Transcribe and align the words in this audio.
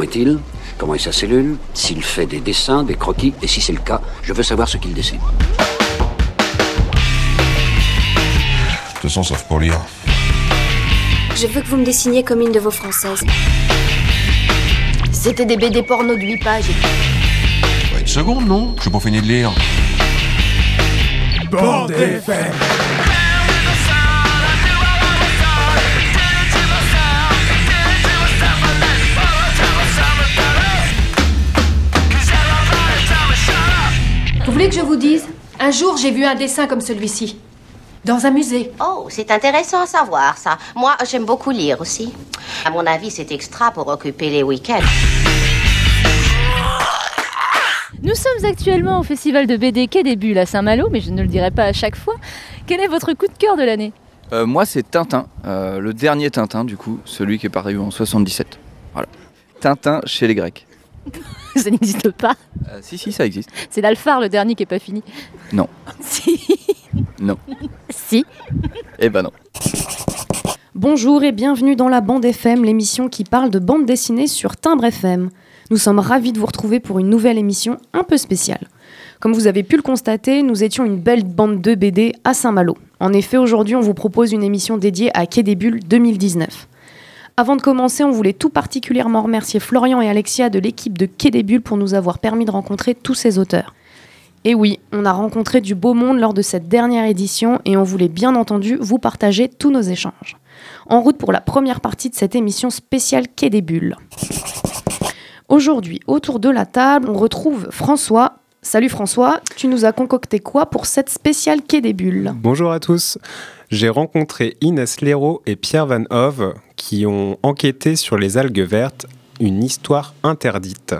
Comment 0.00 0.12
est-il 0.12 0.38
Comment 0.78 0.94
est 0.94 0.98
sa 0.98 1.12
cellule 1.12 1.58
S'il 1.74 2.02
fait 2.02 2.24
des 2.24 2.40
dessins, 2.40 2.84
des 2.84 2.94
croquis 2.94 3.34
Et 3.42 3.46
si 3.46 3.60
c'est 3.60 3.74
le 3.74 3.80
cas, 3.80 4.00
je 4.22 4.32
veux 4.32 4.42
savoir 4.42 4.66
ce 4.66 4.78
qu'il 4.78 4.94
dessine. 4.94 5.18
De 5.18 5.24
toute 8.94 9.02
façon, 9.02 9.22
sauf 9.22 9.42
pour 9.42 9.60
lire. 9.60 9.78
Je 11.36 11.46
veux 11.48 11.60
que 11.60 11.66
vous 11.66 11.76
me 11.76 11.84
dessiniez 11.84 12.22
comme 12.22 12.40
une 12.40 12.50
de 12.50 12.60
vos 12.60 12.70
françaises. 12.70 13.22
C'était 15.12 15.44
des 15.44 15.58
BD 15.58 15.82
porno 15.82 16.14
de 16.14 16.22
8 16.22 16.38
pages. 16.38 16.64
Ouais, 17.92 18.00
une 18.00 18.06
seconde, 18.06 18.48
non? 18.48 18.72
Je 18.78 18.80
suis 18.80 18.90
pas 18.90 19.00
fini 19.00 19.20
de 19.20 19.26
lire. 19.26 19.52
Bande 21.50 21.90
FM. 21.90 22.52
Voulez 34.60 34.76
que 34.76 34.76
je 34.76 34.84
vous 34.84 34.96
dise? 34.96 35.26
Un 35.58 35.70
jour, 35.70 35.96
j'ai 35.96 36.10
vu 36.10 36.22
un 36.22 36.34
dessin 36.34 36.66
comme 36.66 36.82
celui-ci. 36.82 37.38
Dans 38.04 38.26
un 38.26 38.30
musée. 38.30 38.70
Oh, 38.78 39.06
c'est 39.08 39.30
intéressant 39.30 39.80
à 39.80 39.86
savoir, 39.86 40.36
ça. 40.36 40.58
Moi, 40.76 40.94
j'aime 41.10 41.24
beaucoup 41.24 41.50
lire 41.50 41.80
aussi. 41.80 42.12
À 42.66 42.70
mon 42.70 42.84
avis, 42.84 43.10
c'est 43.10 43.32
extra 43.32 43.70
pour 43.70 43.88
occuper 43.88 44.28
les 44.28 44.42
week-ends. 44.42 44.84
Nous 48.02 48.14
sommes 48.14 48.44
actuellement 48.44 49.00
au 49.00 49.02
festival 49.02 49.46
de 49.46 49.56
BD 49.56 49.88
Quai 49.88 50.02
des 50.02 50.16
Bulles 50.16 50.36
à 50.36 50.44
Saint-Malo, 50.44 50.90
mais 50.90 51.00
je 51.00 51.10
ne 51.10 51.22
le 51.22 51.28
dirai 51.28 51.50
pas 51.50 51.64
à 51.64 51.72
chaque 51.72 51.96
fois. 51.96 52.16
Quel 52.66 52.80
est 52.80 52.88
votre 52.88 53.14
coup 53.14 53.28
de 53.28 53.38
cœur 53.38 53.56
de 53.56 53.62
l'année? 53.62 53.94
Euh, 54.34 54.44
moi, 54.44 54.66
c'est 54.66 54.82
Tintin, 54.82 55.26
euh, 55.46 55.78
le 55.78 55.94
dernier 55.94 56.30
Tintin, 56.30 56.66
du 56.66 56.76
coup, 56.76 57.00
celui 57.06 57.38
qui 57.38 57.46
est 57.46 57.50
paru 57.50 57.78
en 57.78 57.90
77. 57.90 58.58
Voilà. 58.92 59.08
Tintin 59.58 60.02
chez 60.04 60.26
les 60.26 60.34
Grecs. 60.34 60.66
Ça 61.56 61.70
n'existe 61.70 62.10
pas. 62.12 62.36
Euh, 62.68 62.78
si, 62.82 62.98
si, 62.98 63.12
ça 63.12 63.26
existe. 63.26 63.50
C'est 63.70 63.80
l'Alphard, 63.80 64.20
le 64.20 64.28
dernier 64.28 64.54
qui 64.54 64.62
est 64.62 64.66
pas 64.66 64.78
fini. 64.78 65.02
Non. 65.52 65.68
Si. 66.00 66.40
Non. 67.20 67.36
Si. 67.88 68.24
Eh 68.98 69.08
ben 69.08 69.22
non. 69.22 69.30
Bonjour 70.74 71.22
et 71.22 71.32
bienvenue 71.32 71.76
dans 71.76 71.88
la 71.88 72.00
Bande 72.00 72.24
FM, 72.24 72.64
l'émission 72.64 73.08
qui 73.08 73.24
parle 73.24 73.50
de 73.50 73.58
bande 73.58 73.86
dessinée 73.86 74.26
sur 74.26 74.56
Timbre 74.56 74.84
FM. 74.84 75.30
Nous 75.70 75.76
sommes 75.76 75.98
ravis 75.98 76.32
de 76.32 76.40
vous 76.40 76.46
retrouver 76.46 76.80
pour 76.80 76.98
une 76.98 77.08
nouvelle 77.08 77.38
émission 77.38 77.78
un 77.92 78.02
peu 78.02 78.16
spéciale. 78.16 78.66
Comme 79.20 79.34
vous 79.34 79.46
avez 79.46 79.62
pu 79.62 79.76
le 79.76 79.82
constater, 79.82 80.42
nous 80.42 80.64
étions 80.64 80.84
une 80.84 80.98
belle 80.98 81.24
bande 81.24 81.60
de 81.60 81.74
BD 81.74 82.12
à 82.24 82.34
Saint-Malo. 82.34 82.76
En 82.98 83.12
effet, 83.12 83.36
aujourd'hui, 83.36 83.76
on 83.76 83.80
vous 83.80 83.94
propose 83.94 84.32
une 84.32 84.42
émission 84.42 84.78
dédiée 84.78 85.10
à 85.16 85.26
Quai 85.26 85.42
des 85.42 85.54
Bulles 85.56 85.80
2019. 85.86 86.68
Avant 87.40 87.56
de 87.56 87.62
commencer, 87.62 88.04
on 88.04 88.10
voulait 88.10 88.34
tout 88.34 88.50
particulièrement 88.50 89.22
remercier 89.22 89.60
Florian 89.60 90.02
et 90.02 90.10
Alexia 90.10 90.50
de 90.50 90.58
l'équipe 90.58 90.98
de 90.98 91.06
Quai 91.06 91.30
des 91.30 91.42
Bulles 91.42 91.62
pour 91.62 91.78
nous 91.78 91.94
avoir 91.94 92.18
permis 92.18 92.44
de 92.44 92.50
rencontrer 92.50 92.94
tous 92.94 93.14
ces 93.14 93.38
auteurs. 93.38 93.74
Et 94.44 94.54
oui, 94.54 94.78
on 94.92 95.06
a 95.06 95.12
rencontré 95.12 95.62
du 95.62 95.74
beau 95.74 95.94
monde 95.94 96.18
lors 96.18 96.34
de 96.34 96.42
cette 96.42 96.68
dernière 96.68 97.06
édition 97.06 97.58
et 97.64 97.78
on 97.78 97.82
voulait 97.82 98.10
bien 98.10 98.36
entendu 98.36 98.76
vous 98.78 98.98
partager 98.98 99.48
tous 99.48 99.70
nos 99.70 99.80
échanges. 99.80 100.36
En 100.84 101.00
route 101.00 101.16
pour 101.16 101.32
la 101.32 101.40
première 101.40 101.80
partie 101.80 102.10
de 102.10 102.14
cette 102.14 102.34
émission 102.34 102.68
spéciale 102.68 103.24
Quai 103.26 103.48
des 103.48 103.62
Bulles. 103.62 103.96
Aujourd'hui, 105.48 106.00
autour 106.06 106.40
de 106.40 106.50
la 106.50 106.66
table, 106.66 107.08
on 107.08 107.14
retrouve 107.14 107.68
François. 107.70 108.34
Salut 108.60 108.90
François, 108.90 109.40
tu 109.56 109.66
nous 109.68 109.86
as 109.86 109.92
concocté 109.92 110.40
quoi 110.40 110.66
pour 110.66 110.84
cette 110.84 111.08
spéciale 111.08 111.62
Quai 111.62 111.80
des 111.80 111.94
Bulles? 111.94 112.34
Bonjour 112.36 112.70
à 112.70 112.80
tous. 112.80 113.16
J'ai 113.70 113.88
rencontré 113.88 114.56
Inès 114.60 115.00
Leroux 115.00 115.42
et 115.46 115.54
Pierre 115.54 115.86
Van 115.86 116.02
Hove 116.10 116.54
qui 116.74 117.06
ont 117.06 117.38
enquêté 117.44 117.94
sur 117.94 118.18
les 118.18 118.36
algues 118.36 118.62
vertes, 118.62 119.06
une 119.38 119.62
histoire 119.62 120.12
interdite. 120.24 120.96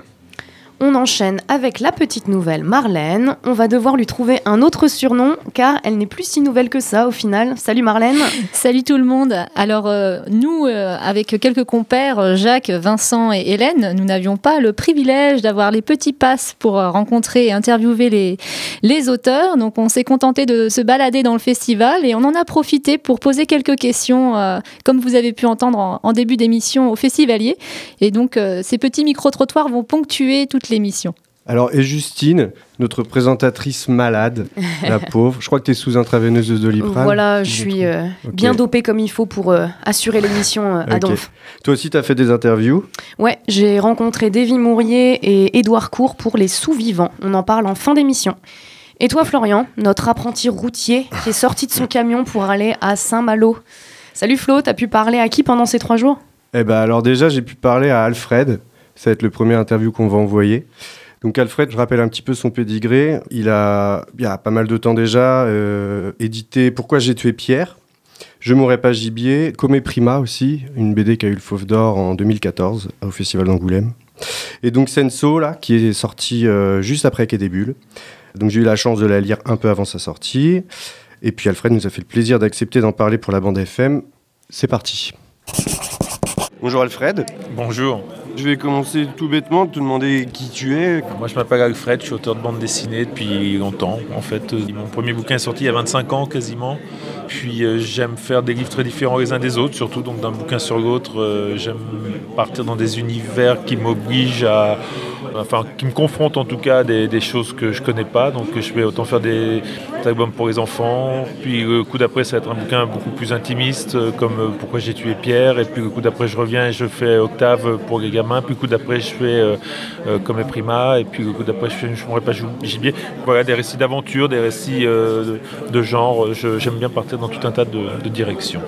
On 0.83 0.95
enchaîne 0.95 1.41
avec 1.49 1.79
la 1.81 1.93
petite 1.93 2.27
nouvelle 2.27 2.65
Marlène. 2.65 3.37
On 3.45 3.53
va 3.53 3.69
devoir 3.69 3.97
lui 3.97 4.07
trouver 4.07 4.41
un 4.47 4.63
autre 4.63 4.89
surnom 4.89 5.37
car 5.53 5.79
elle 5.85 5.99
n'est 5.99 6.07
plus 6.07 6.25
si 6.25 6.41
nouvelle 6.41 6.71
que 6.71 6.81
ça 6.81 7.07
au 7.07 7.11
final. 7.11 7.55
Salut 7.59 7.83
Marlène. 7.83 8.17
Salut 8.53 8.83
tout 8.83 8.97
le 8.97 9.05
monde. 9.05 9.35
Alors 9.55 9.87
euh, 9.87 10.21
nous, 10.31 10.67
euh, 10.67 10.97
avec 11.01 11.39
quelques 11.39 11.65
compères, 11.65 12.37
Jacques, 12.37 12.71
Vincent 12.71 13.31
et 13.33 13.43
Hélène, 13.47 13.95
nous 13.97 14.05
n'avions 14.05 14.37
pas 14.37 14.59
le 14.59 14.73
privilège 14.73 15.43
d'avoir 15.43 15.71
les 15.71 15.83
petits 15.83 16.15
passes 16.15 16.57
pour 16.59 16.79
euh, 16.79 16.91
rencontrer 16.91 17.47
et 17.47 17.53
interviewer 17.53 18.39
les, 18.83 19.09
auteurs. 19.09 19.57
Donc 19.57 19.79
on 19.79 19.89
s'est 19.89 20.05
contenté 20.05 20.47
de 20.47 20.69
se 20.69 20.81
balader 20.81 21.23
dans 21.23 21.33
le 21.33 21.39
festival 21.39 22.05
et 22.05 22.15
on 22.15 22.25
en 22.25 22.35
a 22.35 22.45
profité 22.45 22.99
pour 22.99 23.21
poser 23.21 23.47
quelques 23.47 23.77
questions, 23.77 24.37
euh, 24.37 24.59
comme 24.85 25.01
vous 25.01 25.15
avez 25.15 25.33
pu 25.33 25.47
entendre 25.47 26.01
en, 26.03 26.13
début 26.13 26.37
d'émission, 26.37 26.91
aux 26.91 26.97
festivaliers. 26.97 27.57
Et 28.01 28.11
donc 28.11 28.37
euh, 28.37 28.61
ces 28.63 28.79
petits 28.79 29.05
micro-trottoirs 29.05 29.69
vont 29.69 29.85
ponctuer 29.85 30.47
toute 30.47 30.70
l'émission. 30.71 31.15
Alors, 31.47 31.75
et 31.75 31.83
Justine, 31.83 32.53
notre 32.79 33.03
présentatrice 33.03 33.89
malade, 33.89 34.47
la 34.87 34.99
pauvre, 35.11 35.41
je 35.41 35.47
crois 35.47 35.59
que 35.59 35.65
tu 35.65 35.71
es 35.73 35.75
sous 35.75 35.97
intraveineuse 35.97 36.49
de 36.49 36.59
doliprane. 36.59 37.03
Voilà, 37.03 37.43
je 37.43 37.51
suis 37.51 37.85
euh, 37.85 38.05
bien 38.33 38.55
dopée 38.55 38.83
comme 38.83 38.99
il 38.99 39.11
faut 39.11 39.27
pour 39.27 39.51
euh, 39.51 39.67
assurer 39.85 40.21
l'émission 40.21 40.77
euh, 40.77 40.85
à. 40.89 40.99
Donf. 40.99 41.33
Toi 41.65 41.75
aussi, 41.75 41.91
tu 41.91 41.97
as 41.97 42.03
fait 42.03 42.15
des 42.15 42.31
interviews? 42.31 42.85
Ouais, 43.19 43.39
j'ai 43.49 43.81
rencontré 43.81 44.31
Davy 44.31 44.59
Mourier 44.59 45.15
et 45.23 45.59
Édouard 45.59 45.91
Court 45.91 46.15
pour 46.15 46.37
Les 46.37 46.47
Sous-Vivants. 46.47 47.11
On 47.23 47.35
en 47.35 47.43
parle 47.43 47.67
en 47.67 47.75
fin 47.75 47.95
d'émission. 47.95 48.37
Et 49.01 49.09
toi, 49.09 49.25
Florian, 49.25 49.67
notre 49.79 50.09
apprenti 50.09 50.51
routier 50.51 51.07
qui 51.25 51.31
est 51.31 51.33
sorti 51.33 51.67
de 51.67 51.73
son 51.73 51.87
camion 51.87 52.23
pour 52.23 52.45
aller 52.45 52.75
à 52.83 52.97
Saint-Malo. 52.97 53.57
Salut 54.13 54.37
Flo, 54.37 54.61
t'as 54.61 54.75
pu 54.75 54.89
parler 54.89 55.19
à 55.19 55.29
qui 55.29 55.43
pendant 55.43 55.67
ces 55.67 55.79
trois 55.79 55.97
jours? 55.97 56.21
Eh 56.53 56.65
ben, 56.65 56.77
alors 56.77 57.03
déjà, 57.03 57.29
j'ai 57.29 57.43
pu 57.43 57.55
parler 57.55 57.91
à 57.91 58.05
Alfred. 58.05 58.61
Ça 59.01 59.09
va 59.09 59.13
être 59.13 59.23
le 59.23 59.31
premier 59.31 59.55
interview 59.55 59.93
qu'on 59.93 60.09
va 60.09 60.19
envoyer. 60.19 60.67
Donc 61.23 61.39
Alfred, 61.39 61.71
je 61.71 61.77
rappelle 61.79 62.01
un 62.01 62.09
petit 62.09 62.21
peu 62.21 62.35
son 62.35 62.51
pédigré. 62.51 63.21
Il 63.31 63.49
a, 63.49 64.05
il 64.19 64.25
y 64.25 64.27
a 64.27 64.37
pas 64.37 64.51
mal 64.51 64.67
de 64.67 64.77
temps 64.77 64.93
déjà, 64.93 65.45
euh, 65.45 66.13
édité 66.21 66.71
Pourquoi 66.71 66.99
j'ai 66.99 67.15
tué 67.15 67.33
Pierre, 67.33 67.79
Je 68.41 68.53
mourrai 68.53 68.79
pas 68.79 68.93
gibier, 68.93 69.55
Comé 69.57 69.81
Prima 69.81 70.19
aussi, 70.19 70.65
une 70.77 70.93
BD 70.93 71.17
qui 71.17 71.25
a 71.25 71.31
eu 71.31 71.33
le 71.33 71.41
Fauve 71.41 71.65
d'Or 71.65 71.97
en 71.97 72.15
2014 72.15 72.91
au 73.01 73.11
Festival 73.11 73.47
d'Angoulême. 73.47 73.93
Et 74.63 74.71
donc 74.71 74.91
Senso, 74.91 75.39
là, 75.39 75.55
qui 75.59 75.77
est 75.77 75.95
sorti 75.95 76.47
euh, 76.47 76.83
juste 76.83 77.07
après 77.07 77.27
Quai 77.27 77.39
des 77.39 77.49
Bulles. 77.49 77.77
Donc 78.35 78.51
j'ai 78.51 78.61
eu 78.61 78.65
la 78.65 78.77
chance 78.77 78.99
de 78.99 79.07
la 79.07 79.23
lire 79.23 79.39
un 79.47 79.57
peu 79.57 79.71
avant 79.71 79.87
sa 79.87 79.99
sortie. 79.99 80.61
Et 81.23 81.33
puis 81.33 81.49
Alfred 81.49 81.73
nous 81.73 81.87
a 81.87 81.91
fait 81.91 82.03
le 82.03 82.07
plaisir 82.07 82.39
d'accepter 82.39 82.83
d'en 82.83 82.93
parler 82.93 83.17
pour 83.17 83.33
la 83.33 83.41
bande 83.41 83.57
FM. 83.57 84.03
C'est 84.51 84.69
parti. 84.69 85.15
Bonjour 86.61 86.83
Alfred. 86.83 87.25
Bonjour. 87.57 88.05
Je 88.37 88.45
vais 88.45 88.57
commencer 88.57 89.07
tout 89.17 89.29
bêtement 89.29 89.67
te 89.67 89.79
demander 89.79 90.27
qui 90.33 90.49
tu 90.51 90.77
es. 90.77 91.03
Moi 91.19 91.29
je 91.29 91.35
m'appelle 91.35 91.61
Alfred, 91.61 92.01
je 92.01 92.07
suis 92.07 92.15
auteur 92.15 92.35
de 92.35 92.41
bande 92.41 92.59
dessinée 92.59 93.05
depuis 93.05 93.59
longtemps. 93.59 93.99
En 94.17 94.21
fait, 94.23 94.53
mon 94.73 94.87
premier 94.87 95.13
bouquin 95.13 95.35
est 95.35 95.41
sorti 95.41 95.65
il 95.65 95.67
y 95.67 95.71
a 95.71 95.73
25 95.73 96.13
ans 96.13 96.27
quasiment. 96.27 96.79
Puis 97.29 97.65
euh, 97.65 97.79
j'aime 97.79 98.17
faire 98.17 98.43
des 98.43 98.55
livres 98.55 98.71
très 98.71 98.85
différents 98.85 99.19
les 99.19 99.33
uns 99.33 99.39
des 99.39 99.59
autres, 99.59 99.75
surtout 99.75 100.03
donc 100.03 100.21
d'un 100.21 100.31
bouquin 100.31 100.59
sur 100.59 100.79
l'autre. 100.79 101.21
euh, 101.21 101.57
j'aime 101.57 101.79
partir 102.35 102.65
dans 102.65 102.77
des 102.77 102.99
univers 102.99 103.65
qui 103.65 103.77
m'obligent 103.77 104.45
à. 104.45 104.79
Enfin, 105.37 105.65
qui 105.77 105.87
me 105.87 105.93
confrontent 105.93 106.37
en 106.37 106.45
tout 106.45 106.59
cas 106.59 106.85
des, 106.85 107.09
des 107.09 107.21
choses 107.21 107.53
que 107.53 107.73
je 107.73 107.83
connais 107.83 108.05
pas. 108.05 108.31
Donc 108.31 108.49
je 108.59 108.73
vais 108.73 108.85
autant 108.85 109.05
faire 109.05 109.21
des, 109.21 109.63
albums 110.05 110.33
pour 110.33 110.49
les 110.49 110.59
enfants. 110.59 111.25
Puis 111.43 111.63
le 111.63 111.85
coup 111.85 111.99
d'après, 111.99 112.25
ça 112.25 112.39
va 112.39 112.43
être 112.43 112.51
un 112.51 112.55
bouquin 112.55 112.87
beaucoup 112.87 113.11
plus 113.11 113.33
intimiste, 113.33 113.95
euh, 113.95 114.11
comme 114.11 114.39
euh, 114.39 114.49
Pourquoi 114.59 114.81
j'ai 114.81 114.95
tué 114.95 115.15
Pierre. 115.21 115.59
Et 115.59 115.65
puis 115.65 115.83
le 115.83 115.89
coup 115.89 116.01
d'après, 116.01 116.29
je 116.29 116.37
reviens 116.37 116.69
et 116.69 116.73
je 116.73 116.87
fais 116.87 117.19
Octave 117.19 117.79
pour 117.87 118.01
les 118.01 118.11
gamins. 118.11 118.43
Puis 118.43 118.55
le 118.55 118.61
coup 118.61 118.67
d'après, 118.67 119.01
je 119.01 119.13
fais 119.13 119.25
euh, 119.25 119.57
euh, 120.07 120.19
Comme 120.19 120.39
les 120.39 120.45
Prima. 120.45 121.01
Et 121.01 121.05
puis 121.05 121.25
le 121.25 121.33
coup 121.33 121.45
d'après, 121.45 121.71
je 121.71 121.75
fais 121.75 121.95
Je 121.95 122.05
pas 122.21 122.33
gibier. 122.63 122.95
Voilà, 123.25 123.45
des 123.45 123.55
récits 123.55 123.77
d'aventure, 123.77 124.29
des 124.29 124.41
récits 124.41 124.87
euh, 124.87 125.39
de, 125.71 125.83
genre. 125.83 126.33
J'aime 126.35 126.79
bien 126.79 126.89
partir 126.89 127.19
dans 127.19 127.29
tout 127.29 127.47
un 127.47 127.53
tas 127.53 127.65
de, 127.65 128.09
directions. 128.09 128.63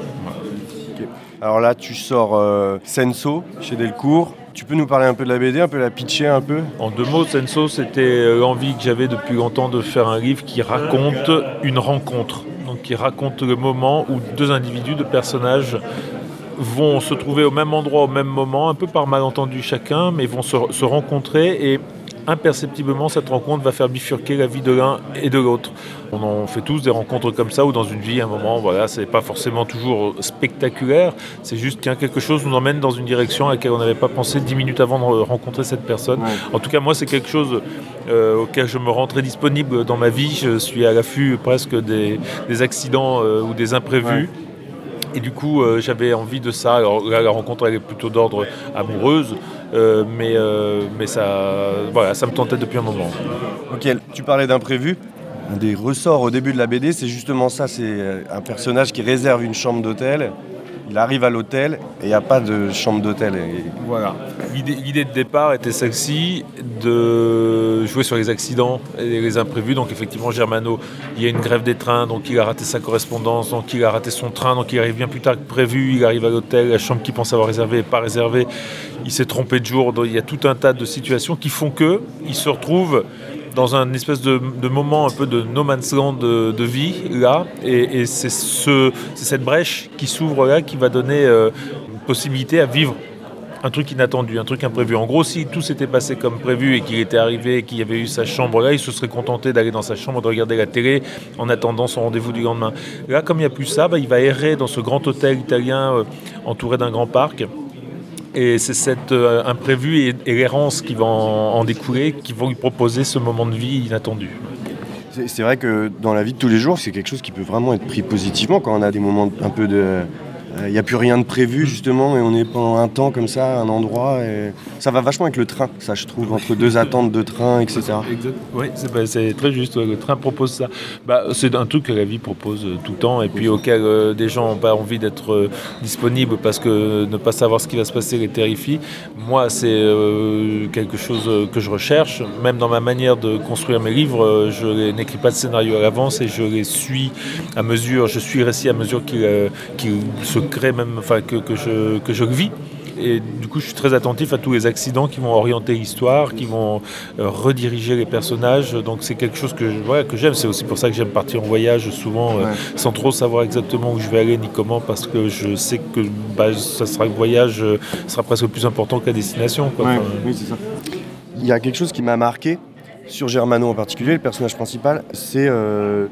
Alors 1.41 1.61
là, 1.61 1.75
tu 1.75 1.95
sors 1.95 2.37
euh, 2.37 2.79
Senso 2.85 3.43
chez 3.61 3.75
Delcourt. 3.75 4.35
Tu 4.55 4.67
peux 4.67 4.75
nous 4.75 4.87
parler 4.87 5.07
un 5.07 5.15
peu 5.15 5.25
de 5.25 5.31
la 5.31 5.39
BD, 5.39 5.61
un 5.63 5.69
peu 5.69 5.79
la 5.79 5.91
pitcher 5.91 6.27
un 6.27 6.43
peu? 6.43 6.61
En 6.79 6.91
deux 6.91 7.07
mots, 7.07 7.25
Senso, 7.25 7.69
c'était 7.69 8.03
euh, 8.03 8.39
l'envie 8.39 8.75
que 8.75 8.83
j'avais 8.83 9.09
depuis 9.09 9.35
longtemps 9.35 9.71
de 9.71 9.81
faire 9.81 10.09
un 10.09 10.19
livre 10.19 10.45
qui 10.45 10.61
raconte 10.61 11.31
une 11.63 11.79
rencontre. 11.79 12.45
Donc 12.67 12.83
qui 12.83 12.95
raconte 12.95 13.41
le 13.41 13.57
moment 13.57 14.05
où 14.11 14.21
deux 14.37 14.51
individus, 14.51 14.95
deux 14.95 15.05
personnages 15.05 15.79
vont 16.59 17.01
se 17.01 17.15
trouver 17.15 17.45
au 17.45 17.51
même 17.51 17.73
endroit 17.73 18.03
au 18.03 18.09
même 18.09 18.27
moment, 18.27 18.69
un 18.69 18.75
peu 18.75 18.87
par 18.87 19.07
malentendu 19.07 19.63
chacun, 19.63 20.11
mais 20.11 20.27
vont 20.27 20.43
se, 20.43 20.57
se 20.71 20.85
rencontrer 20.85 21.73
et 21.73 21.81
imperceptiblement 22.27 23.09
cette 23.09 23.29
rencontre 23.29 23.63
va 23.65 23.73
faire 23.73 23.89
bifurquer 23.89 24.37
la 24.37 24.47
vie 24.47 24.61
de 24.61 24.73
l'un 24.73 25.01
et 25.15 25.31
de 25.31 25.39
l'autre. 25.39 25.71
On 26.13 26.23
en 26.23 26.47
fait 26.47 26.61
tous 26.61 26.83
des 26.83 26.91
rencontres 26.91 27.31
comme 27.31 27.51
ça 27.51 27.65
ou 27.65 27.73
dans 27.73 27.85
une 27.85 28.01
vie, 28.01 28.21
à 28.21 28.25
un 28.25 28.29
moment, 28.29 28.59
voilà, 28.59 28.87
c'est 28.89 29.07
pas 29.07 29.23
forcément 29.23 29.65
toujours 29.65 30.15
spectaculaire, 30.21 31.15
c'est 31.43 31.57
juste 31.57 31.81
qu'un 31.81 31.95
quelque 31.95 32.21
chose 32.21 32.45
nous 32.45 32.55
emmène 32.55 32.81
dans 32.81 32.91
une 32.91 33.07
direction 33.07 33.49
à 33.49 33.53
laquelle 33.53 33.73
on 33.73 33.79
n'avait 33.79 33.95
pas 33.95 34.09
pensé 34.09 34.41
dix 34.41 34.55
minutes 34.55 34.81
avant 34.81 34.99
de 34.99 35.21
rencontrer 35.21 35.65
cette 35.65 35.87
personne. 35.87 36.21
En 36.53 36.59
tout 36.59 36.71
cas, 36.71 36.81
moi, 36.81 36.95
c'est 36.95 37.07
quelque 37.07 37.29
chose 37.29 37.63
euh, 38.09 38.43
auquel 38.43 38.67
je 38.67 38.79
me 38.79 38.91
rends 38.91 39.07
très 39.07 39.23
disponible 39.23 39.85
dans 39.85 39.97
ma 39.97 40.09
vie. 40.09 40.39
Je 40.43 40.59
suis 40.59 40.85
à 40.87 40.93
l'affût 40.93 41.39
presque 41.43 41.75
des, 41.75 42.21
des 42.49 42.63
accidents 42.63 43.23
euh, 43.23 43.41
ou 43.41 43.55
des 43.55 43.75
imprévus. 43.75 44.29
Et 45.15 45.21
du 45.21 45.31
coup, 45.31 45.63
euh, 45.63 45.81
j'avais 45.81 46.13
envie 46.15 46.41
de 46.41 46.51
ça. 46.51 46.77
Alors 46.77 47.05
la 47.05 47.31
rencontre, 47.31 47.67
elle 47.67 47.75
est 47.75 47.81
plutôt 47.81 48.11
d'ordre 48.11 48.47
amoureuse, 48.75 49.35
euh, 49.75 50.05
mais, 50.07 50.37
euh, 50.37 50.83
ça, 51.07 52.27
me 52.27 52.33
tentait 52.33 52.57
depuis 52.57 52.79
un 52.79 52.83
moment. 52.83 53.11
Ok, 53.73 53.89
tu 54.13 54.23
parlais 54.23 54.47
d'imprévu. 54.47 54.97
Un 55.53 55.57
des 55.57 55.75
ressorts 55.75 56.23
au 56.23 56.31
début 56.31 56.53
de 56.53 56.59
la 56.59 56.67
BD, 56.67 56.93
c'est 56.93 57.09
justement 57.09 57.49
ça. 57.49 57.69
C'est 57.69 58.25
un 58.31 58.41
personnage 58.41 58.93
qui 58.93 59.03
réserve 59.03 59.43
une 59.45 59.55
chambre 59.55 59.83
d'hôtel. 59.83 60.33
Il 60.93 60.99
arrive 60.99 61.25
à 61.25 61.31
l'hôtel 61.31 61.79
et 62.03 62.05
il 62.05 62.09
n'y 62.09 62.13
a 62.13 62.21
pas 62.21 62.39
de 62.39 62.71
chambre 62.71 63.01
d'hôtel. 63.01 63.33
Voilà. 63.87 64.15
L'idée 64.53 64.75
l'idée 64.75 65.07
de 65.07 65.11
départ 65.11 65.55
était 65.55 65.73
celle-ci, 65.73 66.45
de 66.83 67.87
jouer 67.87 68.05
sur 68.05 68.17
les 68.17 68.29
accidents 68.29 68.79
et 68.99 69.23
les 69.23 69.39
imprévus. 69.39 69.75
Donc 69.75 69.91
effectivement, 69.91 70.31
Germano, 70.31 70.79
il 71.17 71.23
y 71.23 71.27
a 71.27 71.31
une 71.31 71.41
grève 71.41 71.63
des 71.63 71.77
trains, 71.77 72.07
donc 72.07 72.29
il 72.29 72.39
a 72.39 72.45
raté 72.45 72.65
sa 72.65 72.79
correspondance, 72.79 73.53
donc 73.53 73.73
il 73.73 73.83
a 73.87 73.91
raté 73.91 74.11
son 74.11 74.29
train, 74.29 74.55
donc 74.55 74.71
il 74.75 74.81
arrive 74.81 74.97
bien 74.97 75.09
plus 75.09 75.23
tard 75.23 75.37
que 75.37 75.49
prévu, 75.49 75.95
il 75.95 76.05
arrive 76.05 76.27
à 76.27 76.29
l'hôtel, 76.29 76.69
la 76.69 76.77
chambre 76.77 77.01
qu'il 77.01 77.15
pense 77.15 77.33
avoir 77.33 77.49
réservée 77.49 77.79
n'est 77.79 77.83
pas 77.85 78.01
réservée, 78.01 78.47
il 79.07 79.11
s'est 79.11 79.25
trompé 79.25 79.61
de 79.61 79.65
jour, 79.65 79.95
donc 79.95 80.05
il 80.05 80.13
y 80.13 80.19
a 80.19 80.23
tout 80.23 80.47
un 80.47 80.55
tas 80.55 80.75
de 80.75 80.85
situations 80.85 81.37
qui 81.37 81.49
font 81.49 81.71
que 81.71 82.03
il 82.27 82.35
se 82.35 82.51
retrouve 82.51 83.05
dans 83.55 83.77
un 83.77 83.93
espèce 83.93 84.21
de, 84.21 84.39
moment 84.69 85.07
un 85.07 85.11
peu 85.11 85.27
de 85.27 85.43
no 85.43 85.65
man's 85.65 85.93
land 85.93 86.15
de, 86.15 86.65
vie 86.65 86.95
là, 87.11 87.47
et, 87.63 88.01
et 88.01 88.07
c'est 88.07 88.31
ce, 88.31 88.93
c'est 89.15 89.25
cette 89.25 89.43
brèche 89.43 89.91
qui 89.97 90.07
s'ouvre 90.07 90.47
là 90.47 90.63
qui 90.63 90.77
va 90.77 90.89
donner 90.89 91.25
euh, 91.25 91.51
une 91.93 91.99
possibilité 92.01 92.61
à 92.61 92.67
vivre 92.67 92.95
un 93.63 93.71
truc 93.71 93.91
inattendu, 93.93 94.39
un 94.39 94.45
truc 94.45 94.65
imprévu. 94.65 94.97
En 94.97 95.07
gros, 95.07 95.23
si 95.23 95.47
tout 95.47 95.61
s'était 95.61 95.87
passé 95.87 96.17
comme 96.17 96.39
prévu 96.41 96.77
et 96.77 96.81
qu'il 96.81 96.99
était 96.99 97.19
arrivé 97.19 97.59
et 97.59 97.63
qu'il 97.63 97.79
y 97.79 97.83
avait 97.83 97.99
eu 97.99 98.07
sa 98.07 98.25
chambre 98.25 98.61
là, 98.61 98.73
il 98.73 98.79
se 98.79 98.91
serait 98.91 99.09
contenté 99.09 99.53
d'aller 99.53 99.71
dans 99.71 99.83
sa 99.83 99.95
chambre, 99.95 100.21
de 100.21 100.29
regarder 100.29 100.57
la 100.57 100.67
télé 100.67 101.03
en 101.39 101.49
attendant 101.49 101.87
son 101.87 102.03
rendez-vous 102.03 102.33
du 102.33 102.43
lendemain. 102.43 102.73
Là, 103.09 103.23
comme 103.23 103.39
il 103.39 103.43
n'y 103.43 103.47
a 103.47 103.51
plus 103.51 103.67
ça, 103.67 103.89
bah, 103.89 103.99
il 103.99 104.09
va 104.09 104.21
errer 104.21 104.57
dans 104.57 104.67
ce 104.67 104.81
grand 104.81 105.07
hôtel 105.07 105.39
italien 105.39 105.95
euh, 105.95 106.05
entouré 106.45 106.77
d'un 106.77 106.91
grand 106.91 107.07
parc. 107.07 107.45
Et 108.35 108.59
c'est 108.59 108.75
cet 108.75 109.13
euh, 109.13 109.45
imprévu 109.45 110.09
et, 110.27 110.35
l'errance 110.35 110.81
qui 110.81 110.95
va 110.95 111.05
en, 111.05 111.55
en 111.55 111.65
découler 111.65 112.13
qui 112.13 112.33
vont 112.33 112.49
lui 112.49 112.55
proposer 112.55 113.05
ce 113.05 113.19
moment 113.19 113.45
de 113.45 113.55
vie 113.55 113.85
inattendu. 113.87 114.31
C'est 115.27 115.43
vrai 115.43 115.59
que 115.59 115.91
dans 116.01 116.15
la 116.15 116.23
vie 116.23 116.33
de 116.33 116.39
tous 116.39 116.49
les 116.49 116.57
jours, 116.57 116.79
c'est 116.79 116.91
quelque 116.91 117.09
chose 117.09 117.21
qui 117.21 117.33
peut 117.33 117.43
vraiment 117.43 117.75
être 117.75 117.87
pris 117.87 118.01
positivement 118.01 118.61
quand 118.61 118.75
on 118.75 118.83
a 118.83 118.91
des 118.91 118.99
moments 118.99 119.31
un 119.43 119.51
peu 119.51 119.69
de. 119.69 120.01
Il 120.67 120.73
n'y 120.73 120.79
a 120.79 120.83
plus 120.83 120.97
rien 120.97 121.19
de 121.19 121.25
prévu 121.25 121.67
justement 121.67 122.17
et 122.17 122.21
on 122.21 122.35
est 122.35 122.45
pendant 122.45 122.77
un 122.77 122.89
temps 122.89 123.11
comme 123.11 123.29
ça, 123.29 123.61
un 123.61 123.69
endroit. 123.69 124.21
Et 124.23 124.53
ça 124.79 124.91
va 124.91 125.01
vachement 125.01 125.27
avec 125.27 125.37
le 125.37 125.47
train, 125.47 125.69
ça 125.79 125.95
je 125.95 126.07
trouve, 126.07 126.33
entre 126.33 126.55
deux 126.55 126.77
attentes 126.77 127.11
de 127.11 127.23
train, 127.23 127.61
etc. 127.61 127.95
Oui, 128.55 128.67
c'est 129.07 129.37
très 129.37 129.53
juste. 129.53 129.77
ouais, 129.77 129.87
Le 129.87 129.97
train 129.97 130.17
propose 130.17 130.53
ça. 130.53 130.69
Bah, 131.07 131.25
c'est 131.33 131.55
un 131.55 131.67
truc 131.67 131.85
que 131.85 131.93
la 131.93 132.05
vie 132.05 132.19
propose 132.19 132.65
euh, 132.65 132.77
tout 132.85 132.93
le 132.93 132.99
temps 132.99 133.23
et 133.23 133.29
puis 133.29 133.49
auquel 133.49 133.81
euh, 133.83 134.15
des 134.15 134.29
gens 134.29 134.49
n'ont 134.49 134.57
pas 134.57 134.75
envie 134.75 134.99
d'être 134.99 135.33
euh, 135.33 135.51
disponibles 135.83 136.37
parce 136.37 136.59
que 136.59 137.07
ne 137.07 137.17
pas 137.17 137.33
savoir 137.33 137.61
ce 137.61 137.69
qui 137.69 137.77
va 137.77 137.85
se 137.85 137.93
passer 137.93 138.19
les 138.19 138.29
terrifie. 138.29 138.79
Moi, 139.17 139.49
c'est 139.51 139.67
euh, 139.69 140.67
quelque 140.69 140.97
chose 140.97 141.25
euh, 141.29 141.47
que 141.47 141.61
je 141.61 141.71
recherche. 141.71 142.23
Même 142.43 142.59
dans 142.59 142.69
ma 142.69 142.81
manière 142.81 143.17
de 143.17 143.37
construire 143.39 143.81
mes 143.81 143.93
livres, 143.93 144.25
euh, 144.25 144.51
je 144.51 144.91
n'écris 144.93 145.19
pas 145.19 145.31
de 145.31 145.35
scénario 145.37 145.77
à 145.77 145.81
l'avance 145.81 146.21
et 146.21 146.29
je 146.29 146.43
les 146.43 146.65
suis 146.65 147.11
à 147.57 147.63
mesure. 147.63 148.07
Je 148.07 148.19
suis 148.19 148.43
récit 148.43 148.69
à 148.69 148.73
mesure 148.73 149.05
qu'il 149.05 149.25
euh, 149.25 149.49
qu'il 149.77 149.99
se 150.23 150.39
crée, 150.49 150.73
même, 150.73 150.95
enfin 150.99 151.21
que, 151.21 151.37
que 151.37 151.55
je, 151.57 151.99
que 151.99 152.13
je 152.13 152.25
vis. 152.25 152.51
Et 153.01 153.21
du 153.21 153.49
coup, 153.49 153.59
je 153.59 153.65
suis 153.67 153.75
très 153.75 153.95
attentif 153.95 154.35
à 154.35 154.39
tous 154.39 154.53
les 154.53 154.67
accidents 154.67 155.09
qui 155.09 155.19
vont 155.19 155.33
orienter 155.33 155.73
l'histoire, 155.73 156.35
qui 156.35 156.45
vont 156.45 156.83
euh, 157.19 157.29
rediriger 157.29 157.97
les 157.97 158.05
personnages. 158.05 158.75
Donc, 158.75 158.99
c'est 159.01 159.15
quelque 159.15 159.37
chose 159.37 159.55
que, 159.55 160.03
que 160.03 160.17
j'aime. 160.17 160.35
C'est 160.35 160.47
aussi 160.47 160.63
pour 160.65 160.77
ça 160.77 160.91
que 160.91 160.95
j'aime 160.95 161.09
partir 161.09 161.43
en 161.43 161.47
voyage 161.47 161.89
souvent, 161.91 162.39
euh, 162.39 162.53
sans 162.77 162.93
trop 162.93 163.11
savoir 163.11 163.45
exactement 163.45 163.93
où 163.93 163.99
je 163.99 164.09
vais 164.11 164.19
aller 164.21 164.37
ni 164.37 164.49
comment, 164.53 164.79
parce 164.81 165.07
que 165.07 165.29
je 165.29 165.57
sais 165.57 165.79
que 165.79 166.01
bah, 166.37 166.53
ça 166.53 166.85
sera 166.85 167.07
le 167.07 167.13
voyage 167.13 167.63
euh, 167.63 167.79
sera 168.07 168.23
presque 168.23 168.47
plus 168.47 168.67
important 168.67 169.01
que 169.01 169.07
la 169.07 169.15
destination. 169.15 169.71
quoi. 169.75 169.87
Ouais, 169.87 169.97
Enfin, 169.97 170.05
oui, 170.27 170.35
c'est 170.39 170.51
ça. 170.51 170.57
Il 171.39 171.47
y 171.47 171.53
a 171.53 171.59
quelque 171.61 171.77
chose 171.77 171.93
qui 171.93 172.03
m'a 172.03 172.19
marqué 172.19 172.59
sur 173.09 173.27
Germano 173.27 173.69
en 173.69 173.75
particulier, 173.75 174.13
le 174.13 174.19
personnage 174.19 174.55
principal, 174.55 175.03
c'est, 175.13 175.49
euh, 175.49 176.07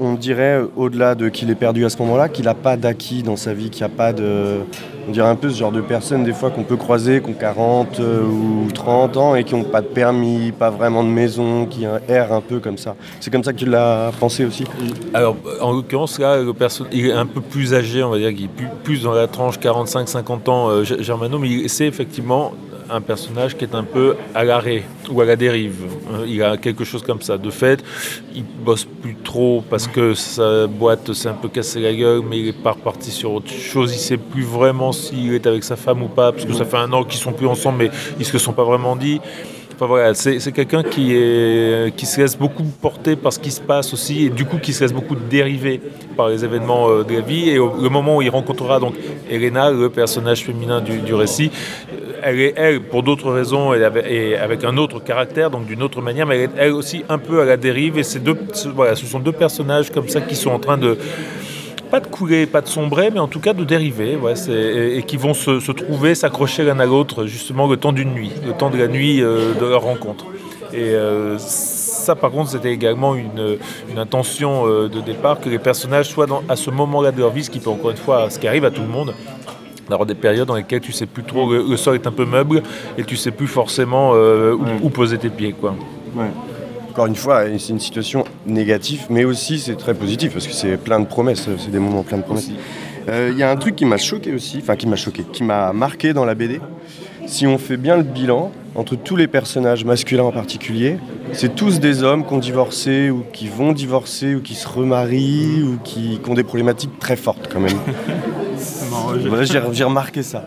on 0.00 0.14
dirait, 0.14 0.60
au-delà 0.76 1.14
de 1.14 1.28
qu'il 1.28 1.50
est 1.50 1.54
perdu 1.54 1.84
à 1.84 1.90
ce 1.90 1.98
moment-là, 1.98 2.28
qu'il 2.28 2.44
n'a 2.46 2.54
pas 2.54 2.76
d'acquis 2.76 3.22
dans 3.22 3.36
sa 3.36 3.54
vie, 3.54 3.70
qu'il 3.70 3.86
n'y 3.86 3.92
a 3.92 3.94
pas 3.94 4.12
de... 4.12 4.60
On 5.06 5.12
dirait 5.12 5.28
un 5.28 5.36
peu 5.36 5.50
ce 5.50 5.58
genre 5.58 5.72
de 5.72 5.82
personnes 5.82 6.24
des 6.24 6.32
fois 6.32 6.50
qu'on 6.50 6.62
peut 6.62 6.76
croiser, 6.76 7.20
qui 7.20 7.28
ont 7.28 7.34
40 7.34 8.00
euh, 8.00 8.22
ou 8.22 8.68
30 8.72 9.16
ans 9.18 9.34
et 9.34 9.44
qui 9.44 9.54
n'ont 9.54 9.64
pas 9.64 9.82
de 9.82 9.86
permis, 9.86 10.50
pas 10.52 10.70
vraiment 10.70 11.04
de 11.04 11.10
maison, 11.10 11.66
qui 11.66 11.84
errent 12.08 12.32
un 12.32 12.40
peu 12.40 12.58
comme 12.58 12.78
ça. 12.78 12.96
C'est 13.20 13.30
comme 13.30 13.44
ça 13.44 13.52
que 13.52 13.58
tu 13.58 13.66
l'as 13.66 14.12
pensé 14.18 14.46
aussi? 14.46 14.64
Alors, 15.12 15.36
en 15.60 15.72
l'occurrence, 15.72 16.18
là, 16.18 16.38
il 16.90 17.06
est 17.06 17.12
un 17.12 17.26
peu 17.26 17.42
plus 17.42 17.74
âgé, 17.74 18.02
on 18.02 18.10
va 18.10 18.18
dire, 18.18 18.34
qu'il 18.34 18.44
est 18.44 18.68
plus, 18.82 19.02
dans 19.02 19.12
la 19.12 19.26
tranche 19.26 19.58
45-50 19.58 20.50
ans, 20.50 20.68
euh, 20.70 20.84
Germano, 20.84 21.38
mais 21.38 21.68
c'est 21.68 21.86
effectivement 21.86 22.52
un 22.90 23.00
personnage 23.00 23.56
qui 23.56 23.64
est 23.64 23.74
un 23.74 23.84
peu 23.84 24.16
à 24.34 24.44
l'arrêt 24.44 24.82
ou 25.10 25.20
à 25.20 25.24
la 25.24 25.36
dérive. 25.36 25.82
Euh, 26.12 26.26
Il 26.26 26.42
a 26.42 26.56
quelque 26.56 26.84
chose 26.84 27.02
comme 27.02 27.20
ça. 27.20 27.38
De 27.38 27.50
fait, 27.50 27.82
il 28.34 28.44
bosse 28.44 28.84
plus 28.84 29.16
trop 29.16 29.62
parce 29.68 29.86
que 29.86 30.14
sa 30.14 30.66
boîte 30.66 31.12
s'est 31.12 31.28
un 31.28 31.34
peu 31.34 31.48
cassé 31.48 31.80
la 31.80 31.92
gueule, 31.94 32.22
mais 32.28 32.38
il 32.38 32.48
est 32.48 32.62
pas 32.62 32.72
reparti 32.72 33.10
sur 33.10 33.32
autre 33.32 33.50
chose. 33.50 33.92
Il 33.94 33.98
sait 33.98 34.16
plus 34.16 34.44
vraiment 34.44 34.92
s'il 34.92 35.34
est 35.34 35.46
avec 35.46 35.64
sa 35.64 35.76
femme 35.76 36.02
ou 36.02 36.08
pas, 36.08 36.32
parce 36.32 36.44
que 36.44 36.52
ça 36.52 36.64
fait 36.64 36.76
un 36.76 36.92
an 36.92 37.04
qu'ils 37.04 37.20
sont 37.20 37.32
plus 37.32 37.46
ensemble, 37.46 37.78
mais 37.78 37.90
ils 38.18 38.26
se 38.26 38.38
sont 38.38 38.52
pas 38.52 38.64
vraiment 38.64 38.96
dit. 38.96 39.20
Enfin, 39.74 39.86
voilà, 39.86 40.14
c'est 40.14 40.52
quelqu'un 40.52 40.84
qui, 40.84 41.10
se 41.10 42.20
laisse 42.20 42.38
beaucoup 42.38 42.62
porter 42.62 43.16
par 43.16 43.32
ce 43.32 43.40
qui 43.40 43.50
se 43.50 43.60
passe 43.60 43.92
aussi, 43.92 44.26
et 44.26 44.30
du 44.30 44.44
coup 44.44 44.58
qui 44.58 44.72
se 44.72 44.84
laisse 44.84 44.92
beaucoup 44.92 45.16
dériver 45.16 45.80
par 46.16 46.28
les 46.28 46.44
événements 46.44 46.88
euh, 46.88 47.02
de 47.02 47.14
la 47.14 47.20
vie. 47.20 47.50
Et 47.50 47.58
au 47.58 47.74
le 47.82 47.88
moment 47.88 48.18
où 48.18 48.22
il 48.22 48.30
rencontrera 48.30 48.78
donc 48.78 48.94
Elena, 49.28 49.72
le 49.72 49.90
personnage 49.90 50.44
féminin 50.44 50.80
du, 50.80 51.12
récit, 51.14 51.50
euh, 51.92 52.12
elle 52.22 52.40
est, 52.40 52.80
pour 52.80 53.02
d'autres 53.02 53.32
raisons, 53.32 53.74
elle 53.74 53.82
avait- 53.82 54.14
et 54.14 54.36
avec 54.36 54.62
un 54.62 54.76
autre 54.76 55.02
caractère, 55.02 55.50
donc 55.50 55.66
d'une 55.66 55.82
autre 55.82 56.00
manière, 56.00 56.26
mais 56.26 56.36
elle 56.36 56.42
est 56.42 56.50
elle 56.56 56.72
aussi 56.72 57.04
un 57.08 57.18
peu 57.18 57.40
à 57.40 57.44
la 57.44 57.56
dérive. 57.56 57.98
Et 57.98 58.18
deux, 58.20 58.36
voilà, 58.74 58.94
ce 58.94 59.06
sont 59.06 59.18
deux 59.18 59.32
personnages 59.32 59.90
comme 59.90 60.08
ça 60.08 60.20
qui 60.20 60.36
sont 60.36 60.50
en 60.50 60.60
train 60.60 60.78
de 60.78 60.96
pas 61.94 62.00
de 62.00 62.08
couler, 62.08 62.46
pas 62.46 62.60
de 62.60 62.66
sombrer, 62.66 63.10
mais 63.12 63.20
en 63.20 63.28
tout 63.28 63.38
cas 63.38 63.52
de 63.52 63.62
dériver, 63.62 64.16
ouais, 64.16 64.34
et, 64.50 64.98
et 64.98 65.02
qui 65.04 65.16
vont 65.16 65.32
se, 65.32 65.60
se 65.60 65.70
trouver, 65.70 66.16
s'accrocher 66.16 66.64
l'un 66.64 66.80
à 66.80 66.86
l'autre, 66.86 67.24
justement 67.26 67.68
le 67.68 67.76
temps 67.76 67.92
d'une 67.92 68.12
nuit, 68.12 68.32
le 68.44 68.52
temps 68.52 68.68
de 68.68 68.76
la 68.76 68.88
nuit 68.88 69.22
euh, 69.22 69.54
de 69.54 69.64
leur 69.64 69.82
rencontre. 69.82 70.24
Et 70.72 70.92
euh, 70.92 71.38
ça, 71.38 72.16
par 72.16 72.32
contre, 72.32 72.50
c'était 72.50 72.72
également 72.72 73.14
une, 73.14 73.58
une 73.92 73.98
intention 74.00 74.66
euh, 74.66 74.88
de 74.88 75.00
départ, 75.00 75.38
que 75.38 75.48
les 75.48 75.60
personnages 75.60 76.08
soient 76.08 76.26
dans- 76.26 76.42
à 76.48 76.56
ce 76.56 76.68
moment-là 76.70 77.12
de 77.12 77.20
leur 77.20 77.30
vie, 77.30 77.44
ce 77.44 77.50
qui 77.50 77.60
peut 77.60 77.70
encore 77.70 77.92
une 77.92 77.96
fois, 77.96 78.28
ce 78.28 78.40
qui 78.40 78.48
arrive 78.48 78.64
à 78.64 78.72
tout 78.72 78.82
le 78.82 78.88
monde, 78.88 79.14
d'avoir 79.88 80.04
des 80.04 80.16
périodes 80.16 80.48
dans 80.48 80.56
lesquelles 80.56 80.80
tu 80.80 80.90
sais 80.90 81.06
plus 81.06 81.22
trop, 81.22 81.48
le, 81.52 81.62
le 81.62 81.76
sol 81.76 81.94
est 81.94 82.08
un 82.08 82.12
peu 82.20 82.24
meuble, 82.24 82.64
et 82.98 83.04
tu 83.04 83.14
sais 83.14 83.30
plus 83.30 83.46
forcément 83.46 84.14
euh, 84.14 84.52
où, 84.52 84.86
où 84.86 84.90
poser 84.90 85.16
tes 85.18 85.30
pieds, 85.30 85.52
quoi. 85.52 85.76
Encore 86.94 87.06
une 87.06 87.16
fois, 87.16 87.42
c'est 87.58 87.70
une 87.70 87.80
situation 87.80 88.22
négative, 88.46 89.06
mais 89.10 89.24
aussi 89.24 89.58
c'est 89.58 89.74
très 89.74 89.94
positif 89.94 90.32
parce 90.32 90.46
que 90.46 90.52
c'est 90.52 90.76
plein 90.76 91.00
de 91.00 91.06
promesses, 91.06 91.48
c'est 91.58 91.72
des 91.72 91.80
moments 91.80 92.04
pleins 92.04 92.18
de 92.18 92.22
promesses. 92.22 92.50
Euh, 93.08 93.30
Il 93.32 93.36
y 93.36 93.42
a 93.42 93.50
un 93.50 93.56
truc 93.56 93.74
qui 93.74 93.84
m'a 93.84 93.96
choqué 93.96 94.32
aussi, 94.32 94.58
enfin 94.62 94.76
qui 94.76 94.86
m'a 94.86 94.94
choqué, 94.94 95.24
qui 95.24 95.42
m'a 95.42 95.72
marqué 95.72 96.12
dans 96.12 96.24
la 96.24 96.36
BD. 96.36 96.60
Si 97.26 97.48
on 97.48 97.58
fait 97.58 97.78
bien 97.78 97.96
le 97.96 98.04
bilan, 98.04 98.52
entre 98.76 98.94
tous 98.94 99.16
les 99.16 99.26
personnages 99.26 99.84
masculins 99.84 100.22
en 100.22 100.30
particulier, 100.30 100.98
c'est 101.32 101.56
tous 101.56 101.80
des 101.80 102.04
hommes 102.04 102.24
qui 102.24 102.32
ont 102.32 102.38
divorcé 102.38 103.10
ou 103.10 103.24
qui 103.32 103.48
vont 103.48 103.72
divorcer 103.72 104.36
ou 104.36 104.40
qui 104.40 104.54
se 104.54 104.68
remarient 104.68 105.64
ou 105.64 105.78
qui, 105.82 106.20
qui 106.22 106.30
ont 106.30 106.34
des 106.34 106.44
problématiques 106.44 106.96
très 107.00 107.16
fortes 107.16 107.48
quand 107.52 107.58
même. 107.58 107.76
Voilà, 109.26 109.44
j'ai 109.44 109.84
remarqué 109.84 110.22
ça. 110.22 110.46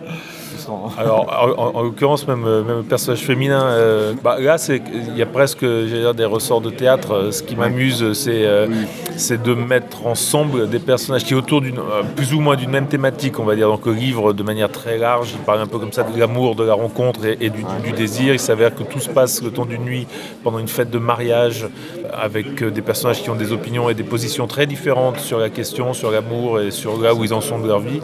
Alors, 0.98 1.26
en, 1.58 1.62
en- 1.62 1.76
en 1.76 1.82
l'occurrence, 1.84 2.28
même, 2.28 2.44
euh, 2.46 2.64
même 2.64 2.78
le 2.78 2.84
personnage 2.84 3.20
féminin, 3.22 3.64
euh, 3.64 4.14
bah, 4.24 4.38
là, 4.40 4.58
c'est- 4.58 4.82
il 5.10 5.18
y 5.18 5.22
a 5.22 5.26
presque 5.26 5.64
dire, 5.66 6.14
des 6.14 6.26
ressorts 6.26 6.62
de 6.62 6.70
théâtre. 6.70 7.12
Euh, 7.14 7.32
Ce 7.32 7.44
qui 7.44 7.56
m'amuse, 7.56 8.14
c'est 8.14 8.46
euh, 8.46 8.68
c'est 9.16 9.42
de 9.42 9.54
mettre 9.54 10.06
ensemble 10.06 10.70
des 10.70 10.80
personnages 10.80 11.24
qui, 11.24 11.36
autour 11.36 11.62
d'une, 11.62 11.80
euh, 11.80 12.04
plus 12.16 12.34
ou 12.34 12.40
moins 12.40 12.56
d'une 12.56 12.70
même 12.72 12.88
thématique, 12.88 13.40
on 13.40 13.44
va 13.46 13.56
dire. 13.56 13.68
Donc, 13.68 13.86
le 13.86 13.94
livre, 13.94 14.34
de 14.34 14.44
manière 14.44 14.72
très 14.72 14.98
large, 14.98 15.32
il 15.34 15.40
parle 15.40 15.60
un 15.62 15.68
peu 15.68 15.80
comme 15.80 15.92
ça 15.94 16.04
de 16.04 16.20
l'amour, 16.20 16.56
de 16.56 16.64
la 16.64 16.74
rencontre 16.74 17.26
et, 17.26 17.38
et 17.42 17.50
du, 17.50 17.64
du 17.84 17.92
désir. 17.92 18.34
Il 18.34 18.40
s'avère 18.40 18.74
que 18.76 18.84
tout 18.84 19.00
se 19.00 19.10
passe 19.10 19.42
le 19.44 19.52
temps 19.52 19.66
d'une 19.66 19.84
nuit, 19.84 20.08
pendant 20.44 20.60
une 20.60 20.68
fête 20.68 20.90
de 20.90 21.00
mariage, 21.00 21.68
avec 22.14 22.62
euh, 22.62 22.72
des 22.72 22.82
personnages 22.82 23.22
qui 23.22 23.30
ont 23.30 23.36
des 23.36 23.52
opinions 23.52 23.90
et 23.90 23.94
des 23.94 24.04
positions 24.04 24.48
très 24.48 24.66
différentes 24.66 25.20
sur 25.20 25.40
la 25.40 25.50
question, 25.50 25.94
sur 25.94 26.12
l'amour 26.12 26.60
et 26.60 26.72
sur 26.72 27.02
là 27.02 27.14
où 27.14 27.24
ils 27.24 27.34
en 27.34 27.42
sont 27.42 27.60
de 27.60 27.68
leur 27.68 27.80
vie. 27.80 28.02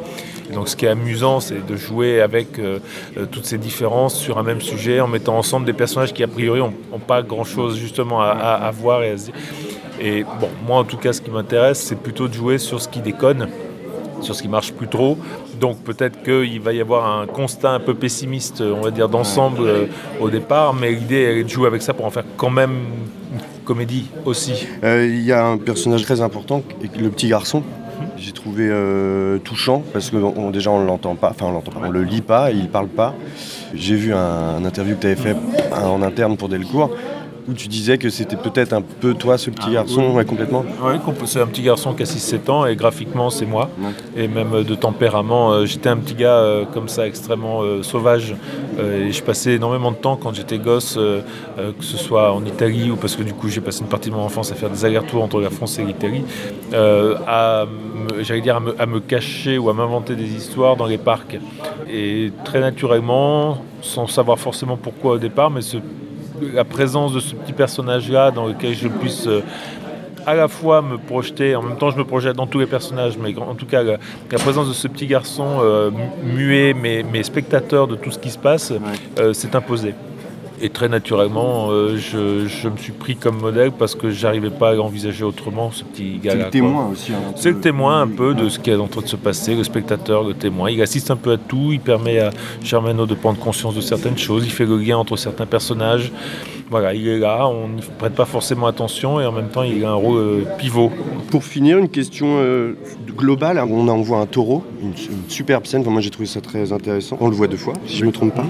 Donc 0.54 0.68
ce 0.68 0.76
qui 0.76 0.86
est 0.86 0.90
amusant, 0.90 1.40
c'est 1.40 1.66
de 1.66 1.76
jouer 1.76 2.22
avec 2.22 2.60
euh, 2.60 2.80
euh, 3.18 3.26
toutes 3.26 3.46
ces 3.46 3.58
différences 3.58 4.16
sur 4.16 4.38
un 4.38 4.44
même 4.44 4.62
sujet, 4.62 5.00
en 5.00 5.08
mettant 5.08 5.38
ensemble 5.38 5.66
des 5.66 5.74
personnages 5.74 6.14
qui 6.14 6.24
a 6.24 6.28
priori 6.28 6.60
n'ont 6.60 7.00
pas 7.00 7.22
grand-chose 7.22 7.78
justement 7.78 8.22
à, 8.22 8.70
voir 8.72 9.04
et 9.04 9.12
à 9.12 9.18
se 9.18 9.26
dire. 9.26 9.36
Et 10.00 10.24
bon, 10.24 10.50
moi 10.68 10.78
en 10.78 10.84
tout 10.84 10.98
cas, 10.98 11.14
ce 11.14 11.22
qui 11.22 11.32
m'intéresse, 11.32 11.80
c'est 11.80 11.96
plutôt 11.96 12.28
de 12.28 12.34
jouer 12.34 12.58
sur 12.58 12.82
ce 12.82 12.88
qui 12.88 13.00
déconne, 13.00 13.48
sur 14.22 14.36
ce 14.36 14.42
qui 14.42 14.50
marche 14.50 14.74
plus 14.74 14.88
trop. 14.88 15.18
Donc 15.60 15.82
peut-être 15.84 16.22
qu'il 16.24 16.60
va 16.60 16.74
y 16.74 16.82
avoir 16.82 17.20
un 17.20 17.26
constat 17.26 17.72
un 17.72 17.80
peu 17.80 17.94
pessimiste, 17.94 18.62
on 18.62 18.82
va 18.82 18.92
dire, 18.92 19.08
d'ensemble 19.08 19.88
au 20.20 20.30
départ, 20.30 20.74
mais 20.74 20.92
l'idée 20.92 21.40
est 21.40 21.44
de 21.44 21.50
jouer 21.50 21.68
avec 21.68 21.82
ça 21.82 21.94
pour 21.94 22.06
en 22.06 22.12
faire 22.12 22.26
quand 22.38 22.50
même 22.50 22.80
comédie 23.64 24.10
aussi. 24.26 24.68
Euh, 24.84 25.06
Il 25.10 25.24
y 25.24 25.32
a 25.32 25.46
un 25.46 25.58
personnage 25.58 26.04
très 26.04 26.22
important, 26.22 26.62
le 27.00 27.10
petit 27.10 27.28
garçon, 27.28 27.64
J'ai 28.18 28.32
trouvé 28.32 28.68
euh, 28.70 29.38
touchant 29.40 29.82
parce 29.94 30.10
que 30.10 30.18
on- 30.18 30.50
déjà 30.52 30.70
on 30.72 30.84
l'entend 30.86 31.16
pas, 31.16 31.30
enfin 31.32 31.46
on 31.48 31.52
l'entend 31.52 31.72
pas, 31.72 31.88
on 31.88 31.92
le 31.92 32.04
lit 32.04 32.22
pas, 32.22 32.52
il 32.52 32.68
parle 32.70 32.88
pas. 32.88 33.14
J'ai 33.74 33.96
vu 33.96 34.14
un, 34.14 34.18
un 34.60 34.66
interview 34.66 34.96
que 34.96 35.02
tu 35.02 35.08
avais 35.08 35.16
fait 35.16 35.36
en 35.74 36.02
interne 36.02 36.38
pour 36.38 36.48
Delcourt 36.50 36.92
où 37.50 37.54
tu 37.54 37.68
disais 37.68 37.98
que 37.98 38.10
c'était 38.10 38.36
peut-être 38.38 38.74
un 38.74 38.82
peu 38.82 39.14
toi 39.14 39.38
ce 39.38 39.50
petit 39.50 39.72
garçon, 39.72 40.12
ouais, 40.14 40.26
complètement. 40.26 40.64
Oui, 40.84 40.96
c'est 41.26 41.42
un 41.42 41.48
petit 41.48 41.62
garçon 41.62 41.94
qui 41.94 42.04
a 42.04 42.06
6-7 42.06 42.50
ans 42.50 42.66
et 42.66 42.76
graphiquement 42.76 43.30
c'est 43.30 43.46
moi. 43.46 43.70
Et 44.16 44.28
même 44.28 44.54
euh, 44.54 44.64
de 44.64 44.76
tempérament, 44.76 45.52
euh, 45.52 45.66
j'étais 45.66 45.90
un 45.90 45.98
petit 45.98 46.16
gars 46.16 46.38
euh, 46.38 46.66
comme 46.66 46.88
ça 46.88 47.06
extrêmement 47.08 47.62
euh, 47.62 47.84
sauvage. 47.84 48.36
Euh, 48.80 49.08
et 49.08 49.12
je 49.12 49.22
passais 49.24 49.54
énormément 49.56 49.92
de 49.92 49.98
temps 49.98 50.16
quand 50.16 50.34
j'étais 50.34 50.58
gosse, 50.58 50.96
que 50.98 51.84
ce 51.84 51.98
soit 51.98 52.32
en 52.34 52.44
Italie 52.46 52.90
ou 52.92 52.96
parce 52.96 53.16
que 53.16 53.24
du 53.24 53.34
coup 53.34 53.48
j'ai 53.50 53.62
passé 53.62 53.82
une 53.82 53.88
partie 53.88 54.10
de 54.10 54.16
mon 54.16 54.22
enfance 54.24 54.52
à 54.52 54.56
faire 54.56 54.70
des 54.70 54.84
allers-retours 54.86 55.22
entre 55.24 55.40
la 55.42 55.50
France 55.50 55.78
et 55.80 55.84
l'Italie, 55.84 56.24
à, 56.74 57.66
me- 57.66 58.24
j'allais 58.24 58.42
dire 58.42 58.56
à 58.58 58.60
me, 58.60 58.82
à 58.82 58.86
me 58.86 59.00
cacher 59.00 59.58
ou 59.58 59.70
à 59.70 59.74
m'inventer 59.74 60.16
des 60.16 60.34
histoires 60.36 60.76
dans 60.76 60.86
les 60.86 60.98
parcs. 60.98 61.38
Et 61.92 62.32
très 62.44 62.60
naturellement, 62.60 63.58
sans 63.82 64.08
savoir 64.08 64.40
forcément 64.40 64.78
pourquoi 64.78 65.14
au 65.14 65.18
départ, 65.18 65.52
mais 65.52 65.62
ce- 65.62 65.78
la 66.54 66.64
présence 66.64 67.14
de 67.14 67.20
ce 67.20 67.36
petit 67.36 67.54
personnage-là 67.54 68.32
dans 68.32 68.48
lequel 68.48 68.74
je 68.76 68.88
puisse 68.88 69.28
euh, 69.28 69.42
à 70.26 70.36
la 70.36 70.48
fois 70.48 70.82
me 70.82 70.98
projeter, 70.98 71.56
en 71.56 71.62
même 71.62 71.78
temps 71.78 71.90
je 71.92 71.98
me 71.98 72.06
projette 72.06 72.36
dans 72.38 72.48
tous 72.48 72.60
les 72.60 72.66
personnages, 72.66 73.18
mais 73.18 73.36
en 73.38 73.56
tout 73.56 73.66
cas 73.66 73.84
la, 73.84 73.98
la 74.32 74.38
présence 74.40 74.68
de 74.70 74.74
ce 74.74 74.88
petit 74.88 75.06
garçon 75.08 75.58
euh, 75.62 75.92
mu- 75.92 76.34
muet 76.34 76.74
mais, 76.74 77.04
mais 77.12 77.24
spectateur 77.24 77.88
de 77.88 77.96
tout 77.96 78.10
ce 78.12 78.20
qui 78.20 78.30
se 78.30 78.38
passe 78.38 78.72
euh, 79.20 79.34
s'est 79.34 79.56
imposée. 79.56 79.94
Et 80.66 80.70
très 80.70 80.88
naturellement, 80.88 81.72
euh, 81.72 81.98
je, 81.98 82.48
je 82.48 82.70
me 82.70 82.78
suis 82.78 82.94
pris 82.94 83.18
comme 83.18 83.38
modèle 83.38 83.74
parce 83.74 83.96
que 83.96 84.12
j'arrivais 84.12 84.50
pas 84.50 84.70
à 84.70 84.74
l'envisager 84.76 85.26
autrement, 85.26 85.72
ce 85.72 85.84
petit 85.84 86.20
gars-là. 86.24 86.36
le 86.36 86.42
quoi. 86.44 86.52
témoin 86.52 86.88
aussi, 86.90 87.12
hein, 87.12 87.34
C'est 87.36 87.50
le 87.52 87.60
témoin 87.60 88.02
un 88.02 88.08
peu 88.08 88.34
de 88.34 88.48
ce 88.48 88.60
qui 88.60 88.70
est 88.70 88.76
en 88.76 88.88
train 88.88 89.02
de 89.02 89.08
se 89.08 89.18
passer, 89.18 89.56
le 89.56 89.66
spectateur, 89.66 90.24
le 90.24 90.34
témoin. 90.34 90.70
Il 90.72 90.82
assiste 90.82 91.12
un 91.12 91.18
peu 91.18 91.34
à 91.34 91.38
tout, 91.38 91.74
il 91.74 91.82
permet 91.82 92.20
à 92.20 92.30
Germano 92.64 93.06
de 93.06 93.14
prendre 93.14 93.38
conscience 93.40 93.76
de 93.76 93.82
certaines 93.82 94.18
choses, 94.18 94.46
il 94.46 94.52
fait 94.54 94.66
le 94.66 94.78
lien 94.78 94.98
entre 94.98 95.18
certains 95.18 95.46
personnages. 95.46 96.14
Voilà, 96.70 96.94
il 96.94 97.10
est 97.10 97.20
là, 97.20 97.46
on 97.50 97.68
n'y 97.68 97.82
prête 98.00 98.16
pas 98.16 98.24
forcément 98.24 98.66
attention 98.68 99.20
et 99.20 99.26
en 99.26 99.34
même 99.34 99.50
temps 99.50 99.64
il 99.64 99.84
a 99.84 99.90
un 99.90 99.96
rôle 99.96 100.18
euh, 100.18 100.44
pivot. 100.58 100.92
Pour 101.30 101.44
finir, 101.44 101.78
une 101.78 101.90
question 101.90 102.38
euh, 102.40 102.78
globale. 103.18 103.60
On, 103.60 103.86
on 103.90 104.02
voit 104.02 104.20
un 104.20 104.26
taureau, 104.28 104.64
une, 104.82 104.88
une 104.92 105.30
superbe 105.30 105.66
scène. 105.66 105.82
Enfin, 105.82 105.92
moi, 105.92 106.00
j'ai 106.00 106.10
trouvé 106.10 106.26
ça 106.26 106.40
très 106.40 106.72
intéressant. 106.72 107.18
On 107.20 107.28
le 107.28 107.36
voit 107.36 107.48
deux 107.48 107.58
fois, 107.58 107.74
si 107.86 107.98
je 107.98 108.04
ne 108.04 108.08
me 108.08 108.14
trompe 108.14 108.34
pas. 108.34 108.46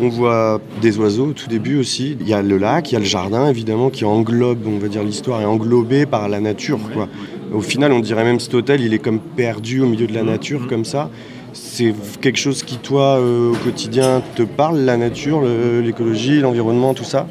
On 0.00 0.08
voit 0.08 0.60
des 0.80 0.98
oiseaux 0.98 1.28
au 1.28 1.32
tout 1.32 1.48
début 1.48 1.78
aussi. 1.78 2.16
Il 2.20 2.28
y 2.28 2.34
a 2.34 2.42
le 2.42 2.56
lac, 2.58 2.90
il 2.90 2.94
y 2.94 2.96
a 2.96 3.00
le 3.00 3.04
jardin, 3.04 3.48
évidemment, 3.48 3.90
qui 3.90 4.04
englobe, 4.04 4.66
on 4.66 4.78
va 4.78 4.88
dire, 4.88 5.02
l'histoire 5.02 5.40
est 5.40 5.46
englobée 5.46 6.06
par 6.06 6.28
la 6.28 6.40
nature. 6.40 6.78
Quoi. 6.92 7.08
Au 7.52 7.60
final, 7.60 7.92
on 7.92 8.00
dirait 8.00 8.24
même 8.24 8.40
cet 8.40 8.54
hôtel, 8.54 8.80
il 8.80 8.94
est 8.94 8.98
comme 8.98 9.20
perdu 9.20 9.80
au 9.80 9.86
milieu 9.86 10.06
de 10.06 10.14
la 10.14 10.22
nature, 10.22 10.66
comme 10.68 10.84
ça. 10.84 11.10
C'est 11.52 11.94
quelque 12.20 12.38
chose 12.38 12.62
qui, 12.62 12.76
toi, 12.76 13.18
euh, 13.18 13.52
au 13.52 13.56
quotidien, 13.56 14.22
te 14.36 14.42
parle, 14.42 14.80
la 14.80 14.96
nature, 14.96 15.42
l'écologie, 15.82 16.40
l'environnement, 16.40 16.94
tout 16.94 17.04
ça? 17.04 17.26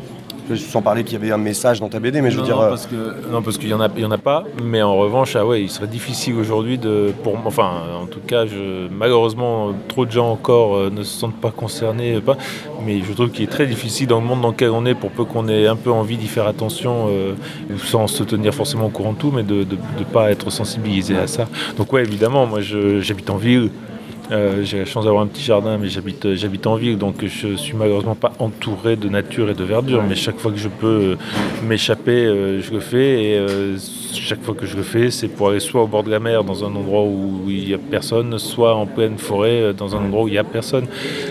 Sans 0.56 0.82
parler 0.82 1.04
qu'il 1.04 1.14
y 1.14 1.22
avait 1.22 1.32
un 1.32 1.38
message 1.38 1.80
dans 1.80 1.90
ta 1.90 2.00
BD, 2.00 2.22
mais 2.22 2.32
je 2.32 2.38
veux 2.38 2.44
dire... 2.44 2.56
non, 2.56 2.64
euh, 2.64 2.70
parce 2.70 2.88
que 2.88 2.96
non 3.32 3.42
parce 3.42 3.58
qu'il 3.58 3.70
y 3.70 3.74
en 3.74 3.82
a 3.82 3.90
il 3.96 4.02
y 4.02 4.06
en 4.06 4.12
a 4.12 4.18
pas 4.18 4.44
mais 4.64 4.82
en 4.82 4.96
revanche 4.96 5.36
ah 5.36 5.46
ouais 5.46 5.62
il 5.62 5.70
serait 5.70 5.88
difficile 5.88 6.36
aujourd'hui 6.36 6.78
de 6.78 7.14
pour 7.24 7.38
enfin 7.46 7.72
en 8.02 8.06
tout 8.06 8.20
cas 8.20 8.46
je, 8.46 8.88
malheureusement 8.90 9.74
trop 9.88 10.06
de 10.06 10.12
gens 10.12 10.32
encore 10.32 10.76
euh, 10.76 10.90
ne 10.90 11.04
se 11.04 11.20
sentent 11.20 11.40
pas 11.40 11.52
concernés 11.52 12.16
euh, 12.16 12.22
pas 12.22 12.38
mais 12.86 13.02
je 13.02 13.14
trouve 13.14 13.32
qu'il 13.32 13.44
est 13.44 13.52
très 13.52 13.66
difficile 13.66 14.08
dans 14.08 14.20
le 14.20 14.26
monde 14.26 14.42
dans 14.42 14.50
lequel 14.50 14.70
on 14.72 14.86
est 14.86 14.96
pour 14.96 15.12
peu 15.12 15.26
qu'on 15.26 15.48
ait 15.48 15.68
un 15.68 15.76
peu 15.76 15.92
envie 15.92 16.18
d'y 16.18 16.28
faire 16.28 16.48
attention 16.48 17.08
euh, 17.10 17.34
sans 17.84 18.08
se 18.08 18.24
tenir 18.24 18.54
forcément 18.54 18.86
au 18.86 18.90
courant 18.90 19.14
de 19.14 19.18
tout 19.18 19.32
mais 19.32 19.44
de 19.44 19.66
ne 19.66 20.04
pas 20.04 20.32
être 20.32 20.50
sensibilisé 20.50 21.18
à 21.18 21.28
ça. 21.28 21.48
Donc 21.78 21.92
ouais 21.94 22.04
évidemment 22.04 22.46
moi 22.46 22.60
j'habite 22.62 23.30
en 23.30 23.38
ville 23.38 23.70
euh, 24.32 24.64
j'ai 24.64 24.80
la 24.80 24.86
chance 24.86 25.06
d'avoir 25.06 25.24
un 25.24 25.28
petit 25.28 25.44
jardin, 25.44 25.78
mais 25.78 25.88
j'habite, 25.88 26.26
euh, 26.26 26.36
j'habite 26.36 26.68
en 26.68 26.76
ville, 26.76 26.98
donc 26.98 27.24
je 27.26 27.56
suis 27.56 27.76
malheureusement 27.76 28.16
pas 28.16 28.34
entouré 28.40 28.96
de 28.96 29.08
nature 29.08 29.50
et 29.50 29.54
de 29.54 29.64
verdure. 29.64 30.04
Mais 30.04 30.16
chaque 30.16 30.38
fois 30.38 30.52
que 30.52 30.58
je 30.58 30.68
peux 30.68 30.88
euh, 30.88 31.16
m'échapper, 31.66 32.26
je 32.26 32.72
le 32.72 32.80
fais. 32.80 33.24
Et 33.24 33.42
chaque 34.14 34.44
fois 34.44 34.56
que 34.56 34.66
je 34.66 34.76
le 34.76 34.84
fais, 34.84 35.12
c'est 35.12 35.28
pour 35.28 35.50
aller 35.50 35.60
soit 35.60 35.84
au 35.84 35.88
bord 35.88 36.04
de 36.04 36.10
la 36.10 36.20
mer, 36.20 36.44
dans 36.44 36.64
un 36.64 36.76
endroit 36.76 37.04
où 37.04 37.44
il 37.48 37.70
y 37.70 37.74
a 37.74 37.78
personne, 37.78 38.38
soit 38.38 38.76
en 38.76 38.86
pleine 38.86 39.18
forêt, 39.18 39.74
dans 39.74 39.96
un 39.96 40.00
endroit 40.00 40.24
où 40.24 40.28
il 40.28 40.34
y 40.34 40.38
a 40.38 40.44
personne. 40.44 40.88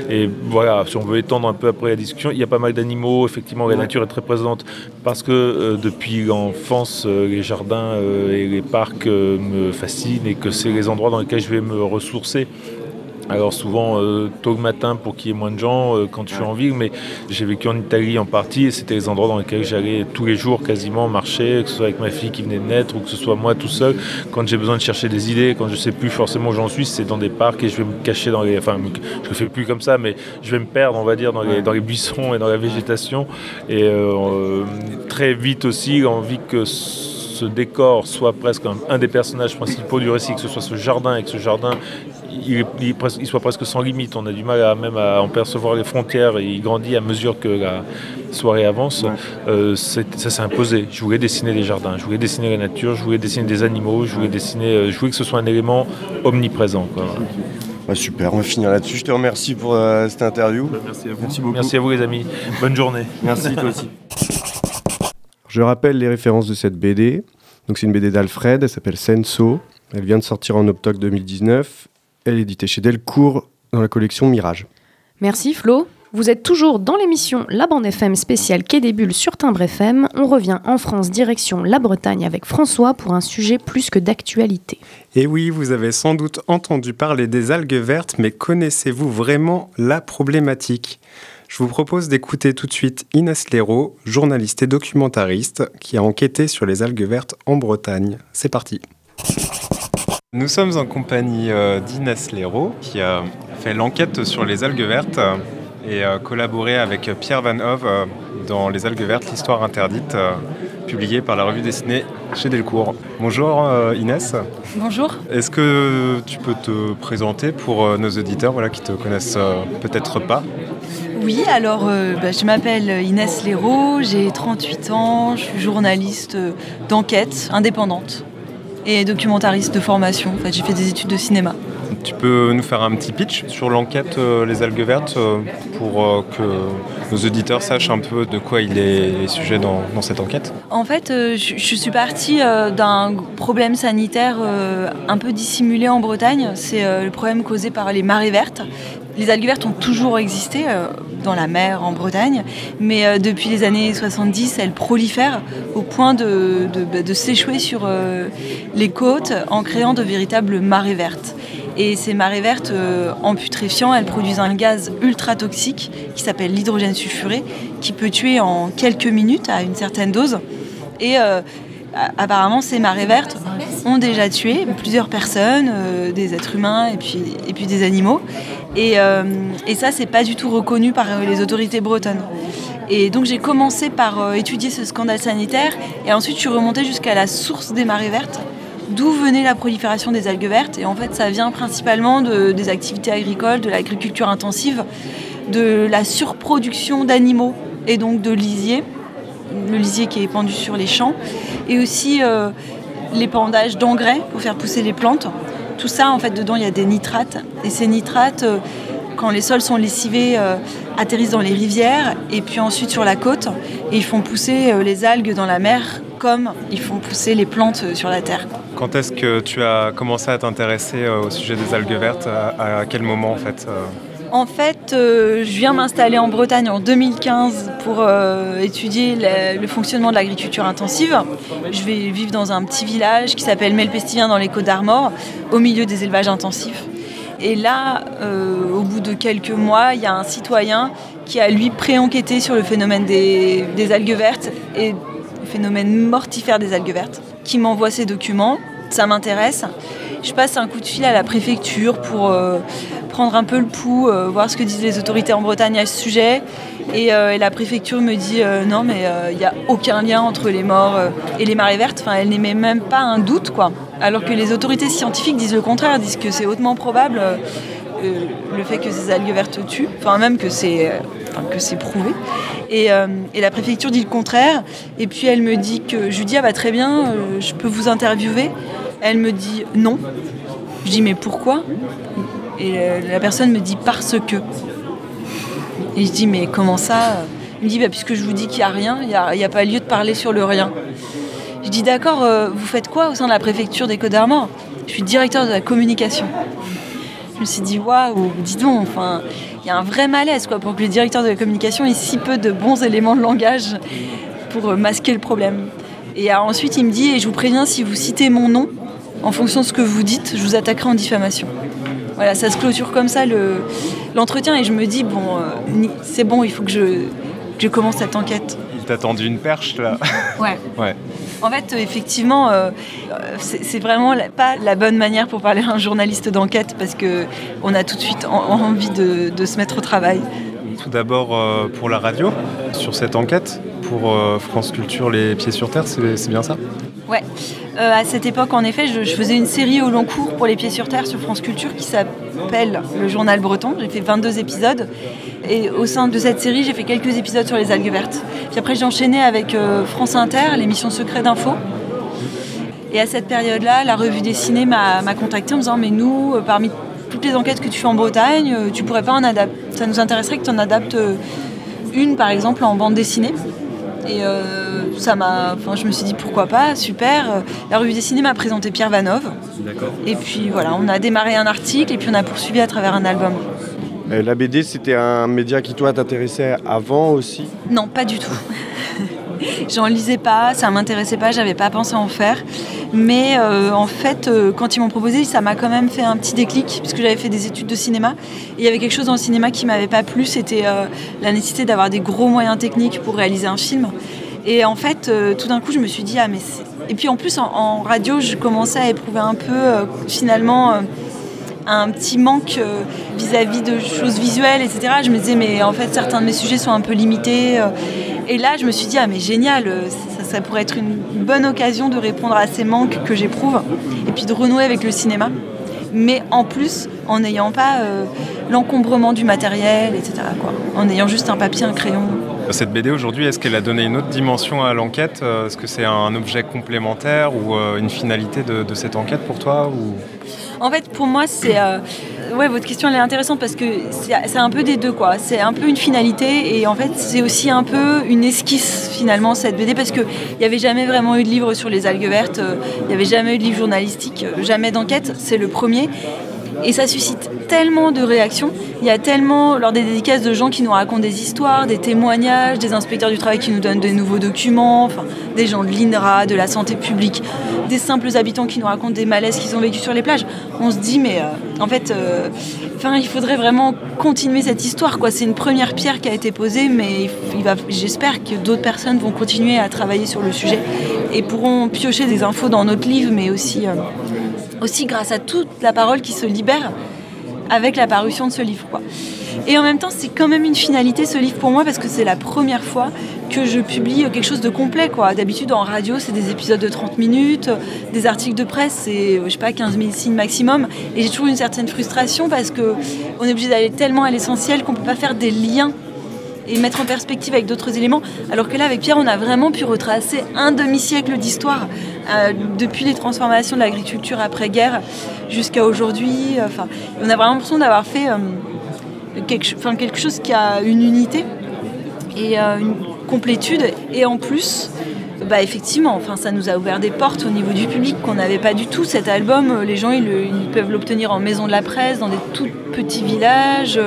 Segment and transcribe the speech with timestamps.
[0.09, 2.59] Et voilà, si on veut étendre un peu après la discussion, il y a pas
[2.59, 3.27] mal d'animaux.
[3.27, 4.65] Effectivement, la nature est très présente
[5.05, 7.97] parce que euh, depuis l'enfance, euh, les jardins
[8.31, 11.83] et les parcs me fascinent et que c'est les endroits dans lesquels je vais me
[11.83, 12.47] ressourcer.
[13.29, 16.29] Alors souvent euh, tôt le matin pour qu'il y ait moins de gens euh, quand
[16.29, 16.93] je suis en ville, mais
[17.29, 20.37] j'ai vécu en Italie en partie et c'était les endroits dans lesquels j'allais tous les
[20.37, 23.09] jours quasiment marcher, que ce soit avec ma fille qui venait de naître ou que
[23.09, 23.97] ce soit moi tout seul.
[24.31, 26.87] Quand j'ai besoin de chercher des idées, quand je sais plus forcément où j'en suis,
[26.87, 28.59] c'est dans des parcs et je vais me cacher dans les...
[28.59, 28.79] Enfin,
[29.25, 31.43] je le fais plus comme ça, mais je vais me perdre, on va dire, dans
[31.43, 33.27] les, dans les buissons et dans la végétation.
[33.69, 34.63] Et euh,
[35.09, 40.11] très vite aussi, envie que ce décor soit presque un, un des personnages principaux du
[40.11, 41.73] récit, que ce soit ce jardin et que ce jardin
[42.31, 44.17] il, est- il est presque- il soit presque sans limite.
[44.17, 47.01] On a du mal à même à en percevoir les frontières et il grandit à
[47.01, 47.83] mesure que la
[48.33, 49.05] soirée avance.
[49.49, 50.87] Euh, ça s'est imposé.
[50.91, 54.05] Je voulais dessiner des jardins, je voulais dessiner la nature, je voulais dessiner des animaux,
[54.07, 55.87] je voulais dessiner, euh, je voulais que ce soit un élément
[56.25, 56.89] omniprésent.
[56.95, 57.05] quoi.
[57.89, 58.97] bah, super, on va finir là-dessus.
[58.99, 60.69] Je te remercie pour euh, cette interview.
[60.85, 61.23] Merci à vous.
[61.23, 61.55] Merci beaucoup.
[61.55, 62.27] Merci à vous les amis.
[62.61, 63.05] Bonne journée.
[63.23, 63.89] Merci toi aussi.
[65.49, 67.23] Je rappelle les références de cette BD.
[67.69, 69.61] Donc c'est une BD d'Alfred, elle s'appelle Senso.
[69.95, 71.89] Elle vient de sortir en octobre 2019.
[72.27, 74.67] Elle est éditée chez Delcourt dans la collection Mirage.
[75.21, 75.87] Merci Flo.
[76.13, 80.09] Vous êtes toujours dans l'émission La Bande FM spéciale Quai des Bulles sur Timbre FM.
[80.15, 84.79] On revient en France direction la Bretagne avec François pour un sujet plus que d'actualité.
[85.15, 90.01] Et oui, vous avez sans doute entendu parler des algues vertes, mais connaissez-vous vraiment la
[90.01, 91.01] problématique?
[91.49, 96.49] Je vous propose d'écouter tout de suite Inès Léraud, journaliste et documentariste, qui a enquêté
[96.49, 98.19] sur les algues vertes en Bretagne.
[98.33, 98.81] C'est parti
[100.37, 103.23] Nous sommes en compagnie euh, d'Inès Léraud, qui a
[103.59, 105.37] fait l'enquête sur les algues vertes euh,
[105.89, 108.05] et collaboré avec Pierre Van Hove euh,
[108.47, 110.33] dans Les algues vertes, l'histoire interdite, euh,
[110.87, 112.95] publié par la revue dessinée chez Delcourt.
[113.19, 114.35] Bonjour Inès.
[114.77, 115.15] Bonjour.
[115.31, 119.39] Est-ce que tu peux te présenter pour nos auditeurs voilà, qui te connaissent
[119.81, 120.43] peut-être pas?
[121.23, 126.37] Oui, alors euh, bah, je m'appelle Inès Léraud, j'ai 38 ans, je suis journaliste
[126.91, 128.23] d'enquête indépendante
[128.87, 130.33] et documentariste de formation.
[130.35, 131.55] En fait, j'ai fait des études de cinéma.
[132.05, 135.39] Tu peux nous faire un petit pitch sur l'enquête euh, Les algues vertes euh,
[135.77, 136.43] pour euh, que
[137.13, 140.53] nos auditeurs sachent un peu de quoi il est sujet dans, dans cette enquête?
[140.71, 144.37] En fait, je, je suis partie d'un problème sanitaire
[145.09, 146.51] un peu dissimulé en Bretagne.
[146.55, 148.63] C'est le problème causé par les marées vertes.
[149.19, 150.89] Les algues vertes ont toujours existé euh,
[151.23, 152.45] dans la mer en Bretagne,
[152.81, 155.41] mais euh, depuis les années 70, elles prolifèrent
[155.75, 158.29] au point de, bah, s'échouer sur euh,
[158.75, 161.35] les côtes en créant de véritables marées vertes.
[161.79, 162.73] Et ces marées vertes,
[163.23, 167.45] en putréfiant, elles produisent un gaz ultra toxique qui s'appelle l'hydrogène sulfuré,
[167.83, 170.39] qui peut tuer en quelques minutes à une certaine dose.
[171.01, 171.17] Et
[172.17, 173.37] apparemment, ces marées vertes
[173.85, 175.71] ont déjà tué plusieurs personnes,
[176.15, 178.23] des êtres humains et puis des animaux.
[178.77, 179.23] Et, euh,
[179.67, 182.21] et ça, c'est pas du tout reconnu par les autorités bretonnes.
[182.89, 185.73] Et donc j'ai commencé par euh, étudier ce scandale sanitaire
[186.07, 188.39] et ensuite je suis remontée jusqu'à la source des marées vertes,
[188.91, 190.79] d'où venait la prolifération des algues vertes.
[190.79, 194.85] Et en fait, ça vient principalement de- des activités agricoles, de l'agriculture intensive,
[195.51, 197.55] de la surproduction d'animaux
[197.89, 198.85] et donc de lisier,
[199.71, 201.15] le lisier qui est pendu sur les champs,
[201.69, 202.51] et aussi euh,
[203.15, 205.27] l'épandage d'engrais pour faire pousser les plantes.
[205.79, 207.39] Tout ça, en fait, dedans, il y a des nitrates.
[207.65, 208.59] Et ces nitrates, euh,
[209.17, 210.57] quand les sols sont lessivés, euh,
[210.97, 213.49] atterrissent dans les rivières et puis ensuite sur la côte.
[213.93, 217.45] Et ils font pousser euh, les algues dans la mer comme ils font pousser les
[217.45, 218.47] plantes sur la terre.
[218.75, 222.27] Quand est-ce que tu as commencé à t'intéresser au sujet des algues vertes?
[222.27, 223.67] À, quel moment en fait
[224.37, 230.11] En fait, euh, je viens m'installer en Bretagne en 2015 pour euh, étudier le, fonctionnement
[230.11, 231.19] de l'agriculture intensive.
[231.73, 235.11] Je vais vivre dans un petit village qui s'appelle Melpestivien dans les Côtes d'Armor,
[235.53, 236.85] au milieu des élevages intensifs.
[237.41, 240.91] Et là, euh, au bout de quelques mois, il y a un citoyen
[241.25, 246.75] qui a lui pré-enquêté sur le phénomène des, algues vertes et le phénomène mortifère des
[246.75, 248.59] algues vertes, qui m'envoie ses documents.
[248.91, 249.65] Ça m'intéresse.
[250.23, 252.31] Je passe un coup de fil à la préfecture pour
[253.17, 255.87] prendre un peu le pouls, euh, voir ce que disent les autorités en Bretagne à
[255.87, 256.43] ce sujet.
[256.93, 260.51] Et, euh, la préfecture me dit euh, non, mais il n'y a aucun lien entre
[260.51, 260.99] les morts
[261.39, 262.03] et les marées vertes.
[262.03, 263.73] Enfin, elle n'émet même pas un doute, quoi.
[264.03, 267.23] Alors que les autorités scientifiques disent le contraire, disent que c'est hautement probable
[268.55, 270.93] le fait que ces algues vertes tuent, enfin même que c'est
[271.51, 272.11] que c'est prouvé.
[272.69, 274.63] Et, la préfecture dit le contraire.
[274.99, 277.69] Et puis elle me dit que je lui dis ah bah très bien, je peux
[277.69, 278.51] vous interviewer.
[279.01, 279.99] Elle me dit non.
[280.85, 281.63] Je dis mais pourquoi?
[282.59, 284.37] Et euh, la personne me dit parce que.
[285.97, 287.25] Et je dis mais comment ça?
[287.61, 289.49] Il me dit bah, puisque je vous dis qu'il n'y a rien, il n'y a,
[289.49, 290.71] pas lieu de parler sur le rien.
[291.63, 294.49] Je dis d'accord, euh, vous faites quoi au sein de la préfecture des Côtes d'Armor
[294.87, 296.27] Je suis directeur de la communication.
[297.35, 299.23] Je me suis dit waouh, dis donc, enfin,
[299.63, 301.95] il y a un vrai malaise quoi pour que le directeur de la communication ait
[301.95, 303.77] si peu de bons éléments de langage
[304.51, 305.69] pour euh, masquer le problème.
[306.15, 308.69] Et ensuite il me dit et je vous préviens si vous citez mon nom
[309.23, 311.49] en fonction de ce que vous dites, je vous attaquerai en diffamation.
[312.17, 313.63] Voilà, ça se clôture comme ça le-
[314.15, 317.69] l'entretien et je me dis bon, euh, c'est bon, il faut que je, que je
[317.69, 318.57] commence cette enquête.
[318.79, 319.99] Il t'a tendu une perche là
[320.41, 320.59] Ouais.
[320.79, 320.95] Ouais.
[321.43, 322.71] En fait, euh, effectivement, euh,
[323.13, 326.95] euh, c'est vraiment la- pas la bonne manière pour parler à un journaliste d'enquête parce
[326.95, 327.25] que
[327.63, 330.21] on a tout de suite en- envie de, de se mettre au travail.
[330.83, 332.33] Tout d'abord euh, pour la radio,
[332.73, 336.57] sur cette enquête, pour euh, France Culture, Les Pieds sur Terre, c'est bien ça?
[337.09, 337.23] Ouais.
[337.79, 340.57] Euh, à cette époque, en effet, je, faisais une série au long cours pour les
[340.57, 343.75] pieds sur terre sur France Culture qui s'appelle Le Journal Breton.
[343.79, 344.89] J'ai fait 22 épisodes.
[345.49, 348.21] Et au sein de cette série, j'ai fait quelques épisodes sur les algues vertes.
[348.51, 351.51] Puis après, j'ai enchaîné avec euh, France Inter, l'émission Secret d'Info.
[352.93, 356.41] Et à cette période-là, la revue dessinée m'a contacté en me disant Mais nous, euh,
[356.41, 356.71] parmi
[357.11, 359.57] toutes les enquêtes que tu fais en Bretagne, tu pourrais pas en adapter.
[359.71, 360.97] Ça nous intéresserait que tu en adaptes
[361.95, 363.33] une, par exemple, en bande dessinée.
[364.99, 367.43] Ça m'a, enfin, je me suis dit pourquoi pas, super.
[367.71, 369.23] La revue dessinée m'a présenté Pierre Vanov.
[369.61, 369.93] D'accord.
[370.07, 372.95] Et puis voilà, on a démarré un article et puis on a poursuivi à travers
[372.95, 373.33] un album.
[374.11, 377.45] Euh, La BD, c'était un média qui, toi, t'intéressait avant aussi?
[377.71, 378.31] Non, pas du tout.
[379.69, 382.43] J'en lisais pas, ça m'intéressait pas, j'avais pas pensé en faire.
[382.93, 386.17] Mais euh, en fait, euh, quand ils m'ont proposé, ça m'a quand même fait un
[386.17, 388.15] petit déclic, puisque j'avais fait des études de cinéma.
[388.59, 390.85] Et il y avait quelque chose dans le cinéma qui m'avait pas plu, c'était euh,
[391.21, 393.89] la nécessité d'avoir des gros moyens techniques pour réaliser un film.
[394.47, 396.39] Et en fait, euh, tout d'un coup, je me suis dit, ah mais.
[396.89, 400.73] Et puis en plus, en, radio, je commençais à éprouver un peu, euh, finalement...
[400.73, 400.81] euh,
[401.69, 402.61] un petit manque
[403.19, 404.99] vis-à-vis de choses visuelles, etc.
[405.03, 407.61] Je me disais, mais en fait, certains de mes sujets sont un peu limités.
[408.29, 409.65] Et là, je me suis dit, ah, mais génial,
[410.23, 413.63] ça, pourrait être une bonne occasion de répondre à ces manques que j'éprouve
[414.07, 415.29] et puis de renouer avec le cinéma.
[415.93, 417.81] Mais en plus, en n'ayant pas
[418.49, 420.23] l'encombrement du matériel, etc.
[420.41, 420.53] Quoi.
[420.77, 422.03] En ayant juste un papier, un crayon.
[422.51, 425.67] Cette BD aujourd'hui, est-ce qu'elle a donné une autre dimension à l'enquête Euh, Est-ce que
[425.67, 429.71] c'est un objet complémentaire ou euh, une finalité de, cette enquête pour toi.
[430.61, 431.59] En fait, pour moi, c'est.
[431.59, 431.79] euh,
[432.35, 435.19] ouais, votre question elle est intéressante parce que c'est un peu des deux, quoi.
[435.19, 439.35] C'est un peu une finalité et en fait, c'est aussi un peu une esquisse finalement
[439.35, 440.07] cette BD parce qu'il
[440.39, 442.41] n'y avait jamais vraiment eu de livre sur les algues vertes,
[442.83, 445.13] il n'y avait jamais eu de livre journalistique, jamais d'enquête.
[445.19, 445.89] C'est le premier.
[446.65, 448.51] Et ça suscite tellement de réactions.
[448.81, 451.79] Il y a tellement, lors des dédicaces, de gens qui nous racontent des histoires, des
[451.79, 454.89] témoignages, des inspecteurs du travail qui nous donnent des nouveaux documents,
[455.37, 457.23] des gens de l'INRA, de la santé publique,
[457.69, 460.27] des simples habitants qui nous racontent des malaises qu'ils ont vécu sur les plages.
[460.61, 462.29] On se dit, mais euh, en fait, euh,
[462.95, 464.99] il faudrait vraiment continuer cette histoire.
[465.11, 467.11] C'est une première pierre qui a été posée, mais
[467.69, 470.59] j'espère que d'autres personnes vont continuer à travailler sur le sujet
[471.13, 473.75] et pourront piocher des infos dans notre livre, mais aussi, euh,
[474.61, 476.73] aussi grâce à toute la parole qui se libère
[477.51, 478.67] avec la parution de ce livre.
[478.71, 478.81] Quoi.
[479.47, 481.89] Et en même temps, c'est quand même une finalité ce livre pour moi parce que
[481.89, 482.91] c'est la première fois
[483.31, 484.89] que je publie quelque chose de complet.
[484.89, 485.15] Quoi.
[485.15, 487.51] D'habitude, en radio, c'est des épisodes de 30 minutes,
[487.93, 490.69] des articles de presse, c'est, je sais pas, 15 000 signes maximum.
[490.97, 494.75] Et j'ai toujours une certaine frustration parce qu'on est obligé d'aller tellement à l'essentiel qu'on
[494.75, 495.73] peut pas faire des liens
[496.49, 498.03] et mettre en perspective avec d'autres éléments.
[498.31, 501.67] Alors que là, avec Pierre, on a vraiment pu retracer un demi-siècle d'histoire,
[502.09, 504.81] euh, depuis les transformations de l'agriculture après-guerre
[505.29, 506.37] jusqu'à aujourd'hui.
[506.45, 506.69] Enfin,
[507.03, 511.25] on a vraiment l'impression d'avoir fait euh, quelque, chose qui a une unité
[512.17, 512.75] et euh, une
[513.09, 513.63] complétude.
[513.93, 514.71] Et en plus,
[515.29, 518.39] bah effectivement, enfin, ça nous a ouvert des portes au niveau du public qu'on n'avait
[518.39, 518.85] pas du tout.
[518.85, 522.47] Cet album, les gens ils peuvent l'obtenir en maison de la presse, dans des tout
[522.73, 523.81] petits villages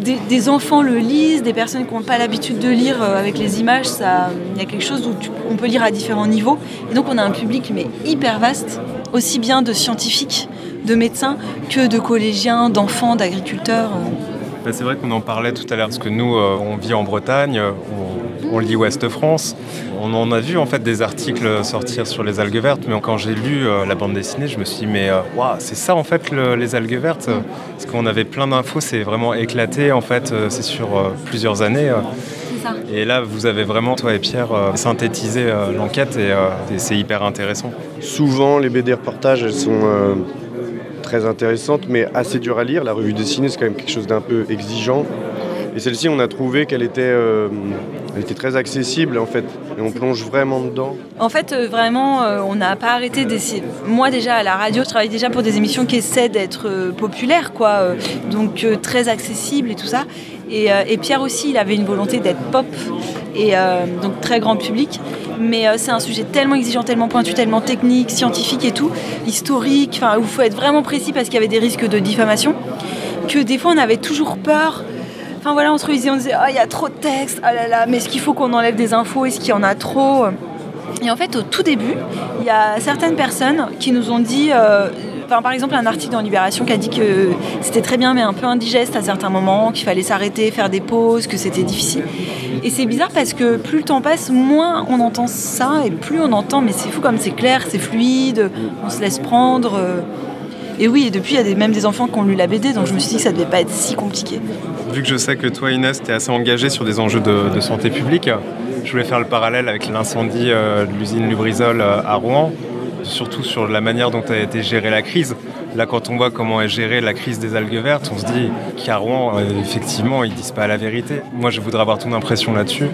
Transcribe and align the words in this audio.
des, 0.00 0.48
enfants 0.48 0.82
le 0.82 0.98
lisent, 0.98 1.42
des 1.42 1.52
personnes 1.52 1.86
qui 1.86 1.94
n'ont 1.94 2.02
pas 2.02 2.18
l'habitude 2.18 2.58
de 2.58 2.68
lire 2.68 3.02
euh, 3.02 3.18
avec 3.18 3.38
les 3.38 3.60
images, 3.60 3.86
il 4.54 4.58
y 4.58 4.62
a 4.62 4.66
quelque 4.66 4.84
chose 4.84 5.06
où 5.06 5.14
on 5.50 5.56
peut 5.56 5.66
lire 5.66 5.82
à 5.82 5.90
différents 5.90 6.26
niveaux. 6.26 6.58
Et 6.90 6.94
donc 6.94 7.06
on 7.08 7.18
a 7.18 7.22
un 7.22 7.30
public 7.30 7.70
mais 7.74 7.86
hyper 8.04 8.38
vaste, 8.38 8.80
aussi 9.12 9.38
bien 9.38 9.62
de 9.62 9.72
scientifiques, 9.72 10.48
de 10.84 10.94
médecins, 10.94 11.36
que 11.68 11.86
de 11.86 11.98
collégiens, 11.98 12.70
d'enfants, 12.70 13.16
d'agriculteurs. 13.16 13.90
Bah, 14.64 14.70
c'est 14.72 14.84
vrai 14.84 14.96
qu'on 14.96 15.10
en 15.10 15.20
parlait 15.20 15.52
tout 15.52 15.66
à 15.72 15.76
l'heure, 15.76 15.88
parce 15.88 15.98
que 15.98 16.10
nous, 16.10 16.36
euh, 16.36 16.58
on 16.60 16.76
vit 16.76 16.92
en 16.92 17.02
Bretagne, 17.02 17.60
lit 18.58 18.76
Ouest 18.76 19.08
France. 19.08 19.56
On 20.00 20.12
en 20.14 20.32
a 20.32 20.40
vu 20.40 20.58
en 20.58 20.66
fait 20.66 20.82
des 20.82 21.02
articles 21.02 21.64
sortir 21.64 22.06
sur 22.06 22.24
les 22.24 22.40
algues 22.40 22.58
vertes, 22.58 22.82
mais 22.88 22.98
quand 23.00 23.16
j'ai 23.16 23.34
lu 23.34 23.66
euh, 23.66 23.86
la 23.86 23.94
bande 23.94 24.14
dessinée, 24.14 24.48
je 24.48 24.58
me 24.58 24.64
suis 24.64 24.86
dit 24.86 24.92
mais 24.92 25.08
euh, 25.10 25.20
c'est 25.58 25.76
ça 25.76 25.94
en 25.94 26.04
fait 26.04 26.30
les 26.32 26.74
algues 26.74 26.98
vertes, 26.98 27.30
parce 27.72 27.86
qu'on 27.86 28.06
avait 28.06 28.24
plein 28.24 28.48
d'infos, 28.48 28.80
c'est 28.80 29.02
vraiment 29.02 29.34
éclaté 29.34 29.92
en 29.92 30.00
fait, 30.00 30.32
euh, 30.32 30.46
c'est 30.48 30.62
sur 30.62 31.12
plusieurs 31.26 31.62
années. 31.62 31.92
Et 32.92 33.06
là, 33.06 33.22
vous 33.22 33.46
avez 33.46 33.64
vraiment, 33.64 33.94
toi 33.94 34.12
et 34.12 34.18
Pierre, 34.18 34.48
synthétisé 34.74 35.50
l'enquête 35.74 36.18
et, 36.18 36.28
et 36.74 36.78
c'est 36.78 36.96
hyper 36.96 37.22
intéressant. 37.22 37.72
Souvent, 38.00 38.58
les 38.58 38.68
BD 38.68 38.92
reportages, 38.92 39.42
elles 39.42 39.54
sont 39.54 39.80
très 41.10 41.26
intéressantes, 41.26 41.88
mais 41.88 42.06
assez 42.14 42.38
dures 42.38 42.58
à 42.58 42.64
lire. 42.64 42.84
La 42.84 42.92
revue 42.92 43.12
dessinée, 43.12 43.48
c'est 43.48 43.58
quand 43.58 43.64
même 43.64 43.74
quelque 43.74 43.90
chose 43.90 44.06
d'un 44.06 44.20
peu 44.20 44.44
exigeant. 44.48 45.04
Et 45.74 45.80
celle-ci, 45.80 46.08
on 46.08 46.18
a 46.18 46.28
trouvé 46.28 46.66
qu'elle 46.66 46.82
était, 46.82 47.00
euh, 47.02 47.48
était 48.18 48.34
très 48.34 48.56
accessible 48.56 49.18
en 49.18 49.26
fait. 49.26 49.44
Et 49.78 49.80
on 49.80 49.90
plonge 49.90 50.24
vraiment 50.24 50.60
dedans. 50.60 50.96
En 51.18 51.28
fait, 51.28 51.52
euh, 51.52 51.68
vraiment, 51.68 52.22
euh, 52.22 52.40
on 52.40 52.54
n'a 52.54 52.76
pas 52.76 52.92
arrêté 52.92 53.24
d'essayer. 53.24 53.62
Moi, 53.86 54.10
déjà, 54.10 54.36
à 54.36 54.42
la 54.42 54.56
radio, 54.56 54.82
je 54.82 54.88
travaille 54.88 55.08
déjà 55.08 55.30
pour 55.30 55.42
des 55.42 55.56
émissions 55.56 55.86
qui 55.86 55.96
essaient 55.96 56.28
d'être 56.28 56.92
populaires, 56.96 57.52
quoi. 57.52 57.94
donc 58.30 58.66
très 58.82 59.08
accessibles 59.08 59.70
et 59.70 59.74
tout 59.74 59.86
ça. 59.86 60.04
Et, 60.50 60.68
et, 60.88 60.98
Pierre 60.98 61.22
aussi, 61.22 61.50
il 61.50 61.56
avait 61.56 61.76
une 61.76 61.84
volonté 61.84 62.18
d'être 62.18 62.40
pop 62.50 62.66
et 63.36 63.52
donc 64.02 64.20
très 64.20 64.40
grand 64.40 64.56
public. 64.56 65.00
Mais 65.38 65.66
c'est 65.78 65.92
un 65.92 66.00
sujet 66.00 66.24
tellement 66.24 66.56
exigeant, 66.56 66.82
tellement 66.82 67.08
pointu, 67.08 67.34
tellement 67.34 67.60
technique, 67.60 68.10
scientifique 68.10 68.64
et 68.64 68.72
tout, 68.72 68.90
historique, 69.26 70.00
où 70.18 70.22
il 70.22 70.26
faut 70.26 70.42
être 70.42 70.56
vraiment 70.56 70.82
précis 70.82 71.12
parce 71.12 71.26
qu'il 71.26 71.34
y 71.34 71.38
avait 71.38 71.48
des 71.48 71.60
risques 71.60 71.88
de 71.88 71.98
diffamation, 72.00 72.54
que 73.28 73.38
des 73.38 73.58
fois 73.58 73.72
on 73.74 73.78
avait 73.78 73.96
toujours 73.96 74.36
peur 74.36 74.84
Enfin 75.40 75.54
voilà, 75.54 75.72
on 75.72 75.78
se 75.78 75.86
réunissait, 75.86 76.10
on 76.10 76.16
disait, 76.16 76.34
oh, 76.34 76.44
il 76.50 76.54
y 76.54 76.58
a 76.58 76.66
trop 76.66 76.90
de 76.90 76.94
texte, 76.94 77.40
ah 77.42 77.54
là 77.54 77.66
là, 77.66 77.86
mais 77.88 77.96
est-ce 77.96 78.10
qu'il 78.10 78.20
faut 78.20 78.34
qu'on 78.34 78.52
enlève 78.52 78.76
des 78.76 78.92
infos, 78.92 79.24
est-ce 79.24 79.40
qu'il 79.40 79.48
y 79.48 79.52
en 79.54 79.62
a 79.62 79.74
trop? 79.74 80.26
Et 81.02 81.10
en 81.10 81.16
fait, 81.16 81.34
au 81.34 81.40
tout 81.40 81.62
début, 81.62 81.94
il 82.40 82.44
y 82.44 82.50
a 82.50 82.78
certaines 82.78 83.16
personnes 83.16 83.68
qui 83.78 83.90
nous 83.90 84.10
ont 84.10 84.18
dit, 84.18 84.50
euh, 84.52 84.88
par 85.28 85.52
exemple, 85.52 85.74
un 85.74 85.86
article 85.86 86.12
dans 86.12 86.20
Libération 86.20 86.66
qui 86.66 86.74
a 86.74 86.76
dit 86.76 86.90
que 86.90 87.30
c'était 87.62 87.80
très 87.80 87.96
bien, 87.96 88.12
mais 88.12 88.20
un 88.20 88.34
peu 88.34 88.44
indigeste 88.44 88.96
à 88.96 89.00
certains 89.00 89.30
moments, 89.30 89.72
qu'il 89.72 89.86
fallait 89.86 90.02
s'arrêter, 90.02 90.50
faire 90.50 90.68
des 90.68 90.82
pauses, 90.82 91.26
que 91.26 91.38
c'était 91.38 91.62
difficile. 91.62 92.04
Et 92.62 92.68
c'est 92.68 92.84
bizarre 92.84 93.10
parce 93.14 93.32
que 93.32 93.56
plus 93.56 93.78
le 93.78 93.84
temps 93.84 94.02
passe, 94.02 94.28
moins 94.28 94.84
on 94.90 95.00
entend 95.00 95.26
ça, 95.26 95.70
et 95.86 95.90
plus 95.90 96.20
on 96.20 96.32
entend, 96.32 96.60
mais 96.60 96.72
c'est 96.72 96.90
fou 96.90 97.00
comme 97.00 97.16
c'est 97.16 97.30
clair, 97.30 97.64
c'est 97.66 97.78
fluide, 97.78 98.50
on 98.84 98.90
se 98.90 99.00
laisse 99.00 99.18
prendre. 99.18 99.80
Et 100.82 100.88
oui, 100.88 101.04
et 101.08 101.10
depuis, 101.10 101.34
il 101.34 101.46
y 101.46 101.52
a 101.52 101.56
même 101.56 101.72
des 101.72 101.84
enfants 101.84 102.06
qui 102.06 102.18
ont 102.18 102.22
lu 102.22 102.34
la 102.34 102.46
BD, 102.46 102.72
donc 102.72 102.86
je 102.86 102.94
me 102.94 102.98
suis 102.98 103.10
dit 103.10 103.16
que 103.16 103.22
ça 103.22 103.32
devait 103.32 103.44
pas 103.44 103.60
être 103.60 103.68
si 103.68 103.94
compliqué. 103.94 104.40
Vu 104.94 105.02
que 105.02 105.08
je 105.08 105.18
sais 105.18 105.36
que 105.36 105.46
toi, 105.46 105.72
Inès, 105.72 106.02
tu 106.02 106.10
es 106.10 106.14
assez 106.14 106.30
engagée 106.30 106.70
sur 106.70 106.86
des 106.86 106.98
enjeux 106.98 107.20
de, 107.20 107.60
santé 107.60 107.90
publique, 107.90 108.30
je 108.82 108.90
voulais 108.90 109.04
faire 109.04 109.18
le 109.20 109.26
parallèle 109.26 109.68
avec 109.68 109.90
l'incendie 109.90 110.50
euh, 110.50 110.86
de 110.86 110.92
l'usine 110.92 111.28
Lubrizol 111.28 111.82
euh, 111.82 112.00
à 112.02 112.14
Rouen, 112.14 112.50
surtout 113.02 113.42
sur 113.42 113.68
la 113.68 113.82
manière 113.82 114.10
dont 114.10 114.22
a 114.26 114.36
été 114.38 114.62
gérée 114.62 114.88
la 114.88 115.02
crise. 115.02 115.36
Là, 115.76 115.84
quand 115.84 116.08
on 116.08 116.16
voit 116.16 116.30
comment 116.30 116.62
est 116.62 116.68
gérée 116.68 117.02
la 117.02 117.12
crise 117.12 117.38
des 117.38 117.56
algues 117.56 117.82
vertes, 117.82 118.10
on 118.14 118.18
se 118.18 118.24
dit 118.24 118.48
qu'à 118.82 118.96
Rouen, 118.96 119.34
euh, 119.36 119.60
effectivement, 119.60 120.24
ils 120.24 120.32
disent 120.32 120.52
pas 120.52 120.66
la 120.66 120.78
vérité. 120.78 121.20
Moi, 121.34 121.50
je 121.50 121.60
voudrais 121.60 121.82
avoir 121.82 121.98
ton 121.98 122.14
impression 122.14 122.54
là-dessus. 122.54 122.86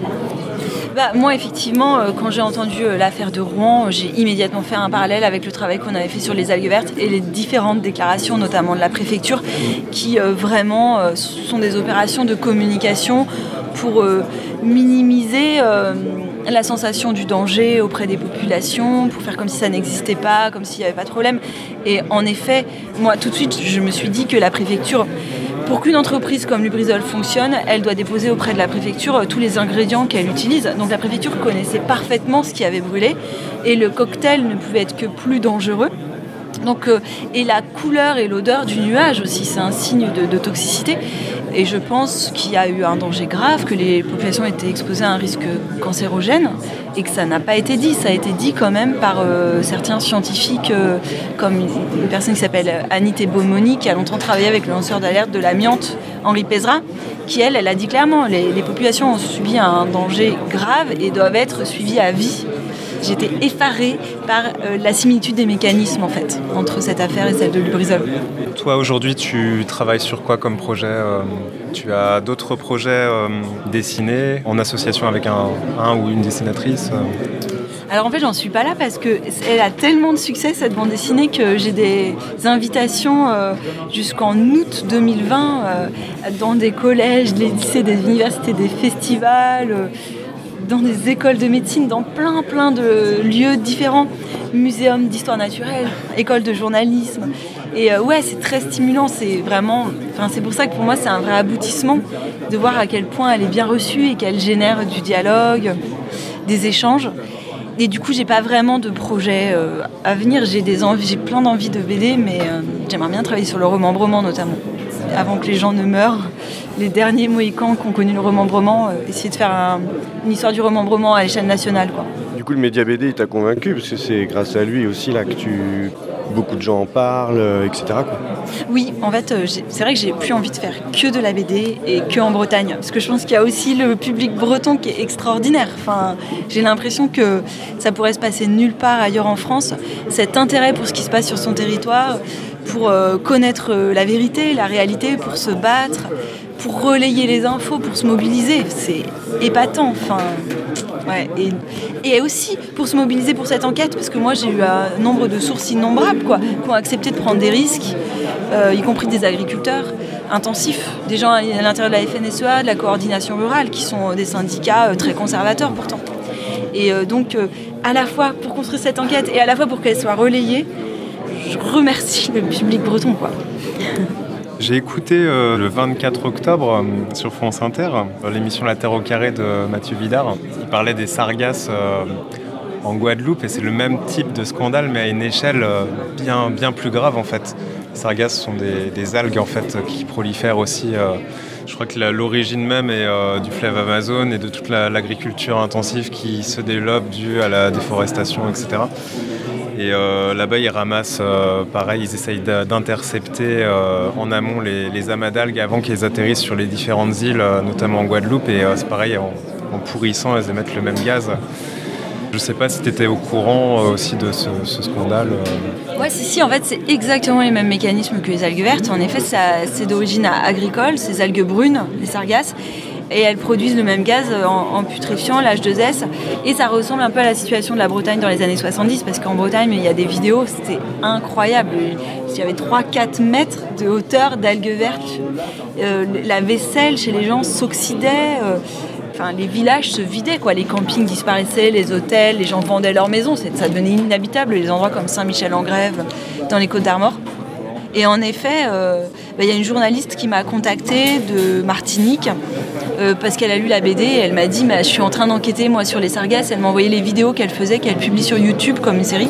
Bah, 0.97 1.11
moi, 1.13 1.35
effectivement, 1.35 1.99
euh, 1.99 2.11
quand 2.11 2.31
j'ai 2.31 2.41
entendu 2.41 2.83
euh, 2.83 2.97
l'affaire 2.97 3.29
de 3.29 3.39
Rouen, 3.39 3.91
j'ai 3.91 4.07
immédiatement 4.19 4.63
fait 4.63 4.73
un 4.73 4.89
parallèle 4.89 5.23
avec 5.23 5.45
le 5.45 5.51
travail 5.51 5.77
qu'on 5.77 5.93
avait 5.93 6.07
fait 6.07 6.19
sur 6.19 6.33
les 6.33 6.49
algues 6.49 6.69
vertes 6.69 6.91
et 6.97 7.07
les 7.07 7.19
différentes 7.19 7.81
déclarations, 7.81 8.39
notamment 8.39 8.73
de 8.73 8.79
la 8.79 8.89
préfecture, 8.89 9.43
qui 9.91 10.19
euh, 10.19 10.33
vraiment 10.33 10.97
sont 11.13 11.59
des 11.59 11.75
opérations 11.75 12.25
de 12.25 12.33
communication 12.33 13.27
pour 13.75 14.03
minimiser 14.63 15.59
la 16.49 16.63
sensation 16.63 17.13
du 17.13 17.25
danger 17.25 17.79
auprès 17.79 18.07
des 18.07 18.17
populations, 18.17 19.07
pour 19.07 19.21
faire 19.21 19.37
comme 19.37 19.49
si 19.49 19.57
ça 19.57 19.69
n'existait 19.69 20.15
pas, 20.15 20.49
comme 20.49 20.65
s'il 20.65 20.79
n'y 20.79 20.85
avait 20.85 20.95
pas 20.95 21.03
de 21.03 21.11
problème. 21.11 21.39
Et 21.85 22.01
en 22.09 22.25
effet, 22.25 22.65
moi, 22.99 23.17
tout 23.17 23.29
de 23.29 23.35
suite, 23.35 23.59
je 23.61 23.79
me 23.81 23.91
suis 23.91 24.09
dit 24.09 24.25
que 24.25 24.37
la 24.37 24.49
préfecture 24.49 25.05
pour 25.67 25.81
qu'une 25.81 25.97
entreprise 25.97 26.45
comme 26.45 26.63
Lubrizol 26.63 27.01
fonctionne, 27.01 27.53
elle 27.67 27.81
doit 27.81 27.93
déposer 27.93 28.29
auprès 28.29 28.53
de 28.53 28.57
la 28.57 28.69
préfecture 28.69 29.15
euh, 29.15 29.25
tous 29.25 29.39
les 29.39 29.57
ingrédients 29.57 30.05
qu'elle 30.05 30.29
utilise. 30.29 30.69
Donc 30.77 30.89
la 30.89 30.97
préfecture 30.97 31.39
connaissait 31.41 31.79
parfaitement 31.79 32.41
ce 32.41 32.53
qui 32.53 32.63
avait 32.63 32.79
brûlé 32.79 33.15
et 33.65 33.75
le 33.75 33.89
cocktail 33.89 34.47
ne 34.47 34.55
pouvait 34.55 34.83
être 34.83 34.95
que 34.95 35.05
plus 35.05 35.41
dangereux. 35.41 35.89
Donc, 36.63 36.87
euh, 36.87 36.99
et 37.33 37.43
la 37.43 37.61
couleur 37.61 38.17
et 38.17 38.27
l'odeur 38.27 38.65
du 38.65 38.79
nuage 38.79 39.21
aussi, 39.21 39.45
c'est 39.45 39.59
un 39.59 39.71
signe 39.71 40.09
de, 40.11 40.37
toxicité. 40.37 40.97
Et 41.53 41.65
je 41.65 41.77
pense 41.77 42.31
qu'il 42.35 42.51
y 42.51 42.57
a 42.57 42.67
eu 42.67 42.83
un 42.83 42.97
danger 42.97 43.25
grave, 43.25 43.65
que 43.65 43.73
les 43.73 44.03
populations 44.03 44.45
étaient 44.45 44.69
exposées 44.69 45.05
à 45.05 45.11
un 45.11 45.17
risque 45.17 45.45
cancérogène 45.81 46.51
et 46.95 47.03
que 47.03 47.09
ça 47.09 47.25
n'a 47.25 47.39
pas 47.39 47.55
été 47.55 47.77
dit. 47.77 47.93
Ça 47.93 48.09
a 48.09 48.11
été 48.11 48.31
dit 48.31 48.53
quand 48.53 48.69
même 48.71 48.95
par 48.95 49.17
euh, 49.19 49.63
certains 49.63 49.99
scientifiques, 49.99 50.71
euh, 50.71 50.97
comme 51.37 51.55
une, 51.55 52.07
personne 52.09 52.35
qui 52.35 52.39
s'appelle 52.39 52.85
Anita 52.89 53.25
Beaumoni, 53.25 53.77
qui 53.77 53.89
a 53.89 53.93
longtemps 53.93 54.17
travaillé 54.17 54.47
avec 54.47 54.67
le 54.67 54.73
lanceur 54.73 54.99
d'alerte 54.99 55.31
de 55.31 55.39
l'amiante, 55.39 55.97
Henri 56.23 56.43
Pézra, 56.43 56.81
qui 57.25 57.41
elle, 57.41 57.55
elle 57.55 57.67
a 57.67 57.75
dit 57.75 57.87
clairement, 57.87 58.25
les, 58.25 58.51
les 58.51 58.61
populations 58.61 59.13
ont 59.13 59.17
subi 59.17 59.57
un 59.57 59.85
danger 59.85 60.37
grave 60.49 60.93
et 60.99 61.11
doivent 61.11 61.35
être 61.35 61.65
suivies 61.65 61.99
à 61.99 62.11
vie 62.11 62.45
j'étais 63.01 63.29
effarée 63.41 63.97
par 64.25 64.43
euh, 64.45 64.77
la 64.77 64.93
similitude 64.93 65.35
des 65.35 65.45
mécanismes 65.45 66.03
en 66.03 66.09
fait 66.09 66.39
entre 66.55 66.81
cette 66.81 66.99
affaire 66.99 67.27
et 67.27 67.33
celle 67.33 67.51
de 67.51 67.59
Lubrizol. 67.59 68.01
Toi 68.55 68.77
aujourd'hui 68.77 69.15
tu 69.15 69.63
travailles 69.67 69.99
sur 69.99 70.23
quoi 70.23 70.37
comme 70.37 70.57
projet 70.57 70.87
euh, 70.87 71.21
Tu 71.73 71.91
as 71.91 72.21
d'autres 72.21 72.55
projets 72.55 72.89
euh, 72.89 73.27
dessinés 73.71 74.41
en 74.45 74.59
association 74.59 75.07
avec 75.07 75.27
un, 75.27 75.95
ou 75.95 76.09
une 76.09 76.21
dessinatrice 76.21 76.91
alors 77.89 78.05
en 78.05 78.09
fait, 78.09 78.19
j'en 78.19 78.33
suis 78.33 78.49
pas 78.49 78.63
là 78.63 78.73
parce 78.77 78.97
que 78.97 79.21
elle 79.49 79.61
a 79.61 79.69
tellement 79.69 80.11
de 80.11 80.17
succès 80.17 80.53
cette 80.53 80.75
bande 80.75 80.89
dessinée 80.89 81.29
que 81.29 81.57
j'ai 81.57 81.71
des 81.71 82.15
invitations 82.43 83.27
jusqu'en 83.93 84.35
août 84.37 84.83
2020 84.89 85.87
dans 86.37 86.55
des 86.55 86.71
collèges, 86.71 87.33
des 87.33 87.47
lycées, 87.47 87.83
des 87.83 87.93
universités, 87.93 88.51
des 88.51 88.67
festivals 88.67 89.89
dans 90.67 90.79
des 90.79 91.09
écoles 91.09 91.37
de 91.37 91.47
médecine, 91.47 91.87
dans 91.87 92.03
plein 92.03 92.43
plein 92.43 92.71
de 92.71 93.21
lieux 93.23 93.57
différents, 93.57 94.07
muséums 94.53 95.07
d'histoire 95.07 95.37
naturelle, 95.37 95.87
écoles 96.17 96.43
de 96.43 96.53
journalisme. 96.53 97.29
Et 97.75 97.91
euh, 97.91 98.01
ouais, 98.01 98.21
c'est 98.21 98.39
très 98.39 98.59
stimulant. 98.59 99.07
C'est 99.07 99.37
vraiment. 99.37 99.87
Enfin, 100.13 100.29
c'est 100.31 100.41
pour 100.41 100.53
ça 100.53 100.67
que 100.67 100.75
pour 100.75 100.83
moi, 100.83 100.95
c'est 100.95 101.09
un 101.09 101.19
vrai 101.19 101.33
aboutissement 101.33 101.99
de 102.49 102.57
voir 102.57 102.77
à 102.77 102.87
quel 102.87 103.05
point 103.05 103.31
elle 103.31 103.43
est 103.43 103.47
bien 103.47 103.65
reçue 103.65 104.09
et 104.09 104.15
qu'elle 104.15 104.39
génère 104.39 104.85
du 104.85 105.01
dialogue, 105.01 105.75
des 106.47 106.67
échanges. 106.67 107.09
Et 107.79 107.87
du 107.87 107.99
coup, 107.99 108.11
j'ai 108.11 108.25
pas 108.25 108.41
vraiment 108.41 108.79
de 108.79 108.89
projet 108.89 109.51
euh, 109.53 109.83
à 110.03 110.15
venir. 110.15 110.45
J'ai 110.45 110.63
j'ai 110.65 111.17
plein 111.17 111.41
d'envies 111.41 111.69
de 111.69 111.79
BD, 111.79 112.17
mais 112.17 112.39
euh, 112.41 112.61
j'aimerais 112.89 113.09
bien 113.09 113.23
travailler 113.23 113.45
sur 113.45 113.59
le 113.59 113.67
remembrement 113.67 114.21
notamment. 114.21 114.57
Avant 115.15 115.37
que 115.37 115.47
les 115.47 115.55
gens 115.55 115.71
ne 115.73 115.83
meurent, 115.83 116.29
les 116.79 116.89
derniers 116.89 117.27
Mohicans 117.27 117.75
qui 117.75 117.87
ont 117.87 117.91
connu 117.91 118.13
le 118.13 118.19
remembrement, 118.19 118.89
euh, 118.89 118.91
essayer 119.07 119.29
de 119.29 119.35
faire 119.35 119.51
un- 119.51 119.79
une 120.25 120.31
histoire 120.31 120.53
du 120.53 120.61
remembrement 120.61 121.15
à 121.15 121.23
l'échelle 121.23 121.45
nationale, 121.47 121.89
quoi. 121.93 122.05
Du 122.35 122.43
coup, 122.43 122.53
le 122.53 122.59
média 122.59 122.83
BD, 122.83 123.07
il 123.07 123.13
t'a 123.13 123.25
convaincu 123.25 123.73
parce 123.73 123.89
que 123.89 123.97
c'est 123.97 124.25
grâce 124.25 124.55
à 124.55 124.63
lui 124.63 124.85
aussi 124.87 125.11
là 125.11 125.23
que 125.25 125.33
tu 125.33 125.91
beaucoup 126.35 126.55
de 126.57 126.61
gens 126.61 126.81
en 126.81 126.85
parlent, 126.85 127.37
euh, 127.39 127.65
etc. 127.65 127.85
quoi. 127.87 128.19
Oui, 128.69 128.93
en 129.01 129.09
fait, 129.11 129.31
euh, 129.31 129.45
c'est 129.47 129.83
vrai 129.83 129.93
que 129.93 129.99
j'ai 129.99 130.11
plus 130.11 130.33
envie 130.33 130.51
de 130.51 130.55
faire 130.57 130.73
que 130.91 131.07
de 131.09 131.19
la 131.19 131.31
BD 131.33 131.77
et 131.87 132.01
que 132.01 132.19
en 132.19 132.31
Bretagne. 132.31 132.73
Parce 132.75 132.91
que 132.91 132.99
je 132.99 133.07
pense 133.07 133.21
qu'il 133.21 133.31
y 133.31 133.37
a 133.37 133.43
aussi 133.43 133.75
le 133.75 133.95
public 133.95 134.35
breton 134.35 134.75
qui 134.77 134.89
est 134.89 135.01
extraordinaire. 135.01 135.69
Enfin, 135.79 136.15
j'ai 136.49 136.61
l'impression 136.61 137.07
que 137.07 137.41
ça 137.79 137.91
pourrait 137.93 138.13
se 138.13 138.19
passer 138.19 138.45
nulle 138.45 138.73
part 138.73 139.01
ailleurs 139.01 139.25
en 139.25 139.37
France. 139.37 139.73
Cet 140.09 140.35
intérêt 140.37 140.73
pour 140.73 140.85
ce 140.85 140.93
qui 140.93 141.01
se 141.01 141.09
passe 141.09 141.25
sur 141.27 141.37
son 141.37 141.53
territoire, 141.53 142.19
pour 142.67 142.89
euh, 142.89 143.17
connaître 143.17 143.71
euh, 143.71 143.93
la 143.93 144.05
vérité, 144.05 144.53
la 144.53 144.65
réalité, 144.65 145.17
pour 145.17 145.37
se 145.37 145.51
battre, 145.51 146.07
pour 146.59 146.81
relayer 146.81 147.27
les 147.27 147.45
infos, 147.45 147.79
pour 147.79 147.95
se 147.95 148.05
mobiliser, 148.05 148.63
c'est 148.67 149.03
épatant. 149.41 149.89
Enfin. 149.89 150.17
Et, 152.03 152.19
aussi 152.19 152.57
pour 152.75 152.87
se 152.87 152.97
mobiliser 152.97 153.33
pour 153.33 153.47
cette 153.47 153.63
enquête, 153.63 153.95
parce 153.95 154.09
que 154.09 154.17
moi 154.17 154.33
j'ai 154.33 154.49
eu 154.49 154.61
un 154.61 154.99
nombre 154.99 155.27
de 155.27 155.39
sources 155.39 155.71
innombrables 155.71 156.23
quoi, 156.23 156.37
qui 156.37 156.69
ont 156.69 156.73
accepté 156.73 157.11
de 157.11 157.15
prendre 157.15 157.39
des 157.39 157.49
risques, 157.49 157.95
euh, 158.51 158.73
y 158.73 158.81
compris 158.81 159.07
des 159.07 159.23
agriculteurs 159.23 159.93
intensifs, 160.29 160.89
des 161.07 161.15
gens 161.15 161.31
à 161.31 161.41
l'intérieur 161.41 161.89
de 161.89 161.95
la 161.95 162.01
FNSEA, 162.01 162.61
de 162.63 162.67
la 162.67 162.75
coordination 162.75 163.37
rurale, 163.37 163.69
qui 163.69 163.83
sont 163.83 164.13
des 164.13 164.25
syndicats 164.25 164.93
très 164.97 165.13
conservateurs 165.13 165.71
pourtant. 165.71 165.99
Et 166.73 166.91
donc, 167.05 167.37
à 167.83 167.93
la 167.93 168.05
fois 168.05 168.33
pour 168.41 168.53
construire 168.53 168.81
cette 168.81 168.99
enquête 168.99 169.31
et 169.33 169.39
à 169.39 169.45
la 169.45 169.55
fois 169.55 169.67
pour 169.67 169.79
qu'elle 169.79 169.97
soit 169.97 170.15
relayée, 170.15 170.65
je 171.49 171.57
remercie 171.57 172.31
le 172.33 172.41
public 172.41 172.81
breton. 172.81 173.13
Quoi. 173.13 173.31
J'ai 174.59 174.75
écouté 174.75 175.15
euh, 175.15 175.57
le 175.57 175.67
24 175.67 176.25
octobre 176.25 176.81
euh, 176.83 177.15
sur 177.15 177.31
France 177.31 177.61
Inter 177.61 177.89
euh, 178.23 178.29
l'émission 178.31 178.65
La 178.65 178.75
Terre 178.75 178.91
au 178.91 179.01
carré 179.01 179.31
de 179.31 179.65
Mathieu 179.69 179.95
Vidard. 179.95 180.35
Il 180.59 180.67
parlait 180.67 180.93
des 180.93 181.07
sargasses 181.07 181.69
en 182.83 182.95
Guadeloupe 182.95 183.43
et 183.43 183.47
c'est 183.47 183.61
le 183.61 183.71
même 183.71 183.99
type 184.07 184.33
de 184.33 184.43
scandale 184.43 184.89
mais 184.91 185.01
à 185.01 185.07
une 185.07 185.21
échelle 185.21 185.65
bien, 186.21 186.49
bien 186.49 186.71
plus 186.71 186.89
grave 186.89 187.17
en 187.17 187.23
fait. 187.23 187.55
Les 187.93 187.99
sargasses 187.99 188.39
sont 188.39 188.53
des, 188.53 189.15
algues 189.15 189.37
en 189.37 189.45
fait 189.45 189.77
qui 189.87 190.05
prolifèrent 190.05 190.57
aussi. 190.57 190.93
je 191.65 191.73
crois 191.73 191.85
que 191.85 191.99
l'origine 191.99 192.65
même 192.65 192.89
est 192.89 193.07
du 193.41 193.51
fleuve 193.51 193.77
Amazon 193.77 194.31
et 194.31 194.37
de 194.37 194.47
toute 194.47 194.69
la- 194.69 194.89
l'agriculture 194.89 195.59
intensive 195.59 196.09
qui 196.09 196.43
se 196.43 196.61
développe 196.61 197.09
due 197.09 197.41
à 197.41 197.49
la 197.49 197.71
déforestation, 197.71 198.47
etc. 198.49 198.83
Et 199.77 199.91
euh, 199.93 200.33
là-bas, 200.33 200.57
ils 200.57 200.69
ramassent, 200.69 201.19
euh, 201.21 201.63
pareil, 201.63 202.01
ils 202.01 202.15
essayent 202.15 202.39
d'intercepter 202.39 203.59
euh, 203.61 204.09
en 204.17 204.31
amont 204.31 204.59
les, 204.59 205.09
amas 205.11 205.29
d'algues 205.29 205.59
avant 205.59 205.81
qu'ils 205.81 206.03
atterrissent 206.03 206.39
sur 206.39 206.55
les 206.55 206.65
différentes 206.65 207.21
îles, 207.21 207.39
euh, 207.39 207.61
notamment 207.61 207.99
en 207.99 208.05
Guadeloupe. 208.05 208.49
Et 208.49 208.63
c'est 208.75 208.89
pareil, 208.89 209.17
en, 209.17 209.31
pourrissant, 209.91 210.35
elles 210.35 210.49
émettent 210.49 210.75
le 210.75 210.81
même 210.81 210.99
gaz. 211.05 211.29
Je 212.33 212.39
sais 212.39 212.55
pas 212.55 212.69
si 212.69 212.81
tu 212.81 212.89
étais 212.89 213.05
au 213.05 213.15
courant 213.15 213.81
aussi 213.81 214.15
de 214.15 214.31
ce, 214.31 214.49
scandale. 214.81 215.29
Ouais, 215.99 216.09
si, 216.09 216.23
si, 216.23 216.41
en 216.41 216.49
fait, 216.49 216.65
c'est 216.65 216.79
exactement 216.89 217.41
les 217.41 217.51
mêmes 217.51 217.67
mécanismes 217.67 218.19
que 218.21 218.31
les 218.31 218.43
algues 218.43 218.63
vertes. 218.63 218.89
En 218.89 218.99
effet, 218.99 219.19
c'est 219.19 219.85
d'origine 219.85 220.25
agricole, 220.25 220.97
ces 220.97 221.21
algues 221.21 221.43
brunes, 221.43 221.83
les 221.99 222.07
sargasses, 222.07 222.55
et 223.11 223.21
elles 223.21 223.37
produisent 223.37 223.75
le 223.75 223.83
même 223.83 224.03
gaz 224.03 224.25
en, 224.45 224.77
en 224.77 224.83
putréfiant, 224.83 225.41
l'H2S, 225.41 226.03
et 226.45 226.53
ça 226.53 226.67
ressemble 226.67 227.01
un 227.01 227.09
peu 227.09 227.19
à 227.19 227.23
la 227.23 227.35
situation 227.35 227.73
de 227.73 227.79
la 227.79 227.87
Bretagne 227.87 228.19
dans 228.19 228.29
les 228.29 228.41
années 228.41 228.57
70, 228.57 229.03
parce 229.03 229.19
qu'en 229.19 229.35
Bretagne, 229.35 229.71
il 229.73 229.83
y 229.83 229.87
a 229.87 229.93
des 229.93 230.05
vidéos, 230.05 230.45
c'était 230.45 230.79
incroyable. 231.01 231.69
Il 232.29 232.37
y 232.37 232.41
avait 232.41 232.53
3-4 232.53 233.21
mètres 233.21 233.63
de 233.79 233.87
hauteur 233.87 234.37
d'algues 234.37 234.75
vertes. 234.77 235.19
Euh, 235.79 236.05
la 236.23 236.41
vaisselle 236.41 236.97
chez 236.97 237.11
les 237.11 237.23
gens 237.25 237.43
s'oxydait. 237.43 238.39
euh, 238.43 238.57
Enfin, 239.19 239.31
les 239.31 239.47
villages 239.47 239.89
se 239.93 240.01
vidaient, 240.03 240.37
quoi. 240.37 240.53
Les 240.53 240.63
campings 240.63 241.03
disparaissaient, 241.03 241.71
les 241.71 241.91
hôtels, 241.91 242.37
les 242.37 242.43
gens 242.43 242.59
vendaient 242.59 242.93
leurs 242.93 243.09
maisons. 243.09 243.35
Ça 243.35 243.67
devenait 243.67 243.89
inhabitable, 243.89 244.53
les 244.53 244.69
endroits 244.69 244.91
comme 244.91 245.07
Saint-Michel-en-Grève, 245.07 246.03
dans 246.51 246.59
les 246.59 246.67
Côtes 246.67 246.83
d'Armor. 246.83 247.13
Et 247.95 248.05
en 248.05 248.21
effet, 248.21 248.65
euh, 248.67 249.03
bah, 249.37 249.43
il 249.43 249.49
y 249.49 249.51
a 249.51 249.55
une 249.55 249.63
journaliste 249.63 250.15
qui 250.15 250.27
m'a 250.27 250.43
contactée 250.43 251.19
de 251.19 251.61
Martinique 251.61 252.29
euh, 252.99 253.13
parce 253.15 253.37
qu'elle 253.37 253.51
a 253.51 253.57
lu 253.57 253.67
la 253.67 253.81
BD 253.81 254.03
et 254.03 254.19
elle 254.19 254.33
m'a 254.33 254.47
dit 254.47 254.65
Je 254.77 254.83
suis 254.83 255.01
en 255.01 255.09
train 255.09 255.27
d'enquêter 255.27 255.69
moi 255.69 255.85
sur 255.85 255.99
les 255.99 256.09
sargasses. 256.09 256.51
Elle 256.51 256.59
m'a 256.59 256.67
envoyé 256.67 256.89
les 256.89 257.01
vidéos 257.01 257.33
qu'elle 257.33 257.49
faisait, 257.49 257.79
qu'elle 257.79 257.97
publie 257.97 258.23
sur 258.23 258.37
YouTube 258.37 258.79
comme 258.79 258.97
une 258.97 259.03
série. 259.03 259.29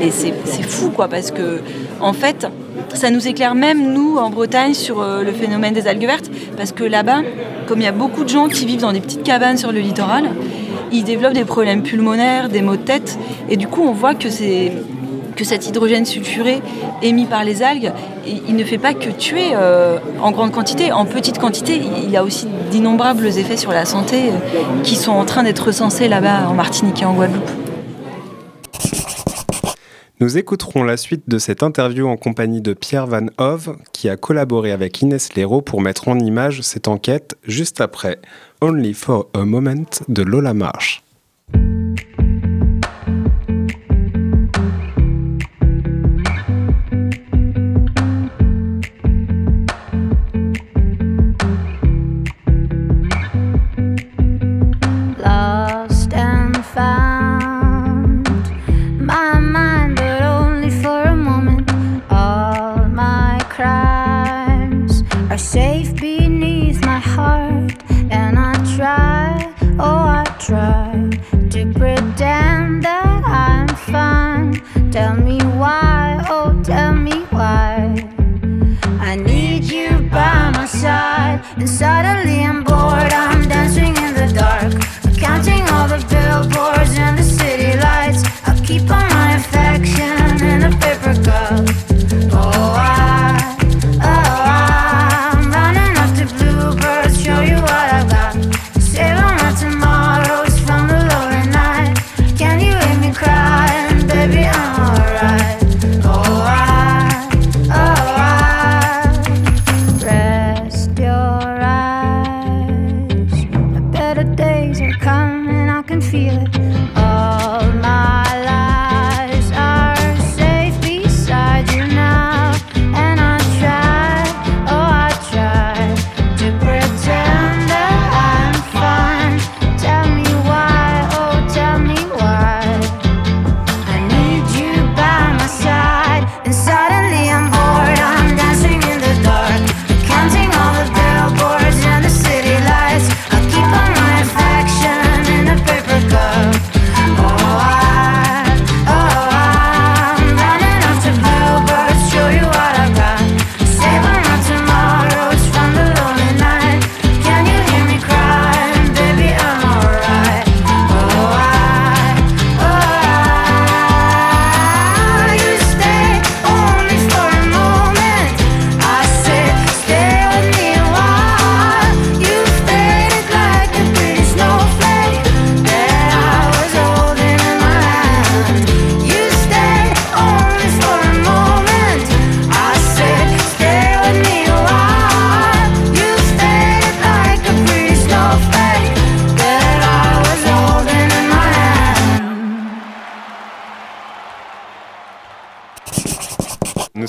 Et 0.00 0.10
c'est 0.10 0.34
c'est 0.44 0.62
fou, 0.62 0.90
quoi, 0.90 1.08
parce 1.08 1.30
que 1.30 1.60
en 2.00 2.12
fait, 2.12 2.46
ça 2.94 3.10
nous 3.10 3.26
éclaire 3.26 3.54
même, 3.54 3.92
nous, 3.92 4.16
en 4.16 4.30
Bretagne, 4.30 4.74
sur 4.74 5.00
euh, 5.00 5.22
le 5.22 5.32
phénomène 5.32 5.74
des 5.74 5.86
algues 5.86 6.06
vertes. 6.06 6.30
Parce 6.56 6.72
que 6.72 6.84
là-bas, 6.84 7.22
comme 7.66 7.80
il 7.80 7.84
y 7.84 7.88
a 7.88 7.92
beaucoup 7.92 8.24
de 8.24 8.28
gens 8.28 8.48
qui 8.48 8.66
vivent 8.66 8.80
dans 8.80 8.92
des 8.92 9.00
petites 9.00 9.22
cabanes 9.22 9.58
sur 9.58 9.72
le 9.72 9.80
littoral, 9.80 10.30
ils 10.92 11.04
développent 11.04 11.34
des 11.34 11.44
problèmes 11.44 11.82
pulmonaires, 11.82 12.48
des 12.48 12.62
maux 12.62 12.76
de 12.76 12.82
tête. 12.82 13.18
Et 13.48 13.56
du 13.56 13.66
coup, 13.68 13.82
on 13.82 13.92
voit 13.92 14.14
que 14.14 14.30
c'est 14.30 14.72
que 15.38 15.44
cet 15.44 15.68
hydrogène 15.68 16.04
sulfuré 16.04 16.60
émis 17.00 17.26
par 17.26 17.44
les 17.44 17.62
algues, 17.62 17.92
il 18.26 18.56
ne 18.56 18.64
fait 18.64 18.76
pas 18.76 18.92
que 18.92 19.08
tuer 19.08 19.50
euh, 19.54 19.98
en 20.20 20.32
grande 20.32 20.50
quantité, 20.50 20.90
en 20.90 21.04
petite 21.06 21.38
quantité, 21.38 21.80
il 22.04 22.16
a 22.16 22.24
aussi 22.24 22.48
d'innombrables 22.72 23.24
effets 23.26 23.56
sur 23.56 23.70
la 23.70 23.84
santé 23.84 24.30
euh, 24.30 24.82
qui 24.82 24.96
sont 24.96 25.12
en 25.12 25.24
train 25.24 25.44
d'être 25.44 25.66
recensés 25.66 26.08
là-bas 26.08 26.48
en 26.48 26.54
Martinique 26.54 27.00
et 27.02 27.04
en 27.04 27.14
Guadeloupe. 27.14 27.48
Nous 30.20 30.36
écouterons 30.36 30.82
la 30.82 30.96
suite 30.96 31.22
de 31.28 31.38
cette 31.38 31.62
interview 31.62 32.08
en 32.08 32.16
compagnie 32.16 32.60
de 32.60 32.74
Pierre 32.74 33.06
Van 33.06 33.26
Hove, 33.38 33.76
qui 33.92 34.08
a 34.08 34.16
collaboré 34.16 34.72
avec 34.72 35.00
Inès 35.00 35.32
Léraud 35.36 35.62
pour 35.62 35.80
mettre 35.80 36.08
en 36.08 36.18
image 36.18 36.62
cette 36.62 36.88
enquête 36.88 37.36
juste 37.44 37.80
après 37.80 38.18
Only 38.60 38.92
for 38.92 39.28
a 39.34 39.44
Moment 39.44 39.86
de 40.08 40.22
Lola 40.24 40.52
Marsh. 40.52 41.04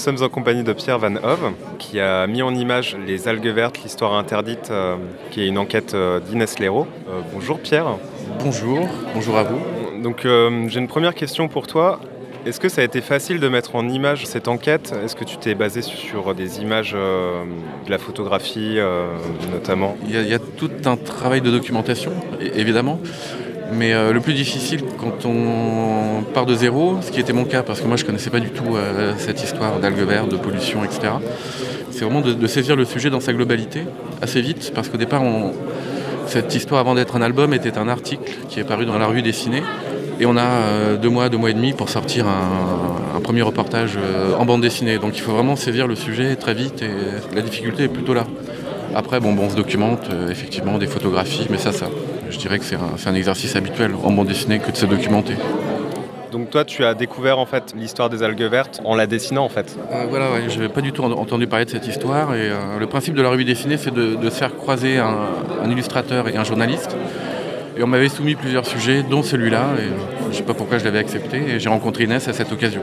Sommes 0.10 0.26
en 0.26 0.30
compagnie 0.30 0.64
de 0.64 0.74
Pierre 0.74 0.98
Van 0.98 1.18
Hove, 1.18 1.52
qui 1.78 2.00
a 2.00 2.26
mis 2.26 2.42
en 2.42 2.56
image 2.56 2.98
Les 3.06 3.28
algues 3.28 3.46
vertes, 3.50 3.84
l'histoire 3.84 4.14
interdite, 4.14 4.70
euh, 4.72 4.96
qui 5.30 5.42
est 5.42 5.48
une 5.48 5.60
enquête 5.60 5.94
euh, 5.94 6.20
d'Inès 6.20 6.58
Léraud. 6.58 6.88
Euh, 7.08 7.22
bonjour 7.32 7.60
Pierre. 7.60 7.98
Bonjour, 8.40 8.88
bonjour 9.14 9.38
à 9.38 9.44
vous. 9.44 9.60
Donc 10.02 10.22
j'ai 10.24 10.80
une 10.80 10.88
première 10.88 11.14
question 11.14 11.48
pour 11.48 11.68
toi. 11.68 12.00
Est-ce 12.46 12.62
que 12.62 12.70
ça 12.70 12.82
a 12.82 12.86
été 12.86 13.02
facile 13.02 13.40
de 13.40 13.48
mettre 13.50 13.76
en 13.76 13.88
image 13.90 14.26
cette 14.26 14.48
enquête? 14.48 14.96
Est-ce 15.04 15.16
que 15.16 15.26
tu 15.26 15.38
t'es 15.38 15.56
basé 15.56 15.82
sur 15.82 16.34
des 16.34 16.62
images 16.62 16.94
euh, 16.96 17.44
de 17.86 17.92
la 17.92 17.98
photographie 17.98 18.76
euh, 18.78 19.08
notamment? 19.52 19.98
Il 20.06 20.16
y, 20.16 20.18
a, 20.18 20.22
il 20.22 20.30
y 20.30 20.34
a 20.34 20.40
tout 20.40 20.72
un 20.86 20.96
travail 20.96 21.42
de 21.42 21.52
documentation, 21.52 22.12
évidemment. 22.40 23.02
Mais 23.74 23.94
euh, 23.94 24.14
le 24.14 24.20
plus 24.20 24.34
difficile 24.34 24.82
quand 24.98 25.26
on 25.26 26.24
part 26.34 26.46
de 26.46 26.56
zéro, 26.56 26.98
ce 27.02 27.12
qui 27.12 27.20
était 27.20 27.34
mon 27.34 27.46
cas, 27.46 27.64
parce 27.64 27.82
que 27.82 27.88
moi 27.88 27.98
je 27.98 28.06
connaissais 28.06 28.30
pas 28.30 28.40
du 28.40 28.50
tout 28.50 28.76
euh, 28.76 29.14
cette 29.18 29.44
histoire 29.44 29.80
d'algues 29.80 30.08
vertes, 30.08 30.30
de 30.30 30.38
pollution, 30.38 30.84
etc., 30.84 31.14
c'est 31.92 32.06
vraiment 32.06 32.22
de, 32.22 32.48
saisir 32.48 32.76
le 32.76 32.86
sujet 32.86 33.10
dans 33.10 33.20
sa 33.20 33.34
globalité, 33.34 33.82
assez 34.22 34.42
vite, 34.42 34.72
parce 34.74 34.88
qu'au 34.88 34.98
départ, 34.98 35.22
cette 36.28 36.56
histoire, 36.56 36.80
avant 36.80 36.96
d'être 36.96 37.18
un 37.18 37.22
album, 37.22 37.54
était 37.54 37.78
un 37.78 37.90
article 37.90 38.32
qui 38.48 38.60
est 38.60 38.64
paru 38.64 38.86
dans 38.86 38.98
la 38.98 39.08
revue 39.08 39.22
dessinée. 39.22 39.64
Et 40.22 40.26
on 40.26 40.38
a 40.38 40.44
euh, 40.44 40.98
deux 40.98 41.10
mois, 41.10 41.28
deux 41.28 41.38
mois 41.38 41.50
et 41.50 41.54
demi 41.54 41.74
pour 41.74 41.90
sortir 41.90 42.26
un, 42.28 43.18
un 43.18 43.20
premier 43.20 43.42
reportage 43.42 43.98
en 44.38 44.46
bande 44.46 44.62
dessinée. 44.62 44.98
Donc 44.98 45.18
il 45.18 45.22
faut 45.22 45.34
vraiment 45.34 45.58
saisir 45.58 45.88
le 45.88 45.96
sujet 45.96 46.36
très 46.36 46.54
vite 46.54 46.82
et 46.82 47.36
la 47.36 47.42
difficulté 47.42 47.84
est 47.84 47.90
plutôt 47.90 48.14
là. 48.14 48.26
Après, 48.96 49.20
bon, 49.20 49.34
bon, 49.34 49.44
on 49.46 49.50
se 49.50 49.56
documente, 49.56 50.08
effectivement, 50.30 50.78
des 50.78 50.88
photographies, 50.88 51.48
mais 51.50 51.58
ça, 51.58 51.72
ça, 51.72 51.88
je 52.30 52.38
dirais 52.38 52.60
que 52.60 52.66
c'est 52.66 52.78
un, 53.08 53.14
exercice 53.16 53.56
habituel 53.56 53.92
en 54.04 54.12
bande 54.12 54.28
dessinée 54.28 54.60
que 54.60 54.72
de 54.72 54.78
se 54.78 54.86
documenter. 54.86 55.34
Donc 56.32 56.52
toi 56.52 56.64
tu 56.64 56.86
as 56.86 56.94
découvert 56.94 57.40
en 57.40 57.46
fait 57.48 57.74
l'histoire 57.76 58.10
des 58.10 58.22
algues 58.22 58.44
vertes 58.44 58.82
en 58.86 58.96
la 58.96 59.08
dessinant 59.08 59.44
en 59.46 59.50
fait. 59.50 59.76
Euh, 59.92 60.06
voilà, 60.10 60.32
ouais, 60.32 60.44
je 60.48 60.58
n'avais 60.58 60.70
pas 60.70 60.82
du 60.82 60.92
tout 60.92 61.04
en- 61.04 61.12
entendu 61.12 61.48
parler 61.48 61.66
de 61.66 61.72
cette 61.72 61.88
histoire. 61.88 62.36
Et 62.36 62.50
euh, 62.50 62.78
le 62.80 62.86
principe 62.86 63.16
de 63.16 63.22
la 63.24 63.30
revue 63.30 63.46
dessinée, 63.46 63.78
c'est 63.78 63.94
de, 63.94 64.16
de 64.16 64.30
se 64.30 64.36
faire 64.36 64.56
croiser 64.56 65.00
un, 65.00 65.16
un 65.64 65.70
illustrateur 65.72 66.28
et 66.28 66.38
un 66.38 66.44
journaliste. 66.44 66.96
Et 67.78 67.84
on 67.84 67.88
m'avait 67.88 68.10
soumis 68.10 68.36
plusieurs 68.36 68.66
sujets, 68.68 69.04
dont 69.04 69.24
celui-là. 69.24 69.64
Et 69.80 69.82
euh, 69.84 69.90
je 70.26 70.28
ne 70.28 70.34
sais 70.34 70.44
pas 70.44 70.54
pourquoi 70.54 70.78
je 70.78 70.86
l'avais 70.86 71.00
accepté. 71.00 71.38
Et 71.56 71.60
j'ai 71.60 71.70
rencontré 71.70 72.04
Inès 72.04 72.28
à 72.28 72.34
cette 72.34 72.52
occasion. 72.52 72.82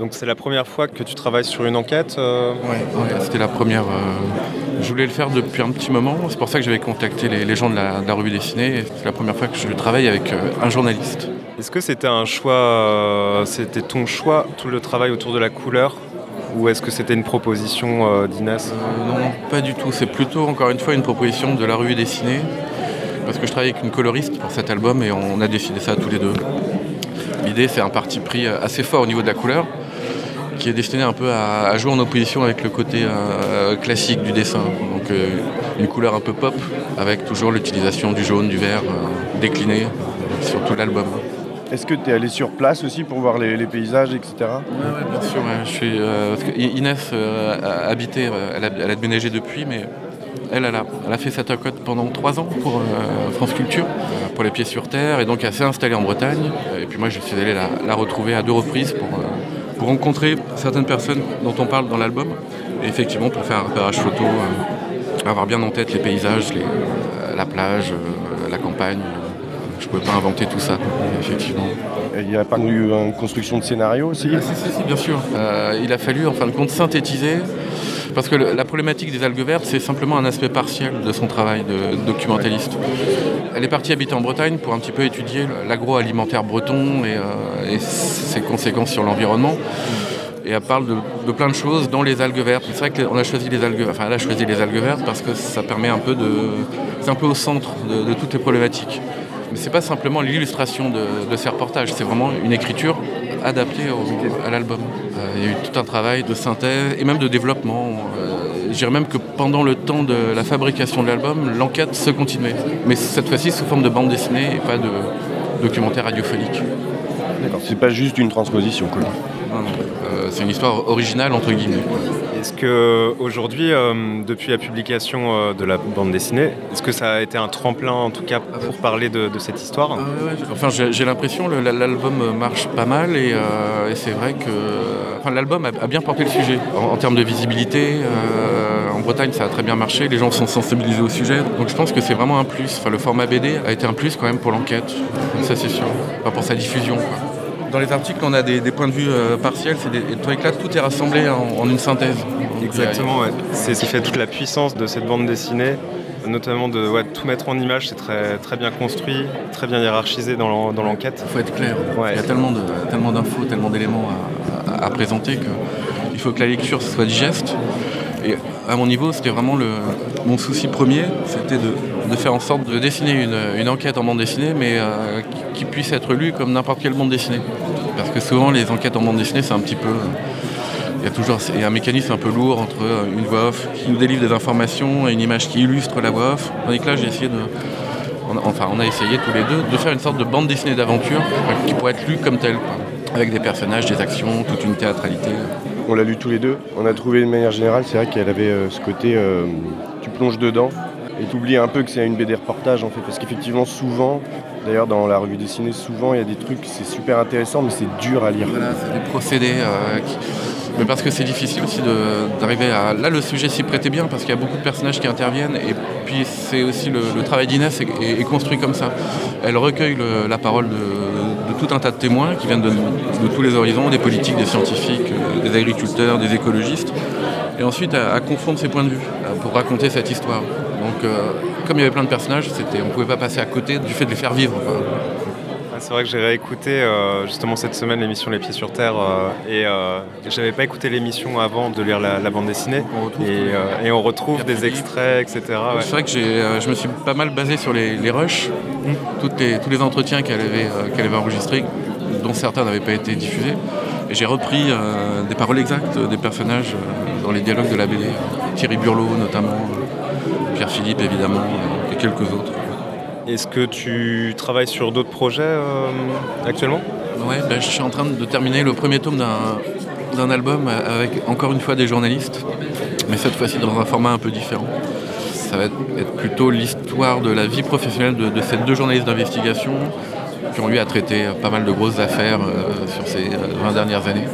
Donc 0.00 0.14
c'est 0.14 0.24
la 0.24 0.34
première 0.34 0.66
fois 0.66 0.88
que 0.88 1.02
tu 1.02 1.14
travailles 1.14 1.44
sur 1.44 1.66
une 1.66 1.76
enquête 1.76 2.16
euh 2.16 2.54
Ouais, 2.54 3.20
c'était 3.20 3.36
la 3.36 3.48
première. 3.48 3.82
euh, 3.82 4.80
je 4.80 4.88
voulais 4.88 5.04
le 5.04 5.10
faire 5.10 5.28
depuis 5.28 5.60
un 5.60 5.70
petit 5.72 5.90
moment. 5.90 6.16
C'est 6.30 6.38
pour 6.38 6.48
ça 6.48 6.58
que 6.58 6.64
j'avais 6.64 6.78
contacté 6.78 7.28
les, 7.28 7.44
les 7.44 7.54
gens 7.54 7.68
de 7.68 7.76
la, 7.76 8.00
de 8.00 8.08
la 8.08 8.14
revue 8.14 8.30
dessinée. 8.30 8.82
C'est 8.96 9.04
la 9.04 9.12
première 9.12 9.36
fois 9.36 9.46
que 9.46 9.58
je 9.58 9.68
travaille 9.74 10.08
avec 10.08 10.32
euh, 10.32 10.38
un 10.62 10.70
journaliste. 10.70 11.28
Est-ce 11.58 11.70
que 11.70 11.82
c'était 11.82 12.06
un 12.06 12.24
choix, 12.24 13.42
c'était 13.44 13.82
ton 13.82 14.06
choix, 14.06 14.46
tout 14.56 14.68
le 14.68 14.80
travail 14.80 15.10
autour 15.10 15.34
de 15.34 15.38
la 15.38 15.50
couleur? 15.50 15.98
Ou 16.56 16.70
est-ce 16.70 16.80
que 16.80 16.90
c'était 16.90 17.12
une 17.12 17.22
proposition 17.22 18.26
d'Inès? 18.26 18.72
Non, 19.06 19.18
non, 19.18 19.30
pas 19.50 19.60
du 19.60 19.74
tout. 19.74 19.92
C'est 19.92 20.06
plutôt, 20.06 20.48
encore 20.48 20.70
une 20.70 20.78
fois, 20.78 20.94
une 20.94 21.02
proposition 21.02 21.54
de 21.56 21.64
la 21.66 21.74
revue 21.74 21.94
dessinée. 21.94 22.40
Parce 23.26 23.36
que 23.36 23.46
je 23.46 23.52
travaille 23.52 23.72
avec 23.72 23.84
une 23.84 23.90
coloriste 23.90 24.38
pour 24.38 24.50
cet 24.50 24.70
album 24.70 25.02
et 25.02 25.12
on 25.12 25.42
a 25.42 25.48
décidé 25.48 25.78
ça 25.78 25.94
tous 25.94 26.08
les 26.08 26.18
deux. 26.18 26.32
L'idée, 27.44 27.68
c'est 27.68 27.82
un 27.82 27.90
parti 27.90 28.20
pris 28.20 28.46
assez 28.46 28.82
fort 28.82 29.02
au 29.02 29.06
niveau 29.06 29.20
de 29.20 29.26
la 29.26 29.34
couleur, 29.34 29.66
qui 30.60 30.68
est 30.68 30.72
destiné 30.72 31.02
un 31.02 31.12
peu 31.12 31.30
à, 31.32 31.68
à 31.68 31.76
jouer 31.78 31.90
en 31.92 31.98
opposition 31.98 32.42
avec 32.44 32.62
le 32.62 32.70
côté 32.70 32.98
euh, 33.02 33.74
classique 33.76 34.22
du 34.22 34.30
dessin. 34.30 34.60
Donc 34.92 35.10
euh, 35.10 35.26
une 35.80 35.88
couleur 35.88 36.14
un 36.14 36.20
peu 36.20 36.32
pop, 36.32 36.54
avec 36.98 37.24
toujours 37.24 37.50
l'utilisation 37.50 38.12
du 38.12 38.22
jaune, 38.22 38.48
du 38.48 38.58
vert 38.58 38.82
euh, 38.84 39.40
décliné 39.40 39.82
euh, 39.84 40.42
sur 40.46 40.62
tout 40.64 40.74
l'album. 40.76 41.06
Est-ce 41.72 41.86
que 41.86 41.94
tu 41.94 42.10
es 42.10 42.12
allé 42.12 42.28
sur 42.28 42.50
place 42.50 42.84
aussi 42.84 43.04
pour 43.04 43.18
voir 43.20 43.38
les, 43.38 43.56
les 43.56 43.66
paysages, 43.66 44.12
etc. 44.12 44.34
Ouais, 44.40 45.10
bien 45.10 45.22
sûr, 45.22 45.38
ouais, 45.38 45.64
je 45.64 45.70
suis, 45.70 45.98
parce 45.98 46.42
que 46.42 46.50
I- 46.60 46.76
Inès 46.78 47.12
a 47.12 47.88
habité, 47.88 48.28
elle 48.56 48.64
a, 48.64 48.70
elle 48.84 48.90
a 48.90 48.94
déménagé 48.96 49.30
depuis, 49.30 49.64
mais 49.64 49.84
elle, 50.52 50.64
elle 50.64 50.74
a, 50.74 50.84
elle 51.06 51.12
a 51.12 51.16
fait 51.16 51.30
cette 51.30 51.48
enquête 51.52 51.76
pendant 51.84 52.06
trois 52.06 52.40
ans 52.40 52.48
pour 52.62 52.82
France 53.36 53.52
Culture, 53.54 53.84
pour 54.34 54.42
les 54.42 54.50
pieds 54.50 54.64
sur 54.64 54.88
terre, 54.88 55.20
et 55.20 55.24
donc 55.26 55.44
elle 55.44 55.52
s'est 55.52 55.62
installée 55.62 55.94
en 55.94 56.02
Bretagne. 56.02 56.50
Et 56.82 56.86
puis 56.86 56.98
moi, 56.98 57.08
je 57.08 57.20
suis 57.20 57.38
allé 57.40 57.54
la, 57.54 57.68
la 57.86 57.94
retrouver 57.94 58.34
à 58.34 58.42
deux 58.42 58.50
reprises 58.52 58.92
pour, 58.92 59.06
pour 59.80 59.88
rencontrer 59.88 60.36
certaines 60.56 60.84
personnes 60.84 61.22
dont 61.42 61.54
on 61.58 61.64
parle 61.64 61.88
dans 61.88 61.96
l'album, 61.96 62.28
et 62.84 62.86
effectivement 62.86 63.30
pour 63.30 63.42
faire 63.46 63.60
un 63.60 63.62
repérage 63.62 63.96
photo, 63.96 64.24
euh, 64.24 65.28
avoir 65.28 65.46
bien 65.46 65.62
en 65.62 65.70
tête 65.70 65.94
les 65.94 66.00
paysages, 66.00 66.52
les, 66.52 66.60
euh, 66.60 67.34
la 67.34 67.46
plage, 67.46 67.90
euh, 67.90 68.50
la 68.50 68.58
campagne. 68.58 68.98
Je 69.78 69.86
ne 69.86 69.90
pouvais 69.90 70.04
pas 70.04 70.12
inventer 70.12 70.44
tout 70.44 70.58
ça, 70.58 70.76
effectivement. 71.18 71.66
Il 72.14 72.28
n'y 72.28 72.36
a 72.36 72.44
pas 72.44 72.58
eu 72.58 72.90
une 72.90 73.14
construction 73.14 73.56
de 73.56 73.64
scénario 73.64 74.08
aussi? 74.08 74.28
Ah, 74.36 74.42
si, 74.42 74.54
si, 74.54 74.70
si, 74.70 74.82
bien 74.82 74.96
sûr. 74.96 75.18
Il 75.82 75.90
a 75.90 75.96
fallu 75.96 76.26
en 76.26 76.32
fin 76.32 76.44
de 76.44 76.50
compte 76.50 76.68
synthétiser, 76.68 77.38
parce 78.14 78.28
que 78.28 78.36
la 78.36 78.64
problématique 78.64 79.12
des 79.12 79.24
algues 79.24 79.44
vertes, 79.44 79.64
c'est 79.64 79.80
simplement 79.80 80.18
un 80.18 80.24
aspect 80.24 80.48
partiel 80.48 81.00
de 81.04 81.12
son 81.12 81.26
travail 81.26 81.64
de 81.64 81.96
documentaliste. 82.06 82.72
Elle 83.54 83.64
est 83.64 83.68
partie 83.68 83.92
habiter 83.92 84.14
en 84.14 84.20
Bretagne 84.20 84.58
pour 84.58 84.72
un 84.72 84.78
petit 84.78 84.92
peu 84.92 85.04
étudier 85.04 85.46
l'agroalimentaire 85.68 86.44
breton 86.44 87.04
et, 87.04 87.16
euh, 87.16 87.78
ses 87.78 88.40
conséquences 88.40 88.90
sur 88.90 89.02
l'environnement. 89.02 89.56
Et 90.44 90.52
elle 90.52 90.60
parle 90.60 90.86
de, 91.26 91.32
plein 91.32 91.48
de 91.48 91.54
choses, 91.54 91.90
dont 91.90 92.02
les 92.02 92.22
algues 92.22 92.40
vertes. 92.40 92.64
C'est 92.72 92.78
vrai 92.78 92.90
qu'on 92.90 93.16
a 93.16 93.24
choisi 93.24 93.48
les 93.48 93.62
algues, 93.62 93.86
enfin 93.88 94.04
elle 94.06 94.14
a 94.14 94.18
choisi 94.18 94.46
les 94.46 94.60
algues 94.60 94.82
vertes 94.82 95.04
parce 95.04 95.20
que 95.20 95.34
ça 95.34 95.62
permet 95.62 95.88
un 95.88 95.98
peu 95.98 96.14
de, 96.14 96.30
c'est 97.00 97.10
un 97.10 97.14
peu 97.14 97.26
au 97.26 97.34
centre 97.34 97.70
de, 97.88 98.04
de 98.04 98.14
toutes 98.14 98.32
les 98.32 98.38
problématiques. 98.38 99.00
Mais 99.52 99.58
c'est 99.58 99.70
pas 99.70 99.80
simplement 99.80 100.20
l'illustration 100.20 100.90
de, 100.90 101.30
de 101.30 101.36
ces 101.36 101.48
reportages, 101.48 101.92
c'est 101.92 102.04
vraiment 102.04 102.30
une 102.44 102.52
écriture 102.52 102.96
adaptée 103.44 103.90
au- 103.90 104.46
à 104.46 104.50
l'album. 104.50 104.78
Euh, 104.80 105.26
il 105.36 105.44
y 105.44 105.46
a 105.48 105.50
eu 105.50 105.54
tout 105.62 105.78
un 105.78 105.84
travail 105.84 106.22
de 106.22 106.34
synthèse 106.34 106.96
et 106.98 107.04
même 107.04 107.18
de 107.18 107.28
développement. 107.28 107.90
Euh, 108.18 108.68
je 108.72 108.76
dirais 108.78 108.90
même 108.90 109.06
que 109.06 109.18
pendant 109.18 109.62
le 109.62 109.74
temps 109.74 110.02
de 110.02 110.14
la 110.34 110.44
fabrication 110.44 111.02
de 111.02 111.08
l'album, 111.08 111.50
l'enquête 111.58 111.94
se 111.94 112.10
continuait. 112.10 112.54
Mais 112.86 112.96
cette 112.96 113.28
fois-ci 113.28 113.50
sous 113.50 113.64
forme 113.64 113.82
de 113.82 113.88
bande 113.88 114.08
dessinée 114.08 114.56
et 114.56 114.58
pas 114.58 114.76
de 114.78 114.88
documentaire 115.62 116.04
radiophonique. 116.04 116.62
D'accord, 117.42 117.60
c'est 117.64 117.78
pas 117.78 117.88
juste 117.88 118.18
une 118.18 118.28
transposition. 118.28 118.86
Quoi. 118.86 119.02
Non, 119.02 119.62
non. 119.62 119.70
Euh, 120.04 120.28
c'est 120.30 120.42
une 120.42 120.50
histoire 120.50 120.88
originale 120.88 121.32
entre 121.32 121.52
guillemets. 121.52 121.78
Est-ce 122.40 122.54
que 122.54 123.14
aujourd'hui, 123.18 123.70
euh, 123.70 124.22
depuis 124.26 124.50
la 124.50 124.56
publication 124.56 125.34
euh, 125.34 125.52
de 125.52 125.66
la 125.66 125.76
bande 125.76 126.10
dessinée, 126.10 126.52
est-ce 126.72 126.80
que 126.80 126.90
ça 126.90 127.12
a 127.12 127.20
été 127.20 127.36
un 127.36 127.48
tremplin 127.48 127.92
en 127.92 128.08
tout 128.08 128.22
cas 128.22 128.40
pour 128.40 128.78
parler 128.78 129.10
de, 129.10 129.28
cette 129.38 129.60
histoire 129.60 129.98
Enfin, 130.50 130.70
j'ai 130.70 131.04
l'impression 131.04 131.50
que 131.50 131.54
l'album 131.56 132.34
marche 132.38 132.66
pas 132.68 132.86
mal 132.86 133.14
et, 133.14 133.34
euh, 133.34 133.94
c'est 133.94 134.12
vrai 134.12 134.32
que 134.32 135.28
l'album 135.28 135.66
a, 135.66 135.86
bien 135.86 136.00
porté 136.00 136.24
le 136.24 136.30
sujet 136.30 136.58
en, 136.74 136.96
termes 136.96 137.14
de 137.14 137.22
visibilité. 137.22 137.96
euh, 137.96 138.90
en 138.96 139.00
Bretagne, 139.00 139.32
ça 139.32 139.44
a 139.44 139.48
très 139.48 139.62
bien 139.62 139.76
marché, 139.76 140.08
les 140.08 140.16
gens 140.16 140.30
sont 140.30 140.46
sensibilisés 140.46 141.02
au 141.02 141.10
sujet. 141.10 141.40
Donc 141.58 141.68
je 141.68 141.74
pense 141.74 141.92
que 141.92 142.00
c'est 142.00 142.14
vraiment 142.14 142.38
un 142.38 142.44
plus. 142.44 142.78
Enfin, 142.80 142.88
le 142.88 142.98
format 142.98 143.26
BD 143.26 143.58
a 143.66 143.72
été 143.72 143.84
un 143.86 143.92
plus 143.92 144.16
quand 144.16 144.24
même 144.24 144.38
pour 144.38 144.52
l'enquête, 144.52 144.94
ça 145.42 145.56
c'est 145.56 145.68
sûr. 145.68 145.84
Pour 146.32 146.42
sa 146.42 146.54
diffusion. 146.54 146.96
Dans 147.72 147.78
les 147.78 147.92
articles, 147.92 148.18
on 148.22 148.32
a 148.32 148.42
des, 148.42 148.60
des 148.60 148.70
points 148.72 148.88
de 148.88 148.92
vue 148.92 149.08
euh, 149.08 149.36
partiels, 149.36 149.76
c'est 149.80 149.90
des, 149.90 150.00
là, 150.00 150.50
tout 150.52 150.76
est 150.76 150.80
rassemblé 150.80 151.28
en, 151.28 151.60
en 151.60 151.68
une 151.68 151.78
synthèse. 151.78 152.16
Donc, 152.16 152.62
Exactement, 152.64 153.18
ouais. 153.20 153.28
c'est 153.52 153.74
ce 153.74 153.80
qui 153.80 153.86
fait 153.86 154.00
toute 154.00 154.16
la 154.16 154.26
puissance 154.26 154.74
de 154.76 154.86
cette 154.86 155.06
bande 155.06 155.26
dessinée, 155.26 155.74
notamment 156.26 156.68
de 156.68 156.88
ouais, 156.88 157.04
tout 157.04 157.26
mettre 157.26 157.48
en 157.48 157.58
image, 157.58 157.88
c'est 157.88 157.94
très, 157.94 158.38
très 158.38 158.56
bien 158.56 158.70
construit, 158.70 159.24
très 159.52 159.66
bien 159.66 159.78
hiérarchisé 159.80 160.36
dans 160.36 160.48
l'en- 160.48 160.72
dans 160.72 160.82
l'enquête. 160.82 161.22
Il 161.24 161.32
faut 161.32 161.38
être 161.38 161.54
clair. 161.54 161.76
Il 162.10 162.16
y 162.16 162.18
a 162.18 162.22
tellement 162.22 162.50
de- 162.50 162.60
tellement 162.90 163.12
d'infos, 163.12 163.44
tellement 163.44 163.70
d'éléments 163.70 164.08
à, 164.68 164.72
à- 164.72 164.86
à 164.86 164.90
présenter 164.90 165.38
qu'il 165.38 166.18
faut 166.20 166.32
que 166.32 166.40
la 166.40 166.46
lecture 166.46 166.82
soit 166.82 167.04
digeste. 167.04 167.54
Et 168.24 168.36
à 168.68 168.76
mon 168.76 168.86
niveau, 168.86 169.12
c'était 169.12 169.30
vraiment 169.30 169.56
le, 169.56 169.66
mon 170.26 170.38
souci 170.38 170.68
premier, 170.68 171.04
c'était 171.26 171.58
de, 171.58 172.16
faire 172.16 172.34
en 172.34 172.40
sorte 172.40 172.64
de 172.64 172.78
dessiner 172.78 173.26
une, 173.58 173.68
enquête 173.68 173.96
en 173.98 174.04
bande 174.04 174.18
dessinée, 174.18 174.52
mais 174.54 174.78
euh, 174.78 175.20
qui, 175.54 175.64
puisse 175.64 175.92
être 175.92 176.14
lue 176.14 176.32
comme 176.32 176.52
n'importe 176.52 176.80
quelle 176.80 176.94
bande 176.94 177.10
dessinée. 177.10 177.40
Parce 177.96 178.10
que 178.10 178.20
souvent, 178.20 178.50
les 178.50 178.70
enquêtes 178.70 178.96
en 178.96 179.02
bande 179.02 179.16
dessinée, 179.16 179.42
c'est 179.42 179.54
un 179.54 179.60
petit 179.60 179.76
peu... 179.76 179.88
Il 180.98 181.04
y 181.04 181.08
a 181.08 181.10
toujours 181.10 181.38
un 181.64 181.70
mécanisme 181.70 182.12
un 182.12 182.18
peu 182.18 182.28
lourd 182.28 182.60
entre 182.60 182.76
une 183.10 183.24
voix 183.24 183.48
off 183.48 183.68
qui 183.74 183.90
nous 183.90 183.96
délivre 183.96 184.20
des 184.20 184.34
informations 184.34 185.08
et 185.08 185.12
une 185.12 185.20
image 185.20 185.48
qui 185.48 185.60
illustre 185.60 185.98
la 186.02 186.10
voix 186.10 186.34
off. 186.34 186.52
Tandis 186.66 186.78
que 186.78 186.86
là, 186.86 186.96
j'ai 186.96 187.06
essayé 187.06 187.28
de, 187.28 187.40
enfin, 188.44 188.68
on 188.70 188.80
a 188.80 188.86
essayé 188.86 189.18
tous 189.18 189.32
les 189.32 189.44
deux 189.44 189.62
de 189.70 189.76
faire 189.78 189.92
une 189.92 189.98
sorte 189.98 190.18
de 190.18 190.24
bande 190.24 190.46
dessinée 190.46 190.74
d'aventure 190.74 191.22
qui 191.66 191.72
pourrait 191.72 191.92
être 191.92 192.06
lue 192.06 192.18
comme 192.18 192.36
telle. 192.36 192.56
Avec 193.14 193.32
des 193.32 193.40
personnages, 193.40 193.86
des 193.86 194.00
actions, 194.00 194.44
toute 194.46 194.64
une 194.64 194.74
théâtralité. 194.74 195.30
On 195.88 195.94
l'a 195.94 196.04
lu 196.04 196.16
tous 196.16 196.30
les 196.30 196.38
deux. 196.38 196.58
On 196.78 196.86
a 196.86 196.94
trouvé 196.94 197.20
de 197.20 197.26
manière 197.26 197.50
générale, 197.50 197.82
c'est 197.86 197.96
vrai 197.96 198.06
qu'elle 198.06 198.28
avait 198.28 198.42
euh, 198.48 198.70
ce 198.70 198.80
côté, 198.80 199.14
euh, 199.16 199.44
tu 200.02 200.10
plonges 200.10 200.38
dedans 200.38 200.68
et 201.20 201.24
tu 201.28 201.36
oublies 201.36 201.56
un 201.56 201.68
peu 201.68 201.82
que 201.82 201.90
c'est 201.90 202.06
une 202.06 202.16
BD 202.16 202.34
reportage 202.34 202.82
en 202.84 202.88
fait, 202.90 203.00
parce 203.00 203.18
qu'effectivement 203.18 203.64
souvent, 203.66 204.20
d'ailleurs 204.64 204.86
dans 204.86 205.06
la 205.06 205.18
revue 205.18 205.36
dessinée, 205.36 205.72
souvent 205.72 206.14
il 206.14 206.18
y 206.18 206.22
a 206.22 206.24
des 206.24 206.36
trucs, 206.36 206.58
c'est 206.64 206.86
super 206.86 207.18
intéressant, 207.18 207.60
mais 207.62 207.70
c'est 207.70 207.88
dur 208.00 208.24
à 208.24 208.30
lire. 208.30 208.46
Voilà, 208.50 208.70
c'est 208.80 208.92
des 208.92 209.04
procédés. 209.10 209.54
euh, 209.58 209.98
qui- 210.06 210.16
Mais 210.78 210.84
parce 210.86 211.02
que 211.02 211.10
c'est 211.10 211.24
difficile 211.24 211.62
aussi 211.64 211.80
d'arriver 212.40 212.70
à. 212.70 212.94
Là, 212.94 213.10
le 213.10 213.20
sujet 213.20 213.48
s'y 213.50 213.64
prêtait 213.64 213.90
bien 213.90 214.06
parce 214.06 214.22
qu'il 214.22 214.30
y 214.30 214.38
a 214.38 214.40
beaucoup 214.40 214.56
de 214.56 214.62
personnages 214.62 214.98
qui 215.00 215.06
interviennent 215.08 215.56
et 215.56 215.74
puis 216.06 216.24
c'est 216.24 216.62
aussi 216.62 216.88
le, 216.90 217.00
le 217.14 217.22
travail 217.22 217.48
d'Inès 217.48 217.80
est, 217.80 217.88
est- 218.00 218.20
est 218.20 218.24
construit 218.24 218.56
comme 218.56 218.72
ça. 218.72 218.90
Elle 219.44 219.56
recueille 219.58 219.96
le- 219.96 220.26
la 220.28 220.38
parole 220.38 220.68
de 220.68 220.76
tout 221.60 221.74
un 221.74 221.78
tas 221.78 221.90
de 221.90 221.96
témoins 221.96 222.34
qui 222.34 222.46
viennent 222.46 222.62
de, 222.62 222.70
tous 223.34 223.42
les 223.42 223.54
horizons, 223.54 223.90
des 223.90 223.98
politiques, 223.98 224.36
des 224.36 224.46
scientifiques, 224.46 225.12
euh, 225.12 225.42
des 225.42 225.56
agriculteurs, 225.56 226.18
des 226.18 226.34
écologistes, 226.34 226.92
et 227.58 227.62
ensuite 227.62 227.94
à, 227.94 228.18
confondre 228.20 228.58
ces 228.58 228.68
points 228.68 228.84
de 228.84 228.90
vue 228.90 229.06
pour 229.42 229.52
raconter 229.52 229.90
cette 229.90 230.10
histoire. 230.10 230.40
Donc, 230.40 231.04
euh, 231.04 231.32
comme 231.66 231.76
il 231.76 231.80
y 231.80 231.82
avait 231.82 231.92
plein 231.92 232.04
de 232.04 232.08
personnages, 232.08 232.48
on 232.50 232.86
ne 232.86 232.90
pouvait 232.90 233.06
pas 233.06 233.18
passer 233.18 233.40
à 233.40 233.46
côté 233.46 233.78
du 233.78 233.92
fait 233.92 234.06
de 234.06 234.10
les 234.10 234.16
faire 234.16 234.32
vivre. 234.32 234.54
C'est 235.80 235.90
vrai 235.94 236.04
que 236.04 236.08
j'ai 236.10 236.18
réécouté 236.20 236.70
euh, 236.70 237.26
justement 237.26 237.56
cette 237.56 237.74
semaine 237.74 238.00
l'émission 238.00 238.30
Les 238.30 238.38
Pieds 238.38 238.52
sur 238.52 238.70
Terre 238.72 238.94
euh, 238.96 239.30
et 239.48 239.66
euh, 239.66 240.00
j'avais 240.28 240.52
pas 240.52 240.62
écouté 240.62 240.88
l'émission 240.90 241.40
avant 241.40 241.70
de 241.70 241.82
lire 241.82 241.98
la, 241.98 242.18
la 242.18 242.30
bande 242.30 242.46
dessinée 242.46 242.82
et, 243.20 243.28
euh, 243.28 243.84
et 243.84 243.90
on 243.90 244.02
retrouve 244.02 244.44
des 244.44 244.66
extraits, 244.66 245.22
etc. 245.22 245.40
ouais. 245.48 245.80
C'est 245.80 245.90
vrai 245.90 246.02
que 246.02 246.10
je 246.10 246.68
me 246.68 246.74
suis 246.74 246.88
pas 247.04 247.14
mal 247.14 247.30
basé 247.30 247.56
sur 247.56 247.72
les, 247.72 247.96
les 247.96 248.10
rushs, 248.10 248.50
toutes 249.20 249.40
les- 249.40 249.58
tous 249.58 249.70
les 249.70 249.80
entretiens 249.82 250.22
qu'elle 250.22 250.40
avait, 250.40 251.14
enregistrés, 251.16 251.64
dont 252.22 252.34
certains 252.34 252.64
n'avaient 252.64 252.80
pas 252.80 252.92
été 252.92 253.14
diffusés. 253.16 253.54
Et 254.10 254.14
j'ai 254.14 254.26
repris 254.26 254.66
euh, 254.70 255.22
des 255.28 255.34
paroles 255.34 255.58
exactes 255.58 255.96
des 255.98 256.16
personnages 256.18 256.74
euh, 256.74 257.22
dans 257.24 257.30
les 257.32 257.40
dialogues 257.40 257.70
de 257.70 257.76
la 257.76 257.86
BD. 257.86 258.04
Thierry 258.54 258.76
Burlot 258.76 259.16
notamment, 259.18 259.48
euh, 259.70 260.56
Pierre 260.56 260.70
Philippe 260.70 261.00
évidemment, 261.00 261.40
et 261.92 261.96
quelques 261.96 262.20
autres. 262.32 262.52
Est-ce 263.30 263.46
que 263.46 263.64
tu 263.64 264.34
travailles 264.36 264.66
sur 264.66 264.90
d'autres 264.90 265.08
projets 265.08 265.42
euh, 265.44 265.88
actuellement? 266.44 266.80
Ouais, 267.28 267.36
ben, 267.48 267.60
je 267.60 267.66
suis 267.68 267.80
en 267.80 267.88
train 267.88 268.04
de 268.04 268.24
terminer 268.24 268.64
le 268.64 268.72
premier 268.72 268.98
tome 268.98 269.18
d'un, 269.18 270.30
album 270.30 270.66
avec 270.66 271.12
encore 271.28 271.52
une 271.52 271.60
fois 271.60 271.76
des 271.76 271.86
journalistes, 271.86 272.44
mais 273.08 273.16
cette 273.16 273.36
fois-ci 273.36 273.58
dans 273.58 273.78
un 273.78 273.84
format 273.84 274.10
un 274.10 274.18
peu 274.18 274.32
différent. 274.32 274.66
Ça 275.32 275.56
va 275.56 275.66
être, 275.66 275.76
être 275.96 276.12
plutôt 276.14 276.50
l'histoire 276.50 277.20
de 277.20 277.30
la 277.30 277.46
vie 277.46 277.62
professionnelle 277.62 278.16
de, 278.16 278.30
de 278.30 278.40
ces 278.42 278.56
deux 278.56 278.74
journalistes 278.74 279.06
d'investigation 279.06 279.74
qui 280.52 280.60
ont 280.60 280.68
eu 280.68 280.78
à 280.78 280.84
traiter 280.84 281.28
pas 281.40 281.50
mal 281.50 281.64
de 281.64 281.70
grosses 281.70 282.00
affaires 282.00 282.40
euh, 282.40 282.84
sur 282.92 283.06
ces 283.06 283.28
euh, 283.28 283.62
20 283.62 283.72
dernières 283.72 284.08
années. 284.08 284.26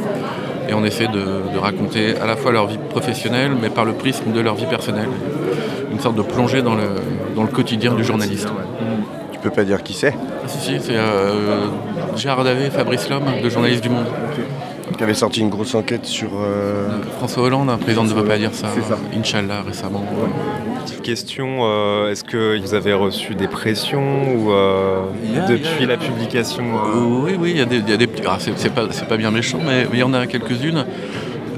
Et 0.67 0.73
on 0.73 0.83
essaie 0.83 1.07
de, 1.07 1.53
de 1.53 1.59
raconter 1.59 2.17
à 2.17 2.25
la 2.25 2.35
fois 2.35 2.51
leur 2.51 2.65
vie 2.65 2.79
professionnelle, 2.89 3.51
mais 3.61 3.69
par 3.69 3.85
le 3.85 3.93
prisme 3.93 4.31
de 4.31 4.39
leur 4.39 4.55
vie 4.55 4.65
personnelle. 4.65 5.09
Une 5.91 5.99
sorte 5.99 6.15
de 6.15 6.23
plongée 6.23 6.63
dans 6.63 6.75
le, 6.75 6.89
dans 7.37 7.43
le 7.43 7.49
quotidien 7.49 7.93
du 7.93 8.03
journaliste. 8.03 8.49
Peux 9.49 9.55
pas 9.55 9.63
dire 9.63 9.83
qui 9.83 9.93
c'est 9.93 10.13
Ah, 10.15 10.47
si, 10.47 10.57
si, 10.59 10.79
c'est 10.81 10.95
euh, 10.95 11.67
Gérard 12.15 12.43
Davé 12.43 12.65
et 12.65 12.69
Fabrice 12.69 13.09
Lhomme, 13.09 13.23
deux 13.41 13.49
journalistes 13.49 13.83
du 13.83 13.89
Monde. 13.89 14.05
Qui 14.97 15.03
avait 15.03 15.13
sorti 15.13 15.41
une 15.41 15.49
grosse 15.49 15.75
enquête 15.75 16.05
sur. 16.05 16.29
euh, 16.41 16.87
François 17.17 17.43
Hollande, 17.43 17.69
un 17.69 17.77
président 17.77 18.03
ne 18.03 18.13
veut 18.13 18.23
pas 18.23 18.37
dire 18.37 18.51
ça. 18.53 18.67
C'est 18.73 18.81
ça. 18.83 18.97
Inch'Allah 19.15 19.61
récemment. 19.67 20.03
Petite 20.85 21.01
question, 21.01 21.59
euh, 21.63 22.09
est-ce 22.11 22.23
que 22.23 22.59
vous 22.61 22.73
avez 22.73 22.93
reçu 22.93 23.35
des 23.35 23.47
pressions 23.47 24.33
ou 24.35 24.51
euh, 24.51 25.01
Yeah, 25.35 25.45
depuis 25.45 25.79
yeah. 25.81 25.87
la 25.87 25.97
publication 25.97 26.63
euh, 26.63 26.99
Oui, 27.25 27.35
oui, 27.39 27.51
il 27.51 27.57
y 27.57 27.61
a 27.61 27.65
des, 27.65 27.77
il 27.77 27.89
y 27.89 27.93
a 27.93 27.97
des 27.97 28.07
petits. 28.07 28.23
ah, 28.27 28.37
c'est 28.39 28.57
c'est 28.57 28.73
pas, 28.73 28.87
c'est 28.91 29.07
pas 29.07 29.17
bien 29.17 29.29
méchant, 29.29 29.59
mais 29.63 29.85
il 29.91 29.99
y 29.99 30.03
en 30.03 30.13
a 30.13 30.25
quelques-unes, 30.25 30.85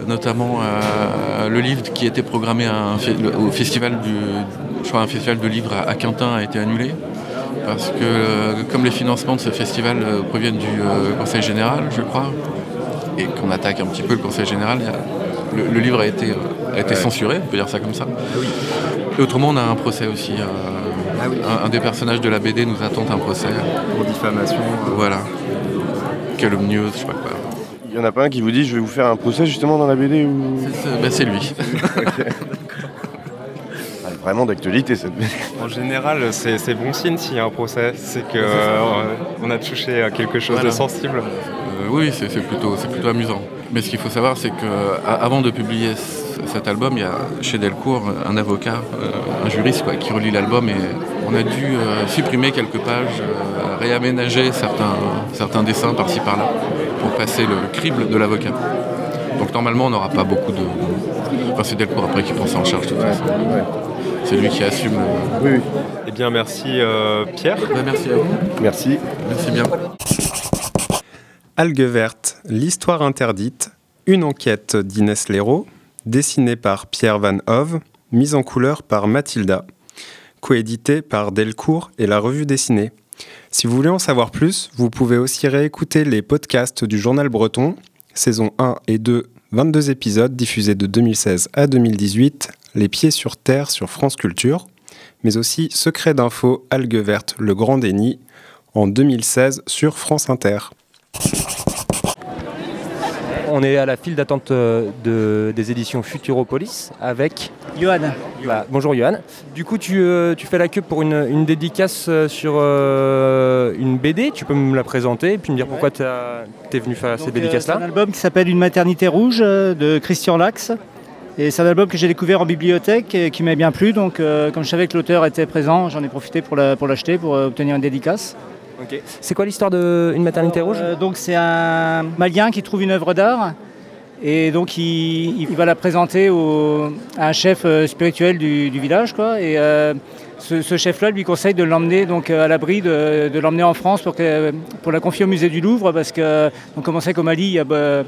notamment 0.08 0.60
euh, 0.62 1.50
le 1.50 1.60
livre 1.62 1.84
qui 1.94 2.08
était 2.08 2.24
programmé 2.24 2.66
à 2.66 2.76
un 2.76 2.98
fe- 2.98 3.16
le- 3.22 3.36
au 3.38 3.52
festival 3.52 4.02
du, 4.02 4.10
je 4.84 4.90
crois 4.90 5.02
un 5.02 5.08
festival 5.08 5.38
de 5.40 5.48
livres 5.48 5.72
à, 5.74 5.88
à 5.92 5.94
Quintin 5.96 6.34
a 6.34 6.44
été 6.44 6.58
annulé 6.60 6.92
parce 7.70 7.90
que 7.90 7.96
euh, 8.04 8.54
comme 8.72 8.84
les 8.84 8.92
financements 8.92 9.36
de 9.36 9.42
ce 9.42 9.50
festival 9.50 9.98
euh, 10.04 10.22
proviennent 10.22 10.58
du 10.58 10.66
euh, 10.68 11.14
Conseil 11.20 11.42
général, 11.42 11.84
je 11.96 12.02
crois, 12.02 12.32
et 13.18 13.26
qu'on 13.26 13.52
attaque 13.52 13.80
un 13.80 13.86
petit 13.86 14.02
peu 14.02 14.14
le 14.14 14.20
Conseil 14.20 14.46
général, 14.46 14.80
le, 15.56 15.64
le 15.72 15.80
livre 15.80 16.00
a 16.02 16.06
été, 16.08 16.32
euh, 16.32 16.76
a 16.76 16.80
été 16.80 16.90
Ouais. 16.92 16.96
censuré, 16.96 17.40
on 17.44 17.48
peut 17.48 17.58
dire 17.58 17.70
ça 17.70 17.80
comme 17.80 17.94
ça. 17.94 18.06
Et 19.18 19.22
autrement, 19.22 19.50
on 19.50 19.58
a 19.58 19.62
un 19.64 19.76
procès 19.76 20.08
aussi. 20.08 20.34
euh, 20.40 20.46
un, 21.62 21.66
un 21.66 21.70
des 21.70 21.80
personnages 21.82 22.22
de 22.22 22.30
la 22.30 22.40
BD 22.40 22.66
nous 22.66 22.82
attend 22.84 23.06
un 23.12 23.18
procès. 23.18 23.48
Pour 23.96 24.06
diffamation. 24.06 24.58
Voilà. 24.96 25.18
Calomnieuse, 26.38 26.92
je 26.94 27.00
sais 27.00 27.06
pas 27.06 27.14
quoi. 27.14 27.32
Il 27.92 27.98
y 27.98 28.00
en 28.00 28.06
a 28.06 28.12
pas 28.12 28.26
un 28.26 28.30
qui 28.30 28.40
vous 28.42 28.52
dit 28.52 28.64
je 28.64 28.76
vais 28.76 28.80
vous 28.80 28.88
faire 28.88 29.08
un 29.08 29.16
procès 29.16 29.46
justement 29.46 29.78
dans 29.78 29.88
la 29.88 29.96
BD 29.96 30.24
ou. 30.24 30.58
C'est 30.74 31.02
ben, 31.02 31.12
c'est 31.12 31.26
lui. 31.26 31.54
Ah, 31.84 32.39
Vraiment 34.22 34.46
d'actualité 34.46 34.96
cette. 34.96 35.14
En 35.64 35.68
général, 35.68 36.32
c'est 36.32 36.58
c'est 36.58 36.74
bon 36.74 36.94
signe 36.94 37.18
s'il 37.18 37.38
y 37.38 37.40
a 37.40 37.46
un 37.46 37.50
procès, 37.50 37.94
c'est 37.96 38.20
ça. 38.20 38.38
euh, 38.38 39.16
on 39.42 39.50
a 39.50 39.58
touché 39.58 40.04
à 40.04 40.12
quelque 40.12 40.40
chose 40.40 40.62
de 40.62 40.70
sensible. 40.70 41.20
Euh, 41.20 41.88
oui, 41.90 42.12
c'est 42.14 42.30
c'est 42.30 42.42
plutôt, 42.42 42.76
c'est 42.78 42.90
plutôt 42.90 43.08
amusant. 43.10 43.42
Mais 43.72 43.82
ce 43.82 43.90
qu'il 43.90 44.00
faut 44.00 44.10
savoir, 44.10 44.36
c'est 44.36 44.50
qu'avant 44.50 45.42
de 45.42 45.52
publier 45.52 45.94
cet 46.48 46.68
album, 46.68 46.94
il 46.98 47.02
y 47.02 47.04
a 47.04 47.12
chez 47.42 47.58
Delcourt 47.60 48.04
un 48.28 48.36
avocat, 48.38 48.82
euh, 49.02 49.46
un 49.46 49.50
juriste 49.50 49.84
quoi, 49.84 49.96
qui 49.96 50.12
relit 50.12 50.32
l'album 50.32 50.68
et 50.70 50.74
on 51.28 51.36
a 51.36 51.44
dû 51.44 51.66
euh, 51.66 52.08
supprimer 52.08 52.52
quelques 52.52 52.80
pages, 52.80 53.22
euh, 53.22 53.78
réaménager 53.80 54.52
certains, 54.52 54.96
certains 55.34 55.64
dessins 55.64 55.94
par-ci 55.94 56.20
par-là 56.20 56.50
pour 57.02 57.12
passer 57.12 57.44
le 57.44 57.68
crible 57.72 58.10
de 58.10 58.18
l'avocat. 58.18 58.54
Donc 59.38 59.54
normalement, 59.54 59.86
on 59.86 59.90
n'aura 59.92 60.10
pas 60.10 60.24
beaucoup 60.24 60.52
de. 60.52 60.64
Enfin, 61.54 61.64
c'est 61.64 61.76
Delcourt 61.76 62.06
après 62.06 62.24
qui 62.24 62.34
prend 62.34 62.48
ça 62.48 62.58
en 62.58 62.66
charge 62.66 62.88
de 62.88 62.90
toute 62.90 63.02
façon. 63.02 63.24
C'est 64.26 64.38
lui 64.38 64.50
qui 64.50 64.64
assume. 64.64 64.94
le- 64.94 65.42
Oui, 65.44 65.52
oui. 65.58 65.62
Eh 66.08 66.12
bien, 66.12 66.30
merci 66.30 66.68
euh, 66.68 67.26
Pierre. 67.36 67.58
Bah, 67.74 67.82
merci 67.84 68.10
à 68.10 68.16
vous. 68.16 68.26
Merci. 68.62 68.98
Merci 69.30 69.52
bien. 69.52 69.64
Algues 71.58 71.82
vertes, 71.82 72.38
l'histoire 72.48 73.02
interdite, 73.02 73.72
une 74.06 74.24
enquête 74.24 74.76
d'Inès 74.78 75.28
Léraud, 75.30 75.68
dessinée 76.06 76.56
par 76.56 76.88
Pierre 76.88 77.20
Van 77.20 77.38
Hove, 77.48 77.80
mise 78.12 78.34
en 78.36 78.44
couleur 78.44 78.82
par 78.84 79.08
Mathilda, 79.08 79.66
coédité 80.40 81.02
par 81.02 81.32
Delcourt 81.32 81.92
et 81.98 82.08
la 82.08 82.20
revue 82.20 82.46
dessinée. 82.46 82.92
Si 83.52 83.68
vous 83.68 83.76
voulez 83.76 83.90
en 83.90 84.00
savoir 84.00 84.32
plus, 84.32 84.72
vous 84.78 84.90
pouvez 84.90 85.18
aussi 85.18 85.48
réécouter 85.50 86.06
les 86.06 86.22
podcasts 86.22 86.86
du 86.86 86.98
Journal 86.98 87.28
Breton, 87.28 87.76
saison 88.14 88.52
1 88.58 88.76
et 88.88 88.98
2, 88.98 89.26
22 89.52 89.90
épisodes 89.90 90.36
diffusés 90.36 90.76
de 90.76 90.86
2016 90.86 91.50
à 91.54 91.68
2018, 91.68 92.52
Les 92.76 92.88
pieds 92.88 93.12
sur 93.12 93.36
terre 93.38 93.72
sur 93.72 93.90
France 93.90 94.16
Culture, 94.16 94.68
mais 95.24 95.38
aussi 95.38 95.70
Secret 95.72 96.14
d'info, 96.14 96.66
Algues 96.70 96.96
vertes, 97.04 97.36
le 97.40 97.56
grand 97.56 97.78
déni, 97.78 98.20
en 98.76 98.88
2016 98.88 99.64
sur 99.68 99.98
France 99.98 100.30
Inter. 100.30 100.58
On 103.52 103.64
est 103.64 103.78
à 103.78 103.88
la 103.88 103.98
file 103.98 104.14
d'attente 104.14 104.52
euh, 104.52 104.92
de- 105.04 105.52
des 105.56 105.72
éditions 105.72 106.04
Futuropolis 106.04 106.92
avec 107.02 107.52
Johan. 107.82 107.98
Bah, 108.46 108.68
bonjour 108.70 108.94
Johan. 108.94 109.14
Du 109.56 109.66
coup, 109.66 109.80
tu, 109.80 110.00
euh, 110.04 110.36
tu 110.36 110.46
fais 110.46 110.60
la 110.60 110.68
queue 110.68 110.84
pour 110.84 111.02
une, 111.02 111.26
une 111.28 111.46
dédicace 111.46 112.06
euh, 112.10 112.28
sur 112.28 112.54
euh, 112.58 113.74
une 113.80 113.98
BD. 113.98 114.30
Tu 114.32 114.46
peux 114.46 114.54
me 114.54 114.76
la 114.76 114.84
présenter 114.84 115.34
et 115.34 115.38
puis 115.40 115.52
me 115.52 115.58
dire 115.58 115.66
pourquoi 115.66 115.90
tu 115.90 116.04
es 116.04 116.80
venu 116.80 116.94
faire 116.94 117.18
ces 117.18 117.26
Donc, 117.26 117.30
euh, 117.30 117.40
dédicaces-là 117.40 117.74
C'est 117.78 117.82
un 117.82 117.86
album 117.86 118.12
qui 118.12 118.20
s'appelle 118.20 118.48
Une 118.50 118.60
maternité 118.60 119.08
rouge 119.08 119.40
de 119.40 119.98
Christian 119.98 120.38
Lax. 120.38 120.72
Et 121.42 121.52
c'est 121.52 121.62
un 121.62 121.66
album 121.68 121.88
que 121.88 121.98
j'ai 121.98 122.10
découvert 122.10 122.42
en 122.42 122.46
bibliothèque 122.46 123.16
et 123.16 123.32
qui 123.32 123.44
m'a 123.44 123.56
bien 123.56 123.72
plu. 123.72 123.94
Donc, 123.94 124.20
euh, 124.20 124.52
comme 124.52 124.64
je 124.64 124.70
savais 124.70 124.88
que 124.88 124.98
l'auteur 124.98 125.26
était 125.26 125.46
présent, 125.46 125.88
j'en 125.88 126.04
ai 126.04 126.10
profité 126.10 126.42
pour 126.42 126.58
la- 126.58 126.76
pour 126.76 126.86
l'acheter, 126.86 127.18
pour, 127.18 127.34
euh, 127.34 127.48
obtenir 127.48 127.76
une 127.78 127.82
dédicace. 127.82 128.36
Ok. 128.82 129.00
C'est 129.22 129.36
quoi 129.36 129.46
l'histoire 129.46 129.70
de 129.72 130.12
Une 130.18 130.24
maternité 130.24 130.60
rouge? 130.60 130.80
Euh, 130.82 130.96
Donc, 130.96 131.16
c'est 131.16 131.36
un 131.36 132.04
Malien 132.18 132.52
qui 132.52 132.62
trouve 132.62 132.82
une 132.84 132.92
œuvre 132.92 133.14
d'art. 133.14 133.54
Et 134.22 134.52
donc, 134.52 134.78
il, 134.78 135.42
il 135.42 135.48
va 135.56 135.64
la 135.64 135.76
présenter 135.76 136.30
au- 136.30 136.92
à 137.18 137.30
un 137.30 137.32
chef 137.32 137.62
euh, 137.64 137.88
spirituel 137.88 138.38
du, 138.38 138.70
du 138.70 138.80
village. 138.82 139.14
Quoi. 139.14 139.40
Et 139.40 139.58
euh, 139.58 139.94
ce, 140.40 140.62
ce 140.62 140.76
chef-là 140.76 141.10
lui 141.12 141.24
conseille 141.24 141.54
de 141.54 141.64
l'emmener 141.64 142.06
donc, 142.06 142.30
à 142.30 142.50
l'abri, 142.50 142.82
de, 142.82 143.30
de 143.34 143.40
l'emmener 143.40 143.64
en 143.64 143.74
France 143.74 144.02
pour, 144.02 144.14
que- 144.14 144.52
pour 144.84 144.92
la 144.92 145.00
confier 145.00 145.24
au 145.24 145.30
musée 145.30 145.48
du 145.48 145.62
Louvre. 145.62 145.94
Parce 145.94 146.12
que, 146.12 146.50
donc, 146.76 146.84
comme 146.84 146.98
on 146.98 147.00
sait 147.00 147.14
qu'au 147.14 147.24
Mali, 147.24 147.44
il 147.44 147.52
y 147.52 147.60
a, 147.60 147.64
bah, 147.64 148.04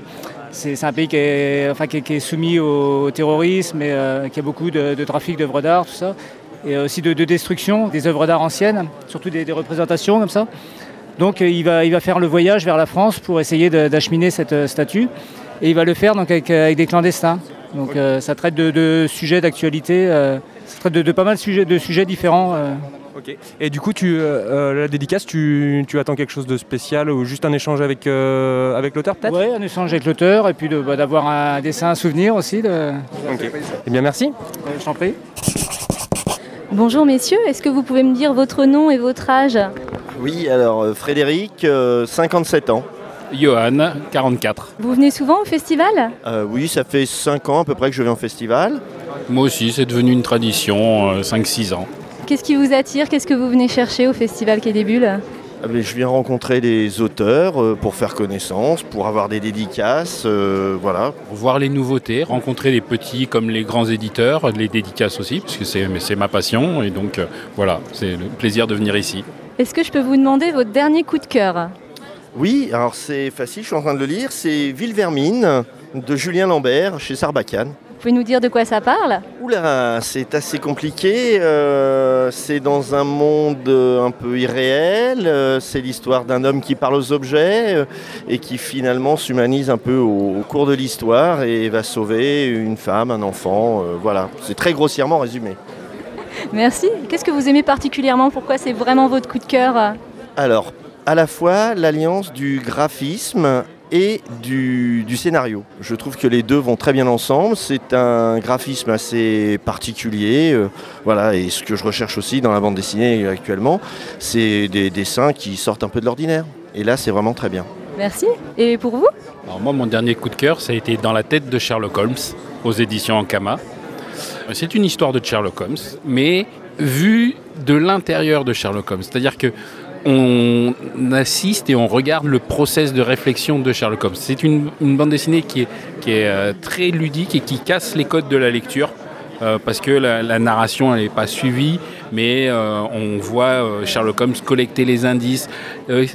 c'est, 0.51 0.83
un 0.83 0.93
pays 0.93 1.07
qui 1.07 1.15
est, 1.15 1.69
enfin, 1.71 1.87
qui 1.87 1.97
est- 1.97 2.01
qui 2.01 2.13
est 2.15 2.19
soumis 2.19 2.59
au, 2.59 3.09
terrorisme 3.11 3.81
et 3.81 3.91
euh, 3.91 4.29
qui 4.29 4.39
a 4.39 4.43
beaucoup 4.43 4.69
de, 4.71 4.93
de 4.95 5.03
trafic 5.05 5.37
d'œuvres 5.37 5.61
d'art, 5.61 5.85
tout 5.85 5.91
ça. 5.93 6.15
Et 6.67 6.77
aussi 6.77 7.01
de, 7.01 7.13
de 7.13 7.25
destruction 7.25 7.87
des 7.87 8.05
œuvres 8.07 8.27
d'art 8.27 8.41
anciennes, 8.41 8.87
surtout 9.07 9.29
des, 9.31 9.45
des 9.45 9.51
représentations 9.51 10.19
comme 10.19 10.29
ça. 10.29 10.47
Donc 11.17 11.41
euh, 11.41 11.49
il 11.49 11.63
va, 11.63 11.85
il 11.85 11.91
va 11.91 11.99
faire 11.99 12.19
le 12.19 12.27
voyage 12.27 12.65
vers 12.65 12.77
la 12.77 12.85
France 12.85 13.19
pour 13.19 13.39
essayer 13.39 13.69
d'acheminer 13.69 14.29
cette 14.31 14.53
euh, 14.53 14.67
statue. 14.67 15.07
Et 15.61 15.69
il 15.69 15.75
va 15.75 15.83
le 15.83 15.93
faire 15.93 16.13
donc, 16.15 16.29
avec, 16.31 16.49
euh, 16.49 16.65
avec 16.65 16.77
des 16.77 16.85
clandestins. 16.87 17.39
Donc 17.73 17.95
euh, 17.95 18.19
ça 18.19 18.35
traite 18.35 18.53
de, 18.55 18.69
de 18.71 19.05
sujets 19.09 19.41
d'actualité, 19.41 20.07
euh, 20.07 20.37
ça 20.65 20.79
traite 20.81 20.93
de, 20.93 21.01
de 21.01 21.11
pas 21.11 21.23
mal 21.23 21.35
de 21.35 21.39
sujets, 21.39 21.65
de 21.65 21.77
sujets 21.77 22.05
différents. 22.05 22.53
euh. 22.55 22.73
Ok. 23.17 23.35
Et 23.59 23.69
du 23.69 23.79
coup, 23.81 23.93
tu, 23.93 24.15
euh, 24.17 24.21
euh, 24.21 24.73
la 24.81 24.87
dédicace, 24.87 25.25
tu, 25.25 25.83
tu 25.87 25.99
attends 25.99 26.15
quelque 26.15 26.31
chose 26.31 26.47
de 26.47 26.57
spécial 26.57 27.09
ou 27.09 27.25
juste 27.25 27.43
un 27.45 27.51
échange 27.51 27.81
avec, 27.81 28.07
euh, 28.07 28.75
avec 28.77 28.95
l'auteur 28.95 29.15
peut-être? 29.15 29.37
Ouais, 29.37 29.51
un 29.53 29.61
échange 29.61 29.91
avec 29.91 30.05
l'auteur 30.05 30.47
et 30.47 30.53
puis 30.53 30.69
de- 30.69 30.79
bah, 30.79 30.95
d'avoir 30.95 31.27
un 31.27 31.59
dessin 31.61 31.89
à 31.89 31.95
souvenir 31.95 32.35
aussi. 32.35 32.61
De... 32.61 32.91
Eh 33.85 33.89
bien, 33.89 34.01
merci. 34.01 34.27
Euh, 34.65 34.69
je 34.79 34.85
t'en 34.85 34.93
prie. 34.93 35.13
Bonjour 36.71 37.05
messieurs, 37.05 37.37
est-ce 37.47 37.61
que 37.61 37.67
vous 37.69 37.83
pouvez 37.83 38.01
me 38.03 38.15
dire 38.15 38.33
votre 38.33 38.63
nom 38.63 38.89
et 38.89 38.97
votre 38.97 39.29
âge? 39.29 39.59
Oui, 40.21 40.47
alors 40.47 40.95
Frédéric, 40.95 41.65
euh, 41.65 42.05
57 42.05 42.69
ans. 42.69 42.83
Johan, 43.33 43.93
44. 44.11 44.73
Vous 44.79 44.93
venez 44.93 45.09
souvent 45.11 45.41
au 45.41 45.45
festival? 45.45 46.11
Euh, 46.27 46.45
oui, 46.49 46.67
ça 46.67 46.83
fait 46.83 47.05
5 47.05 47.47
ans 47.49 47.61
à 47.61 47.65
peu 47.65 47.75
près 47.75 47.89
que 47.89 47.95
je 47.95 48.03
vais 48.03 48.09
en 48.09 48.15
festival. 48.17 48.81
Moi 49.29 49.45
aussi, 49.45 49.71
c'est 49.71 49.85
devenu 49.85 50.11
une 50.11 50.21
tradition, 50.21 51.11
euh, 51.11 51.21
5-6 51.23 51.73
ans. 51.73 51.87
Qu'est-ce 52.31 52.45
qui 52.45 52.55
vous 52.55 52.71
attire 52.71 53.09
Qu'est-ce 53.09 53.27
que 53.27 53.33
vous 53.33 53.49
venez 53.49 53.67
chercher 53.67 54.07
au 54.07 54.13
festival 54.13 54.61
Quai 54.61 54.71
des 54.71 54.85
Bulles 54.85 55.19
Ah, 55.61 55.67
mais 55.69 55.81
Je 55.81 55.93
viens 55.93 56.07
rencontrer 56.07 56.61
les 56.61 57.01
auteurs 57.01 57.61
euh, 57.61 57.75
pour 57.75 57.93
faire 57.93 58.15
connaissance, 58.15 58.83
pour 58.83 59.05
avoir 59.05 59.27
des 59.27 59.41
dédicaces, 59.41 60.23
euh, 60.25 60.77
voilà. 60.81 61.11
Pour 61.27 61.35
voir 61.35 61.59
les 61.59 61.67
nouveautés, 61.67 62.23
rencontrer 62.23 62.71
les 62.71 62.79
petits 62.79 63.27
comme 63.27 63.49
les 63.49 63.65
grands 63.65 63.83
éditeurs, 63.83 64.49
les 64.51 64.69
dédicaces 64.69 65.19
aussi, 65.19 65.41
parce 65.41 65.57
que 65.57 65.65
c'est 65.65 66.15
ma 66.15 66.29
passion. 66.29 66.81
Et 66.83 66.89
donc 66.89 67.19
euh, 67.19 67.25
voilà, 67.57 67.81
c'est 67.91 68.11
le 68.11 68.27
plaisir 68.37 68.65
de 68.65 68.75
venir 68.75 68.95
ici. 68.95 69.25
Est-ce 69.59 69.73
que 69.73 69.83
je 69.83 69.91
peux 69.91 69.99
vous 69.99 70.15
demander 70.15 70.51
votre 70.51 70.71
dernier 70.71 71.03
coup 71.03 71.17
de 71.17 71.25
cœur 71.25 71.69
Oui, 72.37 72.69
alors 72.71 72.95
c'est 72.95 73.29
facile, 73.29 73.63
je 73.63 73.67
suis 73.67 73.75
en 73.75 73.81
train 73.81 73.93
de 73.93 73.99
le 73.99 74.05
lire, 74.05 74.31
c'est 74.31 74.71
Ville 74.71 74.93
Vermine 74.93 75.65
de 75.93 76.15
Julien 76.15 76.47
Lambert 76.47 76.97
chez 77.01 77.17
Sarbacane. 77.17 77.73
Vous 78.01 78.09
pouvez 78.09 78.17
nous 78.17 78.23
dire 78.23 78.41
de 78.41 78.47
quoi 78.47 78.65
ça 78.65 78.81
parle 78.81 79.21
Oula, 79.43 79.99
c'est 80.01 80.33
assez 80.33 80.57
compliqué. 80.57 81.39
euh, 81.39 82.31
c'est 82.31 82.59
dans 82.59 82.95
un 82.95 83.03
monde 83.03 83.67
euh, 83.67 84.03
un 84.03 84.09
peu 84.09 84.39
irréel. 84.39 85.27
euh, 85.27 85.59
c'est 85.59 85.81
l'histoire 85.81 86.25
d'un 86.25 86.43
homme 86.43 86.61
qui 86.61 86.73
parle 86.73 86.95
aux 86.95 87.11
objets 87.11 87.85
et 88.27 88.39
qui 88.39 88.57
finalement 88.57 89.17
s'humanise 89.17 89.69
un 89.69 89.77
peu 89.77 89.97
au, 89.97 90.39
au 90.39 90.41
cours 90.41 90.65
de 90.65 90.73
l'histoire 90.73 91.43
et 91.43 91.69
va 91.69 91.83
sauver 91.83 92.47
une 92.47 92.75
femme, 92.75 93.11
un 93.11 93.21
enfant. 93.21 93.83
euh, 93.83 93.97
voilà, 94.01 94.29
c'est 94.41 94.55
très 94.55 94.73
grossièrement 94.73 95.19
résumé. 95.19 95.55
Merci. 96.53 96.89
Qu'est-ce 97.07 97.23
que 97.23 97.29
vous 97.29 97.47
aimez 97.47 97.61
particulièrement? 97.61 98.31
Pourquoi 98.31 98.57
c'est 98.57 98.73
vraiment 98.73 99.09
votre 99.09 99.29
coup 99.29 99.37
de 99.37 99.45
cœur? 99.45 99.75
Alors, 100.37 100.73
à 101.05 101.13
la 101.13 101.27
fois 101.27 101.75
l'alliance 101.75 102.33
du 102.33 102.63
graphisme 102.65 103.63
et 103.91 104.21
du, 104.41 105.03
du 105.03 105.17
scénario. 105.17 105.63
Je 105.81 105.95
trouve 105.95 106.17
que 106.17 106.27
les 106.27 106.43
deux 106.43 106.57
vont 106.57 106.75
très 106.75 106.93
bien 106.93 107.07
ensemble. 107.07 107.55
C'est 107.57 107.93
un 107.93 108.39
graphisme 108.39 108.89
assez 108.89 109.57
particulier. 109.63 110.51
euh, 110.53 110.69
voilà, 111.03 111.35
et 111.35 111.49
ce 111.49 111.63
que 111.63 111.75
je 111.75 111.83
recherche 111.83 112.17
aussi 112.17 112.41
dans 112.41 112.51
la 112.51 112.59
bande 112.59 112.75
dessinée 112.75 113.27
actuellement, 113.27 113.81
c'est 114.19 114.67
des 114.67 114.89
dessins 114.89 115.33
qui 115.33 115.57
sortent 115.57 115.83
un 115.83 115.89
peu 115.89 115.99
de 115.99 116.05
l'ordinaire. 116.05 116.45
Et 116.73 116.83
là, 116.83 116.97
c'est 116.97 117.11
vraiment 117.11 117.33
très 117.33 117.49
bien. 117.49 117.65
Merci. 117.97 118.25
Et 118.57 118.77
pour 118.77 118.95
vous? 118.95 119.07
Alors 119.43 119.59
moi, 119.59 119.73
mon 119.73 119.85
dernier 119.85 120.15
coup 120.15 120.29
de 120.29 120.35
cœur, 120.35 120.61
ça 120.61 120.71
a 120.73 120.75
été 120.75 120.97
Dans 120.97 121.11
la 121.11 121.23
tête 121.23 121.49
de 121.49 121.59
Sherlock 121.59 121.97
Holmes, 121.97 122.15
aux 122.63 122.71
éditions 122.71 123.17
Ankama. 123.17 123.59
C'est 124.53 124.75
une 124.75 124.85
histoire 124.85 125.11
de 125.11 125.23
Sherlock 125.23 125.59
Holmes, 125.61 125.77
mais 126.05 126.45
vue 126.79 127.35
de 127.65 127.73
l'intérieur 127.73 128.43
de 128.45 128.53
Sherlock 128.53 128.89
Holmes. 128.91 129.03
C'est-à-dire 129.03 129.37
que 129.37 129.51
on 130.05 130.73
assiste 131.11 131.69
et 131.69 131.75
on 131.75 131.87
regarde 131.87 132.25
le 132.25 132.39
process 132.39 132.93
de 132.93 133.01
réflexion 133.01 133.59
de 133.59 133.71
Sherlock 133.73 134.03
Holmes. 134.03 134.15
C'est 134.15 134.43
une, 134.43 134.71
bande 134.81 135.09
dessinée 135.09 135.41
qui 135.41 135.61
est, 135.61 135.67
euh, 136.07 136.53
très 136.59 136.89
ludique 136.89 137.35
et 137.35 137.39
qui 137.39 137.59
casse 137.59 137.95
les 137.95 138.05
codes 138.05 138.27
de 138.29 138.37
la 138.37 138.49
lecture. 138.49 138.89
euh, 139.41 139.57
parce 139.57 139.81
que 139.81 139.89
la, 139.89 140.37
narration 140.37 140.95
n'est 140.95 141.09
pas 141.09 141.25
suivie, 141.25 141.79
mais 142.11 142.47
euh, 142.47 142.81
on 142.93 143.17
voit 143.17 143.83
Sherlock 143.85 144.21
Holmes 144.21 144.35
collecter 144.45 144.85
les 144.85 145.03
indices, 145.05 145.49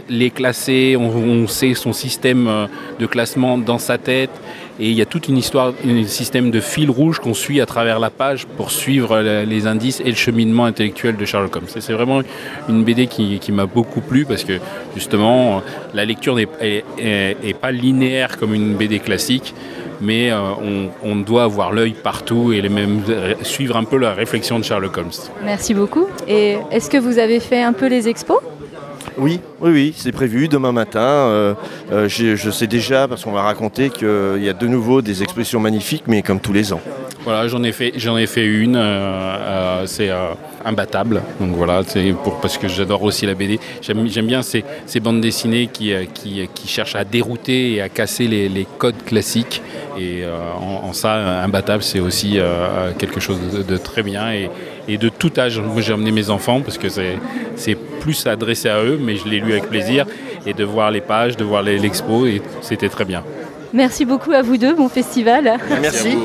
les 0.09 0.31
classer, 0.31 0.97
on, 0.97 1.49
sait 1.49 1.75
son 1.75 1.93
système 1.93 2.69
de 3.01 3.07
classement 3.07 3.59
dans 3.59 3.79
sa 3.79 3.99
tête, 3.99 4.31
et 4.79 4.91
il 4.91 4.95
y 4.95 5.03
a 5.03 5.07
toute 5.07 5.29
une 5.29 5.39
histoire, 5.39 5.73
un 5.87 6.05
système 6.05 6.51
de 6.51 6.61
fil 6.61 6.91
rouge 6.91 7.19
qu'on 7.19 7.35
suit 7.35 7.61
à 7.61 7.67
travers 7.67 7.99
la 7.99 8.11
page 8.11 8.47
pour 8.57 8.71
suivre 8.71 9.21
les 9.21 9.67
indices 9.67 10.01
et 10.01 10.11
le 10.11 10.15
cheminement 10.17 10.65
intellectuel 10.67 11.17
de 11.17 11.25
Sherlock 11.25 11.57
Holmes. 11.57 11.67
C'est 11.69 11.93
vraiment 11.93 12.21
une 12.69 12.85
BD 12.85 13.07
qui, 13.07 13.41
m'a 13.53 13.67
beaucoup 13.67 14.01
plu 14.01 14.25
parce 14.27 14.45
que 14.45 14.55
justement 14.95 15.63
la 15.95 16.05
lecture 16.05 16.35
n'est 16.35 16.49
est- 16.61 16.85
est- 16.99 17.37
est 17.43 17.55
pas 17.59 17.73
linéaire 17.73 18.37
comme 18.39 18.53
une 18.55 18.75
BD 18.75 18.99
classique, 18.99 19.55
mais 20.01 20.31
euh, 20.31 20.39
on, 21.03 21.17
doit 21.17 21.45
avoir 21.45 21.73
l'œil 21.73 21.93
partout 21.93 22.53
et 22.53 22.63
suivre 23.43 23.77
un 23.77 23.85
peu 23.85 23.97
la 23.97 24.13
réflexion 24.13 24.59
de 24.59 24.65
Sherlock 24.65 24.97
Holmes. 24.99 25.11
Merci 25.45 25.75
beaucoup. 25.75 26.07
Et 26.29 26.57
est-ce 26.71 26.91
que 26.91 26.99
vous 26.99 27.19
avez 27.19 27.41
fait 27.41 27.63
un 27.63 27.73
peu 27.73 27.87
les 27.87 28.09
expos? 28.09 28.41
Oui, 29.19 29.41
oui, 29.61 29.71
oui, 29.73 29.95
c'est 29.97 30.13
prévu 30.13 30.49
demain 30.49 30.73
matin. 30.73 31.01
Euh, 31.01 31.55
euh, 31.93 32.09
je 32.09 32.51
sais 32.51 32.67
déjà, 32.67 33.09
parce 33.09 33.25
qu'on 33.25 33.33
m'a 33.33 33.43
raconté 33.43 33.91
qu'il 33.91 34.43
y 34.43 34.49
a 34.49 34.53
de 34.53 34.67
nouveau 34.67 35.03
des 35.03 35.23
expositions 35.23 35.61
magnifiques, 35.61 36.05
mais 36.07 36.23
comme 36.23 36.41
tous 36.41 36.53
les 36.53 36.73
ans. 36.73 36.81
Voilà, 37.25 37.49
j'en 37.49 37.63
ai 37.63 37.73
fait, 37.73 37.93
ai 37.97 38.27
fait 38.27 38.47
une. 38.47 38.77
euh, 38.77 39.87
c'est 39.87 40.11
imbattable. 40.67 41.23
Donc 41.41 41.51
voilà, 41.57 41.83
c'est 41.87 42.13
pour 42.23 42.41
parce 42.41 42.59
que 42.59 42.69
j'adore 42.69 43.03
aussi 43.03 43.25
la 43.25 43.35
BD. 43.35 43.59
J'aime, 43.81 44.07
j'aime 44.09 44.27
bien 44.27 44.43
ces, 44.43 44.65
ces 44.87 45.01
bandes 45.01 45.21
dessinées 45.21 45.69
qui, 45.73 45.93
euh, 45.93 46.05
qui, 46.13 46.47
qui 46.55 46.69
cherchent 46.69 46.97
à 46.97 47.05
dérouter 47.05 47.73
et 47.75 47.81
à 47.81 47.89
casser 47.89 48.27
les, 48.27 48.49
les 48.49 48.67
codes 48.79 49.03
classiques. 49.07 49.63
Et 49.99 50.25
euh, 50.25 50.35
en, 50.61 50.89
en 50.89 50.93
ça, 50.93 51.15
imbattable, 51.43 51.83
c'est 51.83 52.01
aussi 52.01 52.35
euh, 52.39 52.91
quelque 52.99 53.21
chose 53.21 53.39
de, 53.53 53.63
de 53.63 53.77
très 53.79 54.03
bien 54.03 54.31
et, 54.33 54.51
et 54.89 54.99
de 54.99 55.09
tout 55.09 55.33
âge. 55.39 55.59
Moi, 55.61 55.81
j'ai 55.81 55.93
emmené 55.95 56.11
mes 56.13 56.29
enfants 56.31 56.61
parce 56.61 56.77
que 56.79 56.89
c'est, 56.89 57.19
c'est 57.57 57.75
plus 57.75 58.27
adressé 58.27 58.69
à 58.69 58.83
eux, 58.83 58.99
mais 59.01 59.17
je 59.17 59.27
l'ai 59.29 59.41
lu 59.41 59.53
avec 59.53 59.69
plaisir. 59.69 60.05
Et 60.45 60.53
de 60.55 60.65
voir 60.65 60.91
les 60.91 61.01
pages, 61.01 61.37
de 61.37 61.45
voir 61.45 61.63
les- 61.63 61.79
l'expo, 61.79 62.27
et 62.27 62.41
c'était 62.61 62.89
très 62.89 63.05
bien. 63.05 63.23
Merci 63.73 64.05
beaucoup 64.05 64.33
à 64.33 64.43
vous 64.43 64.57
deux, 64.57 64.75
bon 64.75 64.89
festival. 64.89 65.59
Merci. 65.83 66.17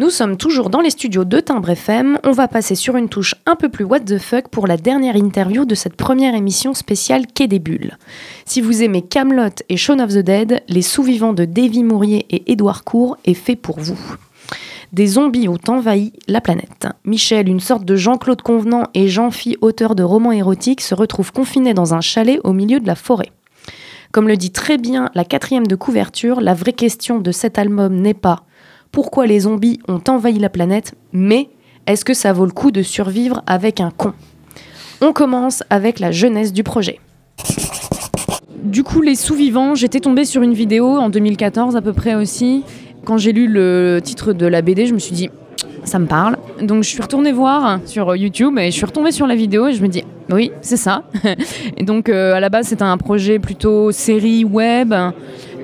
Nous 0.00 0.08
sommes 0.08 0.38
toujours 0.38 0.70
dans 0.70 0.80
les 0.80 0.88
studios 0.88 1.26
de 1.26 1.40
Timbre 1.40 1.68
FM. 1.68 2.18
On 2.24 2.32
va 2.32 2.48
passer 2.48 2.74
sur 2.74 2.96
une 2.96 3.10
touche 3.10 3.34
un 3.44 3.54
peu 3.54 3.68
plus 3.68 3.84
what 3.84 4.00
the 4.00 4.16
fuck 4.16 4.48
pour 4.48 4.66
la 4.66 4.78
dernière 4.78 5.14
interview 5.14 5.66
de 5.66 5.74
cette 5.74 5.94
première 5.94 6.34
émission 6.34 6.72
spéciale 6.72 7.26
Quai 7.26 7.48
des 7.48 7.58
Bulles. 7.58 7.98
Si 8.46 8.62
vous 8.62 8.82
aimez 8.82 9.02
Camelot 9.02 9.62
et 9.68 9.76
Shaun 9.76 10.00
of 10.00 10.14
the 10.14 10.20
Dead, 10.20 10.62
Les 10.68 10.80
Sous-Vivants 10.80 11.34
de 11.34 11.44
Davy 11.44 11.84
Mourier 11.84 12.24
et 12.30 12.50
Édouard 12.50 12.82
Court 12.84 13.18
est 13.26 13.34
fait 13.34 13.56
pour 13.56 13.78
vous. 13.78 13.98
Des 14.94 15.06
zombies 15.06 15.48
ont 15.48 15.60
envahi 15.68 16.14
la 16.28 16.40
planète. 16.40 16.86
Michel, 17.04 17.50
une 17.50 17.60
sorte 17.60 17.84
de 17.84 17.96
Jean-Claude 17.96 18.40
Convenant 18.40 18.84
et 18.94 19.06
Jean-Phi, 19.06 19.58
auteur 19.60 19.94
de 19.94 20.02
romans 20.02 20.32
érotiques, 20.32 20.80
se 20.80 20.94
retrouvent 20.94 21.32
confinés 21.32 21.74
dans 21.74 21.92
un 21.92 22.00
chalet 22.00 22.40
au 22.42 22.54
milieu 22.54 22.80
de 22.80 22.86
la 22.86 22.94
forêt. 22.94 23.32
Comme 24.12 24.28
le 24.28 24.38
dit 24.38 24.50
très 24.50 24.78
bien 24.78 25.10
la 25.14 25.26
quatrième 25.26 25.66
de 25.66 25.76
couverture, 25.76 26.40
la 26.40 26.54
vraie 26.54 26.72
question 26.72 27.18
de 27.18 27.32
cet 27.32 27.58
album 27.58 27.96
n'est 27.96 28.14
pas 28.14 28.44
pourquoi 28.92 29.26
les 29.26 29.40
zombies 29.40 29.78
ont 29.88 30.00
envahi 30.08 30.38
la 30.38 30.48
planète, 30.48 30.94
mais 31.12 31.48
est-ce 31.86 32.04
que 32.04 32.14
ça 32.14 32.32
vaut 32.32 32.44
le 32.44 32.52
coup 32.52 32.70
de 32.70 32.82
survivre 32.82 33.42
avec 33.46 33.80
un 33.80 33.90
con? 33.90 34.12
On 35.00 35.12
commence 35.12 35.62
avec 35.70 35.98
la 35.98 36.12
jeunesse 36.12 36.52
du 36.52 36.62
projet. 36.62 37.00
Du 38.62 38.82
coup, 38.82 39.00
les 39.00 39.14
sous-vivants, 39.14 39.74
j'étais 39.74 40.00
tombée 40.00 40.24
sur 40.24 40.42
une 40.42 40.52
vidéo 40.52 40.98
en 40.98 41.08
2014 41.08 41.76
à 41.76 41.80
peu 41.80 41.92
près 41.92 42.14
aussi. 42.14 42.62
Quand 43.04 43.16
j'ai 43.16 43.32
lu 43.32 43.48
le 43.48 44.00
titre 44.02 44.32
de 44.32 44.46
la 44.46 44.60
BD, 44.60 44.86
je 44.86 44.92
me 44.92 44.98
suis 44.98 45.14
dit, 45.14 45.30
ça 45.84 45.98
me 45.98 46.06
parle. 46.06 46.36
Donc 46.60 46.84
je 46.84 46.88
suis 46.88 47.00
retournée 47.02 47.32
voir 47.32 47.80
sur 47.86 48.14
YouTube 48.14 48.58
et 48.58 48.66
je 48.66 48.76
suis 48.76 48.84
retombée 48.84 49.12
sur 49.12 49.26
la 49.26 49.34
vidéo 49.34 49.68
et 49.68 49.72
je 49.72 49.82
me 49.82 49.88
dis, 49.88 50.04
oui, 50.30 50.52
c'est 50.60 50.76
ça. 50.76 51.04
et 51.76 51.84
donc 51.84 52.08
euh, 52.08 52.34
à 52.34 52.40
la 52.40 52.48
base, 52.48 52.68
c'était 52.68 52.82
un 52.82 52.98
projet 52.98 53.38
plutôt 53.38 53.90
série 53.92 54.44
web. 54.44 54.94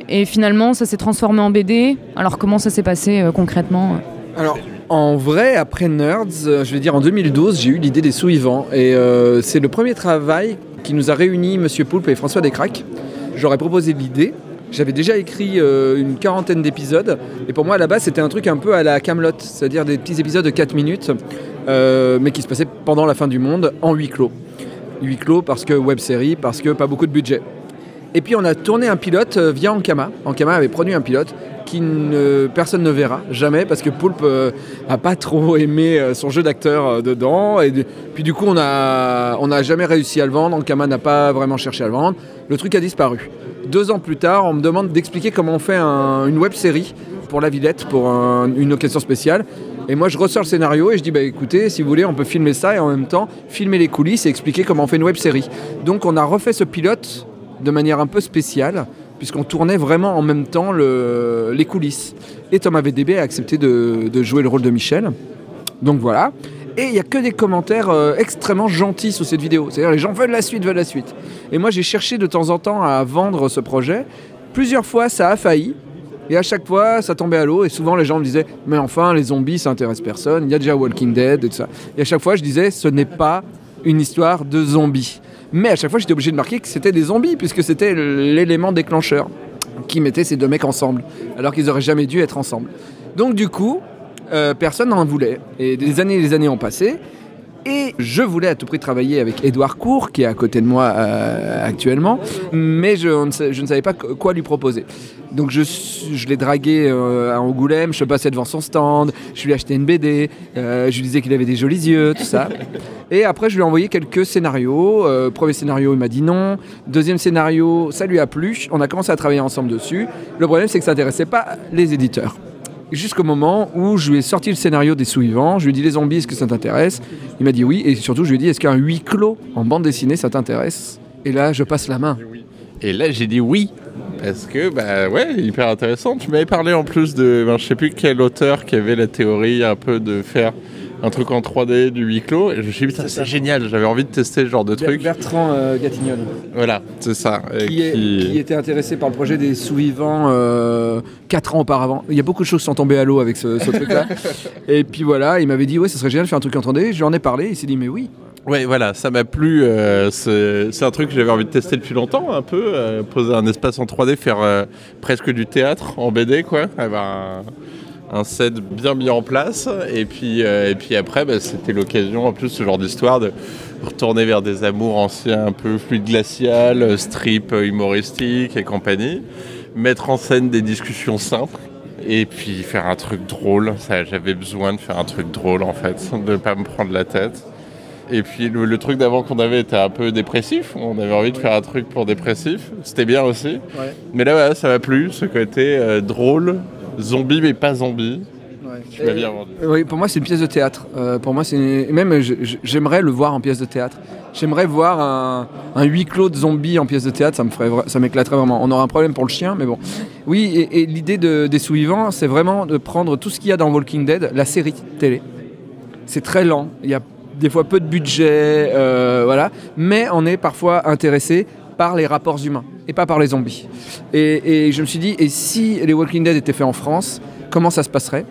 Et 0.08 0.24
finalement, 0.24 0.74
ça 0.74 0.86
s'est 0.86 0.96
transformé 0.96 1.40
en 1.40 1.50
BD. 1.50 1.96
Alors 2.14 2.38
comment 2.38 2.58
ça 2.58 2.70
s'est 2.70 2.82
passé 2.82 3.20
euh, 3.20 3.32
concrètement 3.32 3.96
Alors, 4.36 4.58
en 4.88 5.16
vrai, 5.16 5.56
après 5.56 5.88
Nerds, 5.88 6.46
euh, 6.46 6.64
je 6.64 6.72
vais 6.72 6.80
dire 6.80 6.94
en 6.94 7.00
2012, 7.00 7.60
j'ai 7.60 7.70
eu 7.70 7.78
l'idée 7.78 8.02
des 8.02 8.12
sous-vivants. 8.12 8.66
Et 8.72 8.94
euh, 8.94 9.42
c'est 9.42 9.60
le 9.60 9.68
premier 9.68 9.94
travail 9.94 10.58
qui 10.84 10.94
nous 10.94 11.10
a 11.10 11.14
réunis, 11.14 11.58
Monsieur 11.58 11.84
Poulpe 11.84 12.08
et 12.08 12.14
François 12.14 12.40
Descraques. 12.40 12.84
J'aurais 13.34 13.58
proposé 13.58 13.92
l'idée. 13.92 14.32
J'avais 14.72 14.92
déjà 14.92 15.16
écrit 15.16 15.60
euh, 15.60 15.96
une 15.96 16.16
quarantaine 16.16 16.62
d'épisodes. 16.62 17.18
Et 17.48 17.52
pour 17.52 17.64
moi, 17.64 17.76
à 17.76 17.78
la 17.78 17.86
base, 17.86 18.02
c'était 18.02 18.20
un 18.20 18.28
truc 18.28 18.46
un 18.46 18.56
peu 18.56 18.74
à 18.74 18.82
la 18.82 19.00
Camelot, 19.00 19.30
c'est-à-dire 19.38 19.84
des 19.84 19.96
petits 19.96 20.20
épisodes 20.20 20.44
de 20.44 20.50
4 20.50 20.74
minutes, 20.74 21.12
euh, 21.68 22.18
mais 22.20 22.30
qui 22.30 22.42
se 22.42 22.48
passaient 22.48 22.66
pendant 22.84 23.06
la 23.06 23.14
fin 23.14 23.28
du 23.28 23.38
monde, 23.38 23.72
en 23.82 23.94
huis 23.94 24.08
clos. 24.08 24.32
Huis 25.02 25.16
clos 25.16 25.42
parce 25.42 25.64
que 25.64 25.74
web 25.74 25.98
série, 25.98 26.36
parce 26.36 26.62
que 26.62 26.70
pas 26.70 26.86
beaucoup 26.86 27.06
de 27.06 27.12
budget. 27.12 27.40
Et 28.16 28.22
puis 28.22 28.34
on 28.34 28.44
a 28.44 28.54
tourné 28.54 28.88
un 28.88 28.96
pilote 28.96 29.36
euh, 29.36 29.52
via 29.52 29.72
Ankama. 29.74 30.10
Ankama 30.24 30.54
avait 30.54 30.68
produit 30.68 30.94
un 30.94 31.02
pilote 31.02 31.34
qui 31.66 31.82
ne, 31.82 32.46
personne 32.46 32.82
ne 32.82 32.90
verra 32.90 33.20
jamais 33.30 33.66
parce 33.66 33.82
que 33.82 33.90
Poulpe 33.90 34.22
euh, 34.22 34.52
a 34.88 34.96
pas 34.96 35.16
trop 35.16 35.56
aimé 35.58 35.98
euh, 36.00 36.14
son 36.14 36.30
jeu 36.30 36.42
d'acteur 36.42 36.86
euh, 36.86 37.02
dedans. 37.02 37.60
Et 37.60 37.72
puis 38.14 38.22
du 38.22 38.32
coup 38.32 38.46
on 38.48 38.56
a, 38.56 39.36
on 39.38 39.48
n'a 39.48 39.62
jamais 39.62 39.84
réussi 39.84 40.22
à 40.22 40.26
le 40.26 40.32
vendre. 40.32 40.56
Ankama 40.56 40.86
n'a 40.86 40.96
pas 40.96 41.30
vraiment 41.32 41.58
cherché 41.58 41.84
à 41.84 41.88
le 41.88 41.92
vendre. 41.92 42.16
Le 42.48 42.56
truc 42.56 42.74
a 42.74 42.80
disparu. 42.80 43.30
Deux 43.68 43.90
ans 43.90 43.98
plus 43.98 44.16
tard, 44.16 44.46
on 44.46 44.54
me 44.54 44.62
demande 44.62 44.88
d'expliquer 44.92 45.30
comment 45.30 45.52
on 45.54 45.58
fait 45.58 45.76
un- 45.76 46.26
une 46.26 46.38
web 46.38 46.54
série 46.54 46.94
pour 47.28 47.42
la 47.42 47.50
Villette, 47.50 47.84
pour 47.84 48.08
un- 48.08 48.48
une 48.56 48.72
occasion 48.72 49.00
spéciale. 49.00 49.44
Et 49.90 49.94
moi, 49.94 50.08
je 50.08 50.16
ressors 50.16 50.42
le 50.44 50.48
scénario 50.48 50.90
et 50.90 50.96
je 50.98 51.02
dis, 51.02 51.10
bah 51.10 51.20
écoutez, 51.20 51.68
si 51.68 51.82
vous 51.82 51.88
voulez, 51.88 52.04
on 52.06 52.14
peut 52.14 52.24
filmer 52.24 52.54
ça 52.54 52.74
et 52.74 52.78
en 52.78 52.88
même 52.88 53.06
temps 53.06 53.28
filmer 53.48 53.76
les 53.78 53.88
coulisses 53.88 54.24
et 54.24 54.28
expliquer 54.30 54.64
comment 54.64 54.84
on 54.84 54.86
fait 54.86 54.96
une 54.96 55.02
web 55.04 55.16
série. 55.16 55.48
Donc, 55.84 56.04
on 56.06 56.16
a 56.16 56.24
refait 56.24 56.52
ce 56.52 56.64
pilote 56.64 57.26
de 57.60 57.70
manière 57.70 58.00
un 58.00 58.06
peu 58.06 58.20
spéciale, 58.20 58.86
puisqu'on 59.18 59.44
tournait 59.44 59.76
vraiment 59.76 60.16
en 60.16 60.22
même 60.22 60.44
temps 60.46 60.72
le- 60.72 61.52
les 61.54 61.64
coulisses. 61.64 62.14
Et 62.52 62.58
Thomas 62.60 62.80
VDB 62.82 63.16
a 63.18 63.22
accepté 63.22 63.58
de, 63.58 64.08
de 64.12 64.22
jouer 64.22 64.42
le 64.42 64.48
rôle 64.48 64.62
de 64.62 64.70
Michel. 64.70 65.10
Donc 65.82 66.00
voilà. 66.00 66.32
Et 66.78 66.84
il 66.84 66.92
n'y 66.92 66.98
a 66.98 67.02
que 67.02 67.16
des 67.18 67.30
commentaires 67.32 67.88
euh, 67.88 68.14
extrêmement 68.18 68.68
gentils 68.68 69.12
sous 69.12 69.24
cette 69.24 69.40
vidéo. 69.40 69.68
C'est-à-dire 69.70 69.90
les 69.90 69.98
gens 69.98 70.12
veulent 70.12 70.30
la 70.30 70.42
suite, 70.42 70.64
veulent 70.64 70.76
la 70.76 70.84
suite. 70.84 71.14
Et 71.50 71.56
moi 71.58 71.70
j'ai 71.70 71.82
cherché 71.82 72.18
de 72.18 72.26
temps 72.26 72.50
en 72.50 72.58
temps 72.58 72.82
à 72.82 73.02
vendre 73.04 73.48
ce 73.48 73.60
projet. 73.60 74.04
Plusieurs 74.52 74.84
fois 74.84 75.08
ça 75.08 75.30
a 75.30 75.36
failli. 75.36 75.74
Et 76.28 76.36
à 76.36 76.42
chaque 76.42 76.66
fois 76.66 77.00
ça 77.00 77.14
tombait 77.14 77.38
à 77.38 77.46
l'eau. 77.46 77.64
Et 77.64 77.70
souvent 77.70 77.96
les 77.96 78.04
gens 78.04 78.18
me 78.18 78.24
disaient 78.24 78.44
Mais 78.66 78.76
enfin 78.76 79.14
les 79.14 79.22
zombies 79.24 79.58
ça 79.58 79.70
intéresse 79.70 80.02
personne. 80.02 80.44
Il 80.44 80.50
y 80.50 80.54
a 80.54 80.58
déjà 80.58 80.76
Walking 80.76 81.14
Dead 81.14 81.44
et 81.44 81.48
tout 81.48 81.54
ça. 81.54 81.68
Et 81.96 82.02
à 82.02 82.04
chaque 82.04 82.20
fois 82.20 82.36
je 82.36 82.42
disais 82.42 82.70
Ce 82.70 82.88
n'est 82.88 83.04
pas 83.06 83.42
une 83.84 83.98
histoire 84.00 84.44
de 84.44 84.62
zombies. 84.62 85.20
Mais 85.52 85.70
à 85.70 85.76
chaque 85.76 85.90
fois, 85.90 86.00
j'étais 86.00 86.12
obligé 86.12 86.30
de 86.30 86.36
marquer 86.36 86.60
que 86.60 86.68
c'était 86.68 86.92
des 86.92 87.02
zombies, 87.02 87.36
puisque 87.36 87.62
c'était 87.62 87.94
l'élément 87.94 88.72
déclencheur 88.72 89.28
qui 89.88 90.00
mettait 90.00 90.24
ces 90.24 90.36
deux 90.36 90.48
mecs 90.48 90.64
ensemble, 90.64 91.04
alors 91.38 91.52
qu'ils 91.52 91.70
auraient 91.70 91.80
jamais 91.80 92.06
dû 92.06 92.20
être 92.20 92.38
ensemble. 92.38 92.70
Donc 93.16 93.34
du 93.34 93.48
coup, 93.48 93.80
euh, 94.32 94.54
personne 94.54 94.88
n'en 94.88 95.04
voulait. 95.04 95.40
Et 95.58 95.76
des 95.76 96.00
années 96.00 96.16
et 96.16 96.22
des 96.22 96.34
années 96.34 96.48
ont 96.48 96.58
passé. 96.58 96.98
Et 97.68 97.96
je 97.98 98.22
voulais 98.22 98.46
à 98.46 98.54
tout 98.54 98.64
prix 98.64 98.78
travailler 98.78 99.18
avec 99.18 99.44
Édouard 99.44 99.76
Cour, 99.76 100.12
qui 100.12 100.22
est 100.22 100.26
à 100.26 100.34
côté 100.34 100.60
de 100.60 100.66
moi 100.66 100.84
euh, 100.84 101.66
actuellement, 101.66 102.20
mais 102.52 102.94
je, 102.96 103.08
ne 103.26 103.66
savais 103.66 103.82
pas 103.82 103.92
qu- 103.92 104.14
quoi 104.14 104.32
lui 104.34 104.42
proposer. 104.42 104.86
Donc 105.32 105.50
je, 105.50 105.62
l'ai 106.28 106.36
dragué 106.36 106.86
euh, 106.88 107.34
à 107.34 107.40
Angoulême, 107.40 107.92
je 107.92 108.04
passais 108.04 108.30
devant 108.30 108.44
son 108.44 108.60
stand, 108.60 109.10
je 109.34 109.44
lui 109.44 109.50
ai 109.50 109.54
acheté 109.54 109.74
une 109.74 109.84
BD, 109.84 110.30
euh, 110.56 110.92
je 110.92 110.96
lui 110.96 111.02
disais 111.02 111.20
qu'il 111.20 111.32
avait 111.32 111.44
des 111.44 111.56
jolis 111.56 111.88
yeux, 111.88 112.14
tout 112.16 112.22
ça. 112.22 112.48
Et 113.10 113.24
après, 113.24 113.50
je 113.50 113.56
lui 113.56 113.62
ai 113.62 113.64
envoyé 113.64 113.88
quelques 113.88 114.24
scénarios. 114.24 115.04
Premier 115.34 115.52
scénario, 115.52 115.92
il 115.92 115.98
m'a 115.98 116.08
dit 116.08 116.22
non. 116.22 116.58
Deuxième 116.86 117.18
scénario, 117.18 117.90
ça 117.90 118.06
lui 118.06 118.20
a 118.20 118.28
plu. 118.28 118.66
On 118.70 118.80
a 118.80 118.86
commencé 118.86 119.10
à 119.10 119.16
travailler 119.16 119.40
ensemble 119.40 119.70
dessus. 119.70 120.06
Le 120.38 120.46
problème, 120.46 120.68
c'est 120.68 120.78
que 120.78 120.84
ça 120.84 120.92
n'intéressait 120.92 121.26
pas 121.26 121.56
les 121.72 121.92
éditeurs. 121.92 122.36
Jusqu'au 122.92 123.24
moment 123.24 123.70
où 123.74 123.96
je 123.96 124.12
lui 124.12 124.18
ai 124.18 124.22
sorti 124.22 124.50
le 124.50 124.56
scénario 124.56 124.94
des 124.94 125.04
suivants, 125.04 125.58
je 125.58 125.64
lui 125.64 125.70
ai 125.70 125.72
dit 125.72 125.82
les 125.82 125.90
zombies, 125.90 126.18
est-ce 126.18 126.26
que 126.26 126.34
ça 126.34 126.46
t'intéresse? 126.46 127.02
Il 127.40 127.44
m'a 127.44 127.52
dit 127.52 127.64
oui, 127.64 127.82
et 127.84 127.94
surtout 127.96 128.24
je 128.24 128.30
lui 128.30 128.36
ai 128.36 128.38
dit 128.38 128.48
est-ce 128.48 128.60
qu'un 128.60 128.74
huis 128.74 129.00
clos 129.00 129.36
en 129.54 129.64
bande 129.64 129.82
dessinée 129.82 130.16
ça 130.16 130.30
t'intéresse? 130.30 131.00
Et 131.24 131.32
là 131.32 131.52
je 131.52 131.64
passe 131.64 131.88
la 131.88 131.98
main. 131.98 132.16
Et 132.82 132.92
là, 132.92 133.10
j'ai 133.10 133.26
dit 133.26 133.40
oui. 133.40 133.70
Parce 134.22 134.46
que, 134.46 134.70
bah 134.70 135.08
ouais, 135.08 135.34
hyper 135.38 135.68
intéressant. 135.68 136.16
Tu 136.16 136.30
m'avais 136.30 136.46
parlé 136.46 136.72
en 136.72 136.84
plus 136.84 137.14
de, 137.14 137.44
ben, 137.46 137.58
je 137.58 137.64
sais 137.64 137.74
plus 137.74 137.90
quel 137.90 138.20
auteur 138.20 138.64
qui 138.64 138.74
avait 138.76 138.96
la 138.96 139.06
théorie 139.06 139.62
un 139.62 139.76
peu 139.76 140.00
de 140.00 140.22
faire 140.22 140.52
un 141.02 141.10
truc 141.10 141.30
en 141.30 141.40
3D 141.40 141.90
du 141.90 142.04
huis 142.04 142.22
clos. 142.22 142.52
Et 142.52 142.56
je 142.56 142.62
me 142.62 142.70
suis 142.70 142.86
dit, 142.86 142.92
putain, 142.92 143.08
c'est 143.08 143.24
génial. 143.24 143.68
J'avais 143.68 143.84
envie 143.84 144.04
de 144.04 144.08
tester 144.10 144.42
ce 144.42 144.46
genre 144.46 144.64
de 144.64 144.74
truc. 144.74 145.02
Bertrand 145.02 145.52
euh, 145.52 145.76
Gatignol. 145.78 146.18
Voilà, 146.54 146.82
c'est 147.00 147.14
ça. 147.14 147.42
Qui, 147.66 147.82
est- 147.82 147.92
qui- 147.92 148.28
qui 148.32 148.38
était 148.38 148.54
intéressé 148.54 148.96
par 148.96 149.08
le 149.08 149.14
projet 149.14 149.36
des 149.38 149.54
sous-vivants 149.54 150.30
4 151.28 151.54
ans 151.54 151.60
auparavant. 151.60 152.04
Il 152.08 152.16
y 152.16 152.20
a 152.20 152.22
beaucoup 152.22 152.42
de 152.42 152.48
choses 152.48 152.60
qui 152.60 152.66
sont 152.66 152.74
tombées 152.74 152.98
à 152.98 153.04
l'eau 153.04 153.20
avec 153.20 153.36
ce, 153.36 153.58
ce 153.58 153.70
truc-là. 153.70 154.06
et 154.68 154.84
puis 154.84 155.02
voilà, 155.02 155.40
il 155.40 155.48
m'avait 155.48 155.66
dit 155.66 155.78
ouais, 155.78 155.88
ça 155.88 155.98
serait 155.98 156.10
génial 156.10 156.24
de 156.26 156.28
faire 156.28 156.38
un 156.38 156.40
truc 156.40 156.56
en 156.56 156.60
3D. 156.60 156.92
Je 156.92 156.96
lui 156.96 157.02
en 157.04 157.12
ai 157.12 157.18
parlé, 157.18 157.48
il 157.50 157.56
s'est 157.56 157.66
dit 157.66 157.76
mais 157.76 157.88
oui. 157.88 158.08
Ouais, 158.46 158.64
voilà, 158.64 158.94
ça 158.94 159.10
m'a 159.10 159.24
plu. 159.24 159.64
euh, 159.64 160.08
c'est 160.12 160.84
un 160.84 160.90
truc 160.92 161.08
que 161.08 161.14
j'avais 161.16 161.30
envie 161.32 161.44
de 161.44 161.50
tester 161.50 161.76
depuis 161.76 161.94
longtemps, 161.94 162.32
un 162.32 162.42
peu. 162.42 162.62
euh, 162.74 163.02
poser 163.02 163.34
un 163.34 163.44
espace 163.46 163.78
en 163.80 163.86
3D, 163.86 164.14
faire 164.16 164.40
euh, 164.40 164.64
presque 165.00 165.30
du 165.30 165.46
théâtre 165.46 165.98
en 165.98 166.12
BD, 166.12 166.44
quoi. 166.44 166.66
Avoir 166.78 167.02
un, 167.04 167.42
un 168.12 168.24
set 168.24 168.54
bien 168.54 168.94
mis 168.94 169.10
en 169.10 169.22
place. 169.22 169.68
Et 169.92 170.04
puis, 170.04 170.42
euh, 170.42 170.70
et 170.70 170.74
puis 170.74 170.96
après, 170.96 171.24
bah, 171.24 171.40
c'était 171.40 171.72
l'occasion, 171.72 172.26
en 172.26 172.32
plus, 172.32 172.48
ce 172.48 172.62
genre 172.62 172.78
d'histoire, 172.78 173.20
de 173.20 173.32
retourner 173.82 174.24
vers 174.24 174.42
des 174.42 174.64
amours 174.64 174.96
anciens, 174.96 175.46
un 175.46 175.52
peu 175.52 175.78
fluide 175.78 176.04
glacial, 176.04 176.82
euh, 176.82 176.96
strip 176.96 177.52
euh, 177.52 177.66
humoristique 177.66 178.56
et 178.56 178.64
compagnie. 178.64 179.22
Mettre 179.74 180.10
en 180.10 180.16
scène 180.16 180.50
des 180.50 180.62
discussions 180.62 181.18
simples. 181.18 181.58
Et 182.08 182.24
puis 182.24 182.62
faire 182.62 182.86
un 182.86 182.94
truc 182.94 183.26
drôle. 183.26 183.74
J'avais 183.88 184.34
besoin 184.34 184.74
de 184.74 184.78
faire 184.78 184.98
un 184.98 185.04
truc 185.04 185.30
drôle, 185.32 185.62
en 185.62 185.72
fait, 185.72 186.10
de 186.12 186.32
ne 186.32 186.36
pas 186.36 186.54
me 186.54 186.62
prendre 186.62 186.92
la 186.92 187.04
tête. 187.04 187.42
Et 188.10 188.22
puis 188.22 188.48
le, 188.48 188.64
le 188.64 188.78
truc 188.78 188.98
d'avant 188.98 189.22
qu'on 189.22 189.38
avait 189.38 189.60
était 189.60 189.76
un 189.76 189.88
peu 189.88 190.12
dépressif. 190.12 190.74
On 190.76 190.98
avait 190.98 191.12
envie 191.12 191.32
de 191.32 191.38
faire 191.38 191.52
un 191.52 191.60
truc 191.60 191.88
pour 191.88 192.06
dépressif. 192.06 192.70
C'était 192.84 193.04
bien 193.04 193.22
aussi. 193.22 193.58
Mais 194.14 194.24
là, 194.24 194.36
ouais, 194.36 194.54
ça 194.54 194.68
m'a 194.68 194.78
plu, 194.78 195.10
ce 195.10 195.24
côté 195.24 195.76
euh, 195.76 196.00
drôle, 196.00 196.60
zombie 196.98 197.40
mais 197.40 197.54
pas 197.54 197.74
zombie. 197.74 198.22
Tu 198.90 199.02
m'as 199.04 199.12
bien 199.14 199.30
vendu. 199.30 199.52
Oui, 199.64 199.84
pour 199.84 199.96
moi, 199.96 200.06
c'est 200.08 200.18
une 200.18 200.24
pièce 200.24 200.40
de 200.40 200.46
théâtre. 200.46 200.86
Euh, 200.96 201.18
pour 201.18 201.32
moi, 201.32 201.44
c'est 201.44 201.56
et 201.56 201.92
même 201.92 202.12
j'aimerais 202.62 203.00
le 203.00 203.10
voir 203.10 203.32
en 203.32 203.40
pièce 203.40 203.58
de 203.58 203.64
théâtre. 203.64 203.96
J'aimerais 204.34 204.66
voir 204.66 205.00
un, 205.00 205.48
un 205.74 205.84
huis 205.84 206.04
clos 206.04 206.28
de 206.28 206.36
zombies 206.36 206.78
en 206.78 206.84
pièce 206.84 207.04
de 207.04 207.10
théâtre. 207.10 207.36
Ça 207.36 207.44
me 207.44 207.50
ferait, 207.50 207.70
ça 207.86 208.00
m'éclaterait 208.00 208.36
vraiment. 208.36 208.60
On 208.62 208.70
aura 208.70 208.82
un 208.82 208.88
problème 208.88 209.14
pour 209.14 209.24
le 209.24 209.30
chien, 209.30 209.54
mais 209.58 209.64
bon. 209.64 209.78
Oui, 210.26 210.52
et, 210.54 210.82
et 210.82 210.86
l'idée 210.86 211.16
de- 211.16 211.46
des 211.46 211.58
sous-vivants, 211.58 212.10
c'est 212.10 212.26
vraiment 212.26 212.66
de 212.66 212.76
prendre 212.76 213.16
tout 213.16 213.30
ce 213.30 213.40
qu'il 213.40 213.48
y 213.48 213.52
a 213.52 213.56
dans 213.56 213.70
Walking 213.72 214.04
Dead, 214.04 214.30
la 214.34 214.44
série 214.44 214.74
télé. 214.98 215.22
C'est 216.04 216.20
très 216.22 216.44
lent. 216.44 216.68
Il 216.82 216.90
y 216.90 216.94
a 216.94 217.00
des 217.40 217.48
fois 217.50 217.64
peu 217.64 217.80
de 217.80 217.86
budget, 217.86 218.28
euh, 218.74 219.22
voilà. 219.24 219.50
Mais 219.76 220.06
on 220.12 220.26
est 220.26 220.36
parfois 220.36 220.88
intéressé 220.88 221.46
par 221.76 221.96
les 221.96 222.06
rapports 222.06 222.44
humains 222.44 222.64
et 222.88 222.92
pas 222.92 223.06
par 223.06 223.18
les 223.18 223.28
zombies. 223.28 223.68
Et, 224.12 224.70
je 224.72 224.80
me 224.80 224.86
suis 224.86 224.98
dit, 224.98 225.14
et 225.18 225.28
si 225.28 225.80
les 225.84 225.92
Walking 225.92 226.24
Dead 226.24 226.36
étaient 226.36 226.52
faits 226.52 226.66
en 226.66 226.72
France, 226.72 227.20
comment 227.50 227.70
ça 227.70 227.82
se 227.82 227.88
passerait? 227.88 228.24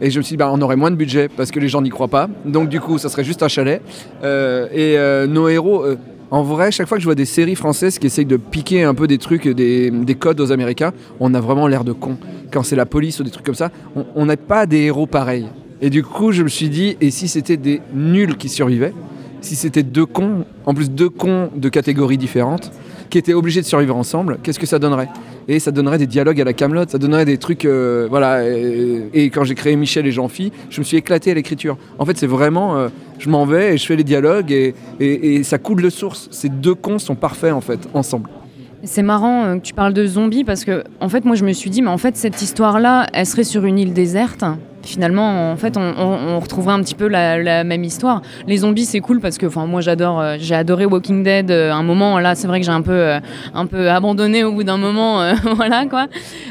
Et 0.00 0.10
je 0.10 0.18
me 0.18 0.22
suis 0.22 0.34
dit, 0.34 0.36
bah, 0.38 0.50
on 0.52 0.60
aurait 0.62 0.76
moins 0.76 0.90
de 0.90 0.96
budget 0.96 1.28
parce 1.28 1.50
que 1.50 1.60
les 1.60 1.68
gens 1.68 1.82
n'y 1.82 1.90
croient 1.90 2.08
pas. 2.08 2.28
Donc, 2.44 2.68
du 2.68 2.80
coup, 2.80 2.96
ça 2.98 3.08
serait 3.08 3.24
juste 3.24 3.42
un 3.42 3.48
chalet. 3.48 3.82
Euh, 4.24 4.66
et 4.72 4.96
euh, 4.96 5.26
nos 5.26 5.48
héros, 5.48 5.84
euh, 5.84 5.96
en 6.30 6.42
vrai, 6.42 6.70
chaque 6.70 6.88
fois 6.88 6.96
que 6.96 7.02
je 7.02 7.06
vois 7.06 7.14
des 7.14 7.26
séries 7.26 7.54
françaises 7.54 7.98
qui 7.98 8.06
essayent 8.06 8.24
de 8.24 8.38
piquer 8.38 8.82
un 8.84 8.94
peu 8.94 9.06
des 9.06 9.18
trucs, 9.18 9.46
des, 9.46 9.90
des 9.90 10.14
codes 10.14 10.40
aux 10.40 10.52
Américains, 10.52 10.92
on 11.18 11.34
a 11.34 11.40
vraiment 11.40 11.66
l'air 11.66 11.84
de 11.84 11.92
con. 11.92 12.16
Quand 12.50 12.62
c'est 12.62 12.76
la 12.76 12.86
police 12.86 13.20
ou 13.20 13.24
des 13.24 13.30
trucs 13.30 13.44
comme 13.44 13.54
ça, 13.54 13.70
on- 13.94 14.06
on 14.14 14.24
n'a 14.26 14.36
pas 14.36 14.64
des 14.66 14.78
héros 14.84 15.06
pareils. 15.06 15.46
Et 15.82 15.90
du 15.90 16.02
coup, 16.02 16.32
je 16.32 16.42
me 16.42 16.48
suis 16.48 16.68
dit, 16.68 16.96
et 17.00 17.10
si 17.10 17.28
c'était 17.28 17.56
des 17.56 17.80
nuls 17.94 18.36
qui 18.36 18.48
survivaient? 18.48 18.94
Si 19.42 19.56
c'était 19.56 19.82
deux 19.82 20.04
cons, 20.06 20.44
en 20.66 20.74
plus 20.74 20.90
deux 20.90 21.08
cons 21.08 21.50
de 21.56 21.68
catégories 21.70 22.18
différentes, 22.18 22.70
qui 23.10 23.18
étaient 23.18 23.34
obligés 23.34 23.60
de 23.60 23.66
survivre 23.66 23.96
ensemble, 23.96 24.38
qu'est-ce 24.42 24.58
que 24.58 24.66
ça 24.66 24.78
donnerait? 24.78 25.08
Et 25.48 25.58
ça 25.58 25.70
donnerait 25.70 25.98
des 25.98 26.06
dialogues 26.06 26.40
à 26.40 26.44
la 26.44 26.52
Camelot, 26.52 26.84
ça 26.88 26.98
donnerait 26.98 27.24
des 27.24 27.38
trucs, 27.38 27.64
euh, 27.64 28.06
voilà. 28.08 28.46
Et, 28.46 29.30
quand 29.30 29.44
j'ai 29.44 29.54
créé 29.54 29.76
Michel 29.76 30.06
et 30.06 30.12
Jean-Phi, 30.12 30.52
je 30.70 30.80
me 30.80 30.84
suis 30.84 30.96
éclaté 30.96 31.30
à 31.30 31.34
l'écriture. 31.34 31.76
En 31.98 32.06
fait, 32.06 32.16
c'est 32.16 32.26
vraiment, 32.26 32.76
euh, 32.76 32.88
je 33.18 33.28
m'en 33.28 33.44
vais 33.44 33.74
et 33.74 33.78
je 33.78 33.86
fais 33.86 33.96
les 33.96 34.04
dialogues 34.04 34.52
et 34.52 35.42
ça 35.42 35.58
coule 35.58 35.82
de 35.82 35.90
source. 35.90 36.28
Ces 36.30 36.48
deux 36.48 36.74
cons 36.74 36.98
sont 36.98 37.16
parfaits 37.16 37.52
en 37.52 37.60
fait 37.60 37.80
ensemble. 37.94 38.30
C'est 38.82 39.02
marrant 39.02 39.44
euh, 39.44 39.56
que 39.56 39.60
tu 39.62 39.74
parles 39.74 39.92
de 39.92 40.06
zombies 40.06 40.44
parce 40.44 40.64
que, 40.64 40.84
en 41.00 41.08
fait, 41.10 41.24
moi 41.26 41.36
je 41.36 41.44
me 41.44 41.52
suis 41.52 41.68
dit, 41.70 41.82
mais 41.82 41.90
en 41.90 41.98
fait, 41.98 42.16
cette 42.16 42.40
histoire-là, 42.40 43.06
elle 43.12 43.26
serait 43.26 43.44
sur 43.44 43.64
une 43.66 43.78
île 43.78 43.92
déserte. 43.92 44.42
Finalement, 44.82 45.52
en 45.52 45.56
fait, 45.56 45.76
on, 45.76 45.82
on- 45.82 46.18
on 46.36 46.40
retrouverait 46.40 46.72
un 46.72 46.80
petit 46.80 46.94
peu 46.94 47.06
la, 47.06 47.62
même 47.64 47.84
histoire. 47.84 48.22
Les 48.46 48.56
zombies, 48.56 48.86
c'est 48.86 49.00
cool 49.00 49.20
parce 49.20 49.36
que, 49.36 49.44
enfin, 49.44 49.66
moi 49.66 49.82
j'adore, 49.82 50.18
euh, 50.18 50.36
j'ai 50.40 50.54
adoré 50.54 50.86
Walking 50.86 51.22
Dead. 51.22 51.50
euh, 51.50 51.70
un 51.70 51.82
moment, 51.82 52.18
là, 52.18 52.34
c'est 52.34 52.46
vrai 52.46 52.60
que 52.60 52.64
j'ai 52.64 52.72
un 52.72 52.80
peu, 52.80 52.92
euh, 52.92 53.20
un 53.54 53.66
peu 53.66 53.90
abandonné 53.90 54.42
au 54.44 54.52
bout 54.52 54.64
d'un 54.64 54.78
moment, 54.78 55.20
voilà 55.56 55.84
quoi. 55.84 56.06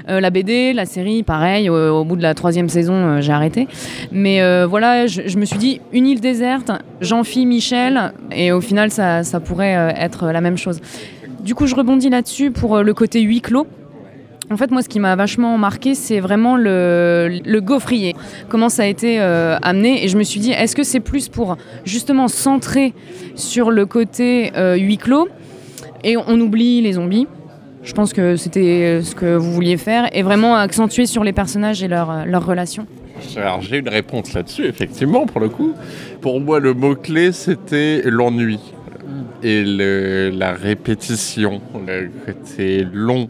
La 0.07 0.29
BD, 0.29 0.73
la 0.73 0.85
série, 0.85 1.23
pareil. 1.23 1.67
au- 1.71 2.03
bout 2.05 2.15
de 2.15 2.21
la 2.21 2.35
troisième 2.35 2.69
saison, 2.69 3.19
j'ai 3.21 3.31
arrêté. 3.33 3.67
Mais 4.11 4.39
voilà, 4.65 5.07
je, 5.07 5.35
me 5.39 5.45
suis 5.45 5.57
dit, 5.57 5.81
une 5.91 6.05
île 6.05 6.21
déserte, 6.21 6.71
Jean-Phi, 7.01 7.47
Michel, 7.47 8.13
et 8.31 8.51
au 8.51 8.61
final, 8.61 8.91
ça, 8.91 9.23
ça 9.23 9.39
pourrait 9.39 9.95
être 9.97 10.27
la 10.31 10.41
même 10.41 10.57
chose. 10.57 10.79
Du 11.41 11.55
coup, 11.55 11.67
je 11.67 11.75
rebondis 11.75 12.09
là-dessus 12.09 12.51
pour 12.51 12.77
euh, 12.77 12.83
le 12.83 12.93
côté 12.93 13.21
huis 13.21 13.41
clos. 13.41 13.67
En 14.51 14.57
fait, 14.57 14.71
moi, 14.71 14.81
ce 14.81 14.89
qui 14.89 14.99
m'a 14.99 15.15
vachement 15.15 15.57
marqué, 15.57 15.93
c'est 15.93 16.19
vraiment 16.19 16.57
le, 16.57 17.39
le 17.45 17.61
gaufrier. 17.61 18.15
Comment 18.49 18.69
ça 18.69 18.83
a 18.83 18.85
été 18.87 19.21
euh, 19.21 19.57
amené. 19.61 20.03
Et 20.03 20.07
je 20.07 20.17
me 20.17 20.23
suis 20.23 20.39
dit, 20.39 20.51
est-ce 20.51 20.75
que 20.75 20.83
c'est 20.83 20.99
plus 20.99 21.29
pour 21.29 21.55
justement 21.85 22.27
centrer 22.27 22.93
sur 23.35 23.69
le 23.71 23.85
côté 23.85 24.51
euh, 24.57 24.75
huis 24.75 24.97
clos 24.97 25.27
et 26.03 26.17
on 26.17 26.39
oublie 26.39 26.81
les 26.81 26.93
zombies? 26.93 27.27
Je 27.83 27.93
pense 27.93 28.11
que 28.11 28.35
c'était 28.35 29.01
ce 29.01 29.15
que 29.15 29.35
vous 29.35 29.53
vouliez 29.53 29.77
faire 29.77 30.09
et 30.13 30.21
vraiment 30.23 30.55
accentuer 30.55 31.05
sur 31.05 31.23
les 31.23 31.31
personnages 31.31 31.81
et 31.81 31.87
leurs 31.87 32.45
relations. 32.45 32.85
Alors 33.37 33.61
j'ai 33.61 33.77
une 33.77 33.89
réponse 33.89 34.33
là-dessus, 34.33 34.65
effectivement, 34.65 35.25
pour 35.25 35.39
le 35.39 35.49
coup. 35.49 35.73
Pour 36.21 36.41
moi, 36.41 36.59
le 36.59 36.73
mot-clé, 36.73 37.31
c'était 37.31 38.01
l'ennui. 38.05 38.59
Et 39.43 39.63
le- 39.63 40.29
la 40.29 40.53
répétition, 40.53 41.61
le 41.87 42.09
côté 42.25 42.85
long. 42.91 43.29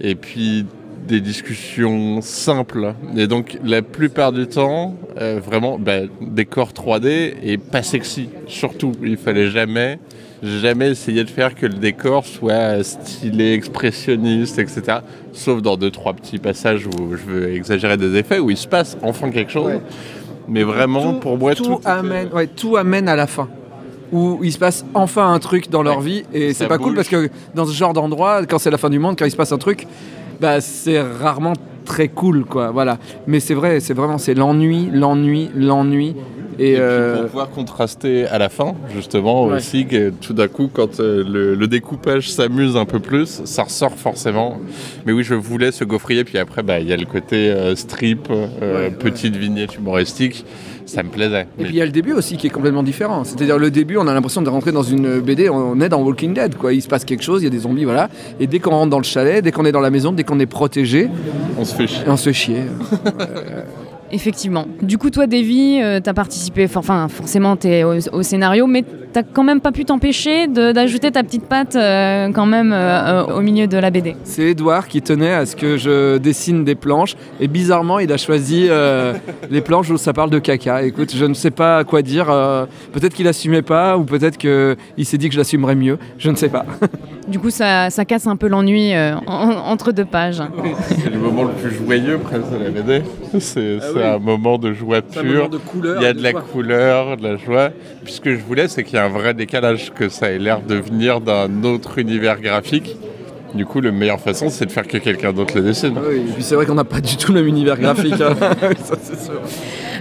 Et 0.00 0.14
puis 0.14 0.64
des 1.06 1.20
discussions 1.20 2.20
simples. 2.20 2.94
Et 3.16 3.26
donc 3.26 3.58
la 3.64 3.80
plupart 3.82 4.32
du 4.32 4.46
temps, 4.46 4.94
euh, 5.20 5.40
vraiment, 5.44 5.78
bah, 5.78 6.00
décor 6.20 6.72
3D 6.72 7.34
et 7.42 7.56
pas 7.56 7.82
sexy. 7.82 8.28
Surtout, 8.46 8.92
il 9.02 9.16
fallait 9.16 9.50
jamais, 9.50 9.98
jamais 10.42 10.90
essayer 10.90 11.24
de 11.24 11.30
faire 11.30 11.54
que 11.54 11.64
le 11.66 11.74
décor 11.74 12.26
soit 12.26 12.82
stylé, 12.84 13.54
expressionniste, 13.54 14.58
etc. 14.58 14.98
Sauf 15.32 15.62
dans 15.62 15.76
deux, 15.78 15.90
trois 15.90 16.12
petits 16.12 16.38
passages 16.38 16.86
où 16.86 17.12
je 17.16 17.24
veux 17.32 17.52
exagérer 17.54 17.96
des 17.96 18.14
effets, 18.16 18.38
où 18.38 18.50
il 18.50 18.56
se 18.58 18.68
passe 18.68 18.98
enfin 19.02 19.30
quelque 19.30 19.50
chose. 19.52 19.80
Mais 20.46 20.62
vraiment, 20.62 21.14
pour 21.14 21.38
moi, 21.38 21.54
tout, 21.54 21.64
tout, 21.64 21.80
amène, 21.84 22.28
ouais, 22.34 22.46
tout 22.48 22.76
amène 22.76 23.08
à 23.08 23.16
la 23.16 23.26
fin. 23.26 23.48
Où 24.12 24.40
il 24.42 24.52
se 24.52 24.58
passe 24.58 24.84
enfin 24.94 25.32
un 25.32 25.38
truc 25.38 25.68
dans 25.70 25.82
leur 25.82 26.00
vie. 26.00 26.24
Et 26.32 26.52
c'est 26.54 26.66
pas 26.66 26.78
cool 26.78 26.94
parce 26.94 27.08
que 27.08 27.28
dans 27.54 27.66
ce 27.66 27.72
genre 27.72 27.92
d'endroit, 27.92 28.44
quand 28.46 28.58
c'est 28.58 28.70
la 28.70 28.78
fin 28.78 28.90
du 28.90 28.98
monde, 28.98 29.16
quand 29.18 29.26
il 29.26 29.30
se 29.30 29.36
passe 29.36 29.52
un 29.52 29.58
truc, 29.58 29.86
bah, 30.40 30.60
c'est 30.60 31.00
rarement 31.00 31.52
très 31.84 32.08
cool. 32.08 32.44
quoi. 32.44 32.70
Voilà. 32.70 32.98
Mais 33.26 33.40
c'est 33.40 33.54
vrai, 33.54 33.80
c'est 33.80 33.94
vraiment 33.94 34.18
c'est 34.18 34.34
l'ennui, 34.34 34.88
l'ennui, 34.92 35.50
l'ennui. 35.54 36.14
Et, 36.60 36.70
Et 36.72 36.74
puis 36.74 36.82
euh, 36.82 37.16
pour 37.20 37.26
pouvoir 37.26 37.50
contraster 37.50 38.26
à 38.26 38.36
la 38.38 38.48
fin, 38.48 38.74
justement, 38.92 39.46
Ouais. 39.46 39.56
aussi, 39.58 39.86
que 39.86 40.10
tout 40.10 40.32
d'un 40.32 40.48
coup, 40.48 40.68
quand 40.72 40.98
euh, 40.98 41.22
le, 41.24 41.54
le 41.54 41.66
découpage 41.68 42.30
s'amuse 42.32 42.76
un 42.76 42.84
peu 42.84 42.98
plus, 42.98 43.42
ça 43.44 43.62
ressort 43.62 43.92
forcément. 43.94 44.58
Mais 45.06 45.12
oui, 45.12 45.22
je 45.22 45.34
voulais 45.34 45.70
ce 45.70 45.84
gaufrier, 45.84 46.24
puis 46.24 46.36
après, 46.36 46.64
bah, 46.64 46.80
il 46.80 46.88
y 46.88 46.92
a 46.92 46.96
le 46.96 47.04
côté 47.06 47.50
euh, 47.50 47.76
strip, 47.76 48.28
petite 48.98 49.36
vignette 49.36 49.76
humoristique. 49.76 50.44
Ça 50.88 51.02
me 51.02 51.10
plaisait. 51.10 51.46
Et 51.58 51.64
puis 51.64 51.74
il 51.74 51.76
y 51.76 51.82
a 51.82 51.84
le 51.86 51.92
début 51.92 52.12
aussi 52.12 52.36
qui 52.36 52.46
est 52.46 52.50
complètement 52.50 52.82
différent. 52.82 53.22
C'est-à-dire 53.22 53.58
le 53.58 53.70
début, 53.70 53.98
on 53.98 54.06
a 54.06 54.14
l'impression 54.14 54.40
de 54.40 54.48
rentrer 54.48 54.72
dans 54.72 54.82
une 54.82 55.20
BD, 55.20 55.50
on 55.50 55.78
est 55.80 55.88
dans 55.88 56.02
Walking 56.02 56.32
Dead, 56.32 56.54
quoi. 56.54 56.72
Il 56.72 56.80
se 56.80 56.88
passe 56.88 57.04
quelque 57.04 57.22
chose, 57.22 57.42
il 57.42 57.44
y 57.44 57.48
a 57.48 57.50
des 57.50 57.58
zombies, 57.58 57.84
voilà. 57.84 58.08
Et 58.40 58.46
dès 58.46 58.58
qu'on 58.58 58.70
rentre 58.70 58.90
dans 58.90 58.98
le 58.98 59.04
chalet, 59.04 59.44
dès 59.44 59.52
qu'on 59.52 59.66
est 59.66 59.72
dans 59.72 59.80
la 59.80 59.90
maison, 59.90 60.12
dès 60.12 60.24
qu'on 60.24 60.40
est 60.40 60.46
protégé, 60.46 61.10
on 61.58 61.64
se 61.64 61.74
fait 61.74 61.86
chier. 61.86 62.04
On 62.06 62.16
se 62.16 62.24
fait 62.24 62.32
chier. 62.32 62.62
Effectivement. 64.10 64.66
Du 64.80 64.96
coup, 64.96 65.10
toi, 65.10 65.26
Davy, 65.26 65.80
euh, 65.82 66.00
t'as 66.02 66.14
participé, 66.14 66.66
enfin, 66.74 67.08
forcément, 67.08 67.56
t'es 67.56 67.84
au, 67.84 67.92
au 68.12 68.22
scénario, 68.22 68.66
mais 68.66 68.82
t'as 69.12 69.22
quand 69.22 69.42
même 69.44 69.60
pas 69.60 69.72
pu 69.72 69.84
t'empêcher 69.84 70.46
de- 70.46 70.72
d'ajouter 70.72 71.10
ta 71.10 71.22
petite 71.22 71.44
patte 71.44 71.76
euh, 71.76 72.30
quand 72.32 72.46
même 72.46 72.72
euh, 72.72 73.24
euh, 73.28 73.36
au 73.36 73.40
milieu 73.40 73.66
de 73.66 73.76
la 73.76 73.90
BD. 73.90 74.16
C'est 74.24 74.50
Edouard 74.50 74.88
qui 74.88 75.02
tenait 75.02 75.32
à 75.32 75.46
ce 75.46 75.56
que 75.56 75.76
je 75.76 76.18
dessine 76.18 76.64
des 76.64 76.74
planches. 76.74 77.14
Et 77.40 77.48
bizarrement, 77.48 77.98
il 77.98 78.12
a 78.12 78.16
choisi 78.16 78.66
euh, 78.68 79.14
les 79.50 79.60
planches 79.60 79.90
où 79.90 79.96
ça 79.96 80.12
parle 80.12 80.30
de 80.30 80.38
caca. 80.38 80.82
Écoute, 80.82 81.14
je 81.14 81.24
ne 81.24 81.34
sais 81.34 81.50
pas 81.50 81.84
quoi 81.84 82.02
dire. 82.02 82.30
euh, 82.30 82.66
peut-être 82.92 83.14
qu'il 83.14 83.28
assumait 83.28 83.62
pas, 83.62 83.96
ou 83.96 84.04
peut-être 84.04 84.36
qu'il 84.38 85.04
s'est 85.06 85.18
dit 85.18 85.28
que 85.28 85.34
je 85.34 85.38
l'assumerais 85.38 85.74
mieux. 85.74 85.98
Je 86.18 86.30
ne 86.30 86.36
sais 86.36 86.48
pas. 86.48 86.64
Du 87.28 87.38
coup, 87.38 87.50
ça, 87.50 87.90
ça 87.90 88.06
casse 88.06 88.26
un 88.26 88.36
peu 88.36 88.46
l'ennui 88.48 88.94
euh, 88.94 89.14
en- 89.26 89.50
entre 89.70 89.92
deux 89.92 90.06
pages. 90.06 90.42
C'est 90.88 91.10
le 91.10 91.18
moment 91.18 91.44
le 91.44 91.50
plus 91.50 91.74
joyeux 91.76 92.16
presque 92.16 92.50
de 92.50 92.64
la 92.64 92.70
BD. 92.70 93.02
C'est 93.38 93.76
oui. 93.94 94.02
un 94.02 94.18
moment 94.18 94.56
de 94.56 94.72
joie 94.72 95.00
C'est 95.10 95.18
un 95.18 95.22
pure. 95.22 95.34
moment 95.34 95.48
de 95.50 95.58
couleur 95.58 95.96
Il 96.00 96.04
y 96.04 96.06
a 96.06 96.14
de 96.14 96.18
de 96.18 96.22
la 96.22 96.30
joie. 96.30 96.40
couleur, 96.40 97.16
de 97.18 97.22
la 97.22 97.36
joie. 97.36 97.68
Puis 98.02 98.14
ce 98.14 98.20
que 98.22 98.34
je 98.34 98.40
voulais, 98.42 98.66
c'est 98.68 98.82
qu'il 98.82 98.97
y 98.98 99.00
a 99.00 99.04
un 99.04 99.08
vrai 99.08 99.32
décalage, 99.32 99.92
que 99.94 100.08
ça 100.08 100.30
ait 100.30 100.38
l'air 100.38 100.60
de 100.60 100.74
venir 100.74 101.20
d'un 101.20 101.62
autre 101.62 101.98
univers 101.98 102.40
graphique. 102.40 102.96
Du 103.54 103.64
coup, 103.64 103.80
la 103.80 103.90
meilleure 103.90 104.20
façon, 104.20 104.48
c'est 104.50 104.66
de 104.66 104.70
faire 104.70 104.86
que 104.86 104.98
quelqu'un 104.98 105.32
d'autre 105.32 105.54
le 105.56 105.62
dessine. 105.62 105.94
Oui, 106.06 106.16
et 106.16 106.32
puis 106.34 106.42
c'est 106.42 106.54
vrai 106.54 106.66
qu'on 106.66 106.74
n'a 106.74 106.84
pas 106.84 107.00
du 107.00 107.16
tout 107.16 107.32
le 107.32 107.40
même 107.40 107.48
univers 107.48 107.78
graphique. 107.78 108.20
hein. 108.20 108.34
Ça, 108.84 108.94
c'est 109.02 109.18
sûr. 109.18 109.40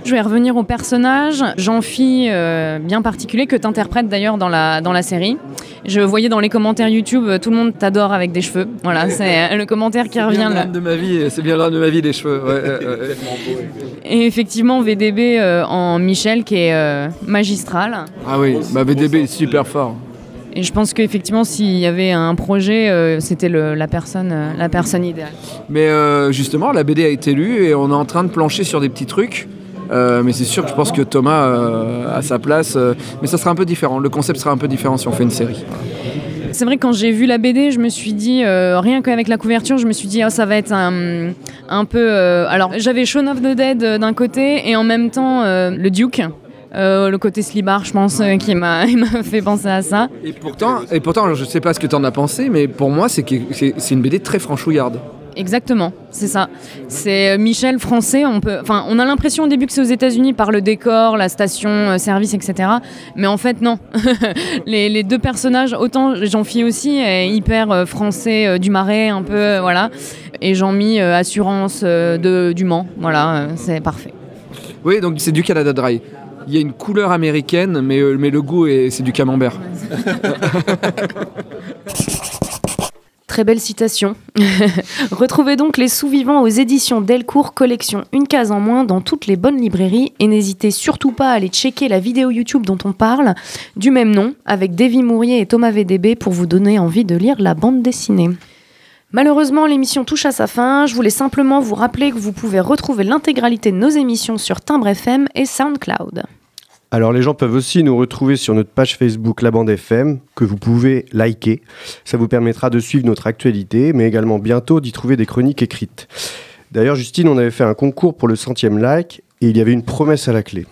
Je 0.06 0.12
vais 0.12 0.22
revenir 0.22 0.56
au 0.56 0.64
personnage, 0.64 1.44
Jean-Phi, 1.58 2.28
euh, 2.30 2.78
bien 2.80 3.02
particulier, 3.02 3.48
que 3.48 3.56
tu 3.56 3.66
interprètes 3.68 4.08
d'ailleurs 4.08 4.38
dans 4.38 4.48
la, 4.50 4.80
dans 4.82 4.92
la 4.94 5.02
série. 5.02 5.38
Je 5.86 6.02
voyais 6.02 6.30
dans 6.30 6.40
les 6.40 6.50
commentaires 6.50 6.88
YouTube, 6.90 7.24
euh, 7.28 7.40
tout 7.40 7.50
le 7.50 7.56
monde 7.56 7.74
t'adore 7.78 8.14
avec 8.14 8.32
des 8.32 8.42
cheveux. 8.42 8.68
Voilà, 8.84 9.10
c'est 9.10 9.52
euh, 9.54 9.56
le 9.56 9.66
commentaire 9.66 10.06
qui 10.06 10.14
C'est 10.20 10.24
revient 10.24 10.50
là. 10.54 10.66
de 10.66 10.80
ma 10.80 10.96
vie, 10.96 11.26
c'est 11.30 11.42
bien 11.42 11.58
drame 11.58 11.74
de 11.74 11.80
ma 11.80 11.90
vie, 11.90 12.02
les 12.02 12.14
cheveux. 12.14 12.42
Ouais. 12.46 13.16
Et 14.06 14.26
effectivement, 14.26 14.82
VDB 14.82 15.38
euh, 15.40 15.64
en 15.66 16.00
Michel 16.00 16.44
qui 16.44 16.56
est 16.56 16.74
euh, 16.74 17.08
magistral. 17.26 18.06
Ah 18.28 18.40
oui, 18.40 18.58
bah 18.72 18.84
VDB 18.84 19.24
est 19.24 19.28
super 19.28 19.66
fort. 19.68 19.96
Et 20.58 20.64
je 20.64 20.74
pense 20.74 20.96
qu'effectivement, 20.96 21.44
s'il 21.44 21.78
y 21.78 21.86
avait 21.86 22.12
un 22.12 22.34
projet, 22.34 22.90
euh, 22.90 23.20
c'était 23.20 23.48
la, 23.48 23.88
personne, 23.88 24.32
euh, 24.32 24.54
la 24.58 24.70
personne 24.70 25.06
idéale. 25.06 25.32
Mais 25.70 25.88
euh, 25.88 26.32
justement, 26.32 26.72
la 26.72 26.84
BD 26.84 27.06
a 27.06 27.10
été 27.10 27.34
lue 27.34 27.64
et 27.64 27.76
on 27.76 27.92
est 27.92 27.94
en 27.94 28.06
train 28.06 28.24
de 28.24 28.30
plancher 28.30 28.64
sur 28.64 28.82
des 28.82 28.90
petits 28.90 29.06
trucs. 29.06 29.48
Mais 29.90 30.34
c'est 30.34 30.44
sûr 30.44 30.64
que 30.64 30.70
je 30.70 30.76
pense 30.76 30.92
que 30.92 31.02
Thomas 31.02 31.48
a 32.14 32.22
sa 32.22 32.40
place. 32.40 32.78
mais 33.22 33.28
ça 33.28 33.38
sera 33.38 33.52
un 33.52 33.56
peu 33.56 33.64
différent. 33.64 34.00
Le 34.00 34.10
concept 34.10 34.40
sera 34.40 34.52
un 34.52 34.58
peu 34.58 34.68
différent 34.68 34.98
si 34.98 35.08
on 35.08 35.14
fait 35.14 35.24
une 35.24 35.32
série. 35.32 35.64
C'est 36.58 36.66
vrai 36.66 36.78
que 36.78 36.82
quand 36.82 36.92
j'ai 36.92 37.12
vu 37.12 37.28
la 37.28 37.38
BD, 37.38 37.70
je 37.70 37.78
me 37.78 37.88
suis 37.88 38.14
dit, 38.14 38.44
euh, 38.44 38.80
rien 38.80 39.04
qu'avec 39.04 39.28
la 39.28 39.38
couverture, 39.38 39.78
je 39.78 39.86
me 39.86 39.94
suis 39.94 40.08
dit, 40.08 40.24
ah, 40.24 40.32
ça 40.32 40.48
va 40.48 40.56
être 40.56 40.72
un, 40.72 41.34
un 41.70 41.86
peu... 41.86 42.00
euh, 42.00 42.48
alors, 42.50 42.72
j'avais 42.78 43.06
Shaun 43.06 43.28
of 43.28 43.42
the 43.42 43.56
Dead 43.56 43.84
euh, 43.84 43.98
d'un 44.00 44.14
côté 44.14 44.68
et 44.68 44.76
en 44.76 44.84
même 44.84 45.12
temps 45.12 45.44
le 45.44 45.90
Duke. 45.90 46.24
Euh, 46.78 47.10
le 47.10 47.18
côté 47.18 47.42
slibard, 47.42 47.86
je 47.86 47.92
pense, 47.92 48.20
euh, 48.20 48.38
qui 48.38 48.56
m'a 48.56 48.86
fait 49.24 49.42
penser 49.42 49.68
à 49.68 49.82
ça. 49.82 50.10
Et 50.24 50.34
pourtant, 50.34 50.80
et 50.92 51.00
pourtant 51.00 51.34
je 51.34 51.44
sais 51.44 51.60
pas 51.60 51.74
ce 51.74 51.80
que 51.80 51.88
tu 51.88 51.96
en 51.96 52.04
as 52.04 52.12
pensé, 52.12 52.50
mais 52.50 52.68
pour 52.68 52.90
moi, 52.90 53.10
c'est 53.10 53.30
une 53.32 54.02
BD 54.02 54.20
très 54.20 54.40
franchouillarde. 54.40 55.00
Exactement, 55.38 55.94
c'est 56.10 56.28
ça. 56.28 56.50
C'est 56.88 57.30
euh, 57.30 57.38
Michel 57.38 57.78
français. 57.78 58.26
On 58.26 58.40
peut, 58.40 58.58
enfin, 58.60 58.86
on 58.90 58.98
a 58.98 59.06
l'impression 59.06 59.44
au 59.44 59.48
début 59.48 59.68
que 59.68 59.72
c'est 59.72 59.82
aux 59.82 59.84
États-Unis 59.84 60.34
par 60.34 60.52
le 60.52 60.62
décor, 60.62 61.16
la 61.16 61.30
station 61.30 61.70
euh, 61.70 61.98
service, 62.00 62.34
etc. 62.34 62.70
Mais 63.16 63.28
en 63.28 63.38
fait, 63.38 63.62
non. 63.62 63.78
les, 64.66 64.90
les 64.90 65.04
deux 65.04 65.20
personnages, 65.20 65.74
autant 65.74 66.16
Jean-Phi 66.16 66.64
aussi 66.64 66.98
est 66.98 67.30
hyper 67.30 67.72
euh, 67.72 67.86
français 67.86 68.48
euh, 68.48 68.58
du 68.58 68.72
Marais, 68.72 69.10
un 69.10 69.22
peu, 69.22 69.60
voilà, 69.60 69.92
et 70.42 70.56
Jean-Mi 70.56 71.00
assurance 71.00 71.84
de 71.84 72.52
du 72.54 72.66
Mans. 72.66 72.88
Voilà, 72.98 73.50
c'est 73.56 73.80
parfait. 73.80 74.14
Oui, 74.84 75.02
donc 75.02 75.16
c'est 75.20 75.32
du 75.32 75.44
Canada 75.44 75.72
Dry. 75.72 76.02
Il 76.48 76.54
y 76.54 76.58
a 76.58 76.62
une 76.62 76.74
couleur 76.74 77.12
américaine, 77.12 77.82
mais, 77.82 78.00
euh, 78.00 78.14
le 78.14 78.42
goût, 78.42 78.68
est- 78.68 78.90
c'est 78.90 79.04
du 79.04 79.12
camembert. 79.12 79.54
Très 83.28 83.44
belle 83.44 83.60
citation. 83.60 84.16
Retrouvez 85.12 85.58
donc 85.58 85.78
les 85.78 85.90
sous-vivants 85.90 86.42
aux 86.42 86.48
éditions 86.48 87.02
Delcourt 87.02 87.54
Collection 87.54 88.04
Une 88.14 88.28
case 88.28 88.52
en 88.52 88.60
moins 88.60 88.84
dans 88.84 89.02
toutes 89.02 89.28
les 89.28 89.36
bonnes 89.36 89.60
librairies 89.62 90.14
et 90.20 90.28
n'hésitez 90.28 90.72
surtout 90.72 91.12
pas 91.12 91.30
à 91.30 91.34
aller 91.34 91.50
checker 91.50 91.88
la 91.88 92.00
vidéo 92.00 92.32
YouTube 92.32 92.66
dont 92.66 92.78
on 92.86 92.94
parle, 92.94 93.36
du 93.76 93.92
même 93.92 94.16
nom, 94.16 94.34
avec 94.46 94.74
Davy 94.74 95.04
Mourier 95.04 95.40
et 95.42 95.46
Thomas 95.46 95.72
VDB 95.72 96.16
pour 96.16 96.34
vous 96.34 96.48
donner 96.48 96.80
envie 96.80 97.06
de 97.06 97.16
lire 97.16 97.36
la 97.40 97.54
bande 97.54 97.84
dessinée. 97.84 98.30
Malheureusement, 99.12 99.68
l'émission 99.68 100.04
touche 100.04 100.26
à 100.26 100.32
sa 100.32 100.48
fin. 100.48 100.86
Je 100.86 100.96
voulais 100.96 101.10
simplement 101.12 101.60
vous 101.60 101.76
rappeler 101.76 102.12
que 102.12 102.18
vous 102.18 102.34
pouvez 102.34 102.60
retrouver 102.60 103.04
l'intégralité 103.04 103.72
de 103.72 103.78
nos 103.78 103.90
émissions 103.90 104.38
sur 104.38 104.62
Timbre 104.62 104.88
FM 104.88 105.28
et 105.36 105.46
SoundCloud. 105.46 106.24
Alors 106.90 107.12
les 107.12 107.22
gens 107.22 107.34
peuvent 107.34 107.54
aussi 107.54 107.84
nous 107.84 107.98
retrouver 107.98 108.38
sur 108.38 108.54
notre 108.54 108.70
page 108.70 108.96
Facebook 108.96 109.42
La 109.42 109.52
Bande 109.52 109.70
FM, 109.70 110.20
que 110.36 110.46
vous 110.46 110.56
pouvez 110.56 111.06
liker. 111.12 111.62
Ça 112.06 112.16
vous 112.16 112.30
permettra 112.30 112.70
de 112.70 112.80
suivre 112.80 113.06
notre 113.06 113.28
actualité, 113.28 113.92
mais 113.92 114.08
également 114.08 114.40
bientôt 114.40 114.80
d'y 114.80 114.94
trouver 114.94 115.18
des 115.18 115.26
chroniques 115.26 115.62
écrites. 115.62 116.08
D'ailleurs, 116.72 116.96
Justine, 116.96 117.28
on 117.28 117.38
avait 117.38 117.52
fait 117.52 117.66
un 117.66 117.74
concours 117.74 118.16
pour 118.16 118.30
le 118.30 118.38
centième 118.38 118.78
like, 118.78 119.22
et 119.42 119.50
il 119.50 119.58
y 119.58 119.62
avait 119.62 119.74
une 119.74 119.84
promesse 119.84 120.30
à 120.30 120.34
la 120.34 120.44
clé. 120.44 120.66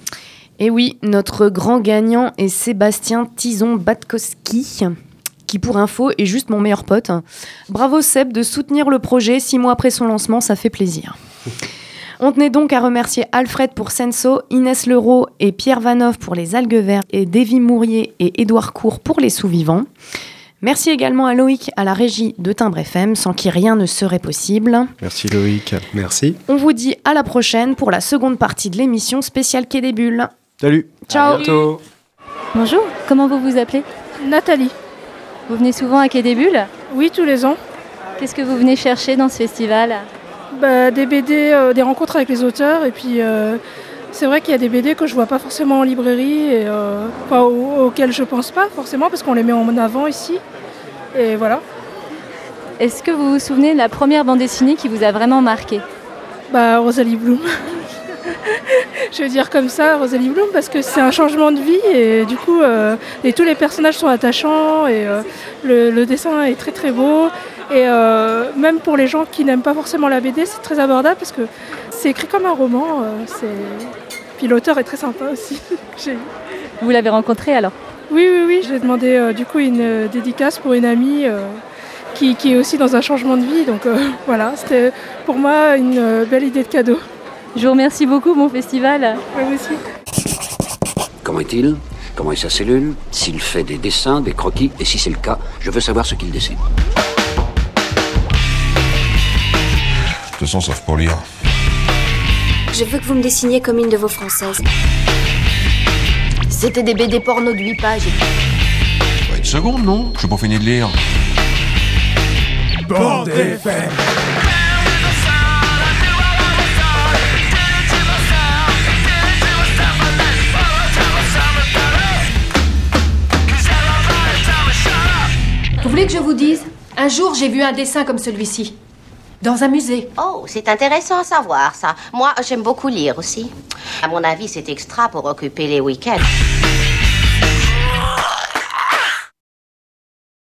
Et 0.59 0.69
oui, 0.69 0.97
notre 1.03 1.49
grand 1.49 1.81
gagnant 1.81 2.31
est 2.37 2.47
Sébastien 2.47 3.25
Tison-Batkowski, 3.35 4.85
qui 5.47 5.59
pour 5.59 5.75
info 5.75 6.11
est 6.17 6.25
juste 6.25 6.49
mon 6.49 6.61
meilleur 6.61 6.85
pote. 6.85 7.11
Bravo 7.67 8.01
Seb 8.01 8.31
de 8.31 8.41
soutenir 8.41 8.89
le 8.89 8.99
projet, 8.99 9.41
six 9.41 9.59
mois 9.59 9.73
après 9.73 9.89
son 9.89 10.05
lancement, 10.05 10.39
ça 10.39 10.55
fait 10.55 10.69
plaisir. 10.69 11.17
On 12.19 12.31
tenait 12.31 12.49
donc 12.49 12.73
à 12.73 12.79
remercier 12.79 13.25
Alfred 13.31 13.71
pour 13.73 13.91
Senso, 13.91 14.41
Inès 14.49 14.87
Leroux 14.87 15.25
et 15.39 15.51
Pierre 15.51 15.79
Vanov 15.79 16.17
pour 16.17 16.35
les 16.35 16.55
algues 16.55 16.75
vertes 16.75 17.07
et 17.11 17.25
Davy 17.25 17.59
Mourier 17.59 18.13
et 18.19 18.41
Édouard 18.41 18.73
Cour 18.73 18.99
pour 18.99 19.19
les 19.19 19.29
sous-vivants. 19.29 19.83
Merci 20.61 20.89
également 20.89 21.27
à 21.27 21.33
Loïc 21.33 21.69
à 21.75 21.83
la 21.83 21.93
régie 21.93 22.33
de 22.39 22.51
Timbre 22.53 22.79
FM, 22.79 23.15
sans 23.15 23.33
qui 23.33 23.49
rien 23.49 23.75
ne 23.75 23.85
serait 23.85 24.19
possible. 24.19 24.87
Merci 25.01 25.27
Loïc. 25.27 25.75
Merci. 25.93 26.35
On 26.47 26.55
vous 26.55 26.73
dit 26.73 26.95
à 27.03 27.13
la 27.13 27.23
prochaine 27.23 27.75
pour 27.75 27.91
la 27.91 28.01
seconde 28.01 28.39
partie 28.39 28.69
de 28.69 28.77
l'émission 28.77 29.21
spéciale 29.21 29.67
Quai 29.67 29.81
des 29.81 29.91
Bulles. 29.91 30.27
Salut. 30.59 30.87
Ciao. 31.09 31.37
Bonjour, 32.55 32.81
comment 33.07 33.27
vous 33.27 33.39
vous 33.39 33.57
appelez? 33.57 33.83
Nathalie. 34.25 34.71
Vous 35.49 35.57
venez 35.57 35.73
souvent 35.73 35.99
à 35.99 36.07
Quai 36.07 36.23
des 36.23 36.33
Bulles? 36.33 36.65
Oui, 36.95 37.11
tous 37.13 37.25
les 37.25 37.45
ans. 37.45 37.57
Qu'est-ce 38.17 38.33
que 38.33 38.41
vous 38.41 38.55
venez 38.55 38.77
chercher 38.77 39.17
dans 39.17 39.29
ce 39.29 39.35
festival? 39.35 39.93
Bah, 40.59 40.91
des 40.91 41.05
BD, 41.05 41.51
euh, 41.51 41.73
des 41.73 41.81
rencontres 41.81 42.15
avec 42.15 42.29
les 42.29 42.43
auteurs. 42.43 42.85
Et 42.85 42.91
puis, 42.91 43.21
euh, 43.21 43.55
c'est 44.11 44.25
vrai 44.25 44.41
qu'il 44.41 44.51
y 44.51 44.55
a 44.55 44.57
des 44.57 44.69
BD 44.69 44.95
que 44.95 45.05
je 45.07 45.13
vois 45.13 45.25
pas 45.25 45.39
forcément 45.39 45.79
en 45.79 45.83
librairie, 45.83 46.43
et, 46.51 46.63
euh, 46.67 47.05
enfin, 47.25 47.41
au- 47.41 47.85
auxquels 47.87 48.11
je 48.13 48.23
pense 48.23 48.51
pas 48.51 48.67
forcément, 48.73 49.09
parce 49.09 49.21
qu'on 49.23 49.33
les 49.33 49.43
met 49.43 49.53
en 49.53 49.77
avant 49.77 50.07
ici. 50.07 50.39
Et 51.17 51.35
voilà. 51.35 51.59
Est-ce 52.79 53.03
que 53.03 53.11
vous 53.11 53.31
vous 53.33 53.39
souvenez 53.39 53.73
de 53.73 53.77
la 53.77 53.89
première 53.89 54.23
bande 54.25 54.39
dessinée 54.39 54.75
qui 54.75 54.87
vous 54.87 55.03
a 55.03 55.11
vraiment 55.11 55.41
marqué? 55.41 55.81
Bah, 56.51 56.79
Rosalie 56.79 57.15
Bloom. 57.15 57.39
je 59.11 59.23
veux 59.23 59.29
dire 59.29 59.49
comme 59.49 59.69
ça, 59.69 59.97
Rosalie 59.97 60.29
Bloom, 60.29 60.47
parce 60.53 60.69
que 60.69 60.81
c'est 60.81 61.01
un 61.01 61.11
changement 61.11 61.51
de 61.51 61.59
vie 61.59 61.79
et 61.93 62.25
du 62.25 62.35
coup, 62.37 62.61
euh, 62.61 62.95
et 63.23 63.33
tous 63.33 63.43
les 63.43 63.55
personnages 63.55 63.97
sont 63.97 64.07
attachants 64.07 64.87
et 64.87 65.05
euh, 65.07 65.21
le, 65.63 65.89
le 65.91 66.05
dessin 66.05 66.43
est 66.43 66.55
très 66.55 66.71
très 66.71 66.91
beau. 66.91 67.27
Et 67.71 67.87
euh, 67.87 68.51
même 68.55 68.79
pour 68.79 68.95
les 68.95 69.07
gens 69.07 69.25
qui 69.29 69.43
n'aiment 69.43 69.61
pas 69.61 69.73
forcément 69.73 70.07
la 70.07 70.19
BD, 70.19 70.45
c'est 70.45 70.61
très 70.61 70.79
abordable 70.79 71.17
parce 71.17 71.31
que 71.31 71.41
c'est 71.89 72.09
écrit 72.09 72.27
comme 72.27 72.45
un 72.45 72.53
roman. 72.53 73.01
euh. 73.03 73.47
Puis 74.37 74.47
l'auteur 74.47 74.77
est 74.77 74.83
très 74.83 74.97
sympa 74.97 75.25
aussi. 75.31 75.59
Vous 76.81 76.89
l'avez 76.89 77.09
rencontré 77.09 77.55
alors? 77.55 77.71
Oui, 78.11 78.27
oui, 78.31 78.43
oui, 78.47 78.61
j'ai 78.67 78.79
demandé 78.79 79.15
euh, 79.15 79.33
du 79.33 79.45
coup 79.45 79.59
une 79.59 79.81
euh, 79.81 80.07
dédicace 80.07 80.59
pour 80.59 80.73
une 80.73 80.85
amie 80.85 81.25
euh, 81.25 81.39
qui, 82.13 82.35
qui 82.35 82.53
est 82.53 82.57
aussi 82.57 82.77
dans 82.77 82.95
un 82.95 83.01
changement 83.01 83.37
de 83.37 83.43
vie. 83.43 83.63
Donc 83.65 83.85
euh, 83.85 83.97
voilà, 84.27 84.53
c'était 84.55 84.91
pour 85.25 85.35
moi 85.35 85.75
une 85.77 85.97
euh, 85.97 86.25
belle 86.25 86.43
idée 86.43 86.63
de 86.63 86.67
cadeau. 86.67 86.99
Je 87.55 87.65
vous 87.65 87.71
remercie 87.71 88.05
beaucoup, 88.05 88.35
bon 88.35 88.49
festival. 88.49 89.15
Oui, 89.37 89.55
aussi. 89.55 89.69
Comment 91.23 91.39
est-il? 91.39 91.77
Comment 92.15 92.33
est 92.33 92.35
sa 92.35 92.49
cellule? 92.49 92.93
S'il 93.11 93.39
fait 93.41 93.63
des 93.63 93.77
dessins, 93.77 94.21
des 94.21 94.33
croquis? 94.33 94.71
Et 94.79 94.85
si 94.85 94.99
c'est 94.99 95.09
le 95.09 95.15
cas, 95.17 95.39
je 95.61 95.71
veux 95.71 95.79
savoir 95.79 96.05
ce 96.05 96.15
qu'il 96.15 96.29
dessine. 96.31 96.57
sauf 100.45 100.81
pour 100.81 100.97
lire. 100.97 101.17
Je 102.73 102.83
veux 102.83 102.99
que 102.99 103.05
vous 103.05 103.13
me 103.13 103.21
dessiniez 103.21 103.61
comme 103.61 103.79
une 103.79 103.89
de 103.89 103.97
vos 103.97 104.07
françaises. 104.07 104.61
C'était 106.49 106.83
des 106.83 106.93
BD 106.93 107.19
porno 107.19 107.53
de 107.53 107.57
8 107.57 107.75
pages. 107.81 108.07
Une 109.37 109.43
seconde, 109.43 109.85
non? 109.85 110.11
Je 110.15 110.19
suis 110.19 110.27
pas 110.27 110.37
fini 110.37 110.59
de 110.59 110.63
lire. 110.63 110.89
Vous 125.83 125.89
voulez 125.89 126.07
que 126.07 126.13
je 126.13 126.17
vous 126.17 126.33
dise? 126.33 126.61
Un 126.97 127.07
jour, 127.09 127.35
j'ai 127.35 127.47
vu 127.47 127.61
un 127.61 127.71
dessin 127.71 128.03
comme 128.03 128.17
celui-ci. 128.17 128.75
Dans 129.45 129.63
un 129.63 129.67
musée. 129.67 130.09
Oh, 130.17 130.45
c'est 130.47 130.67
intéressant 130.67 131.19
à 131.19 131.23
savoir 131.23 131.75
ça. 131.75 131.95
Moi, 132.11 132.33
j'aime 132.43 132.63
beaucoup 132.63 132.87
lire 132.87 133.19
aussi. 133.19 133.51
À 134.01 134.07
mon 134.07 134.23
avis, 134.23 134.47
c'est 134.47 134.69
extra 134.69 135.07
pour 135.07 135.23
occuper 135.25 135.67
les 135.67 135.79
week-ends. 135.79 136.17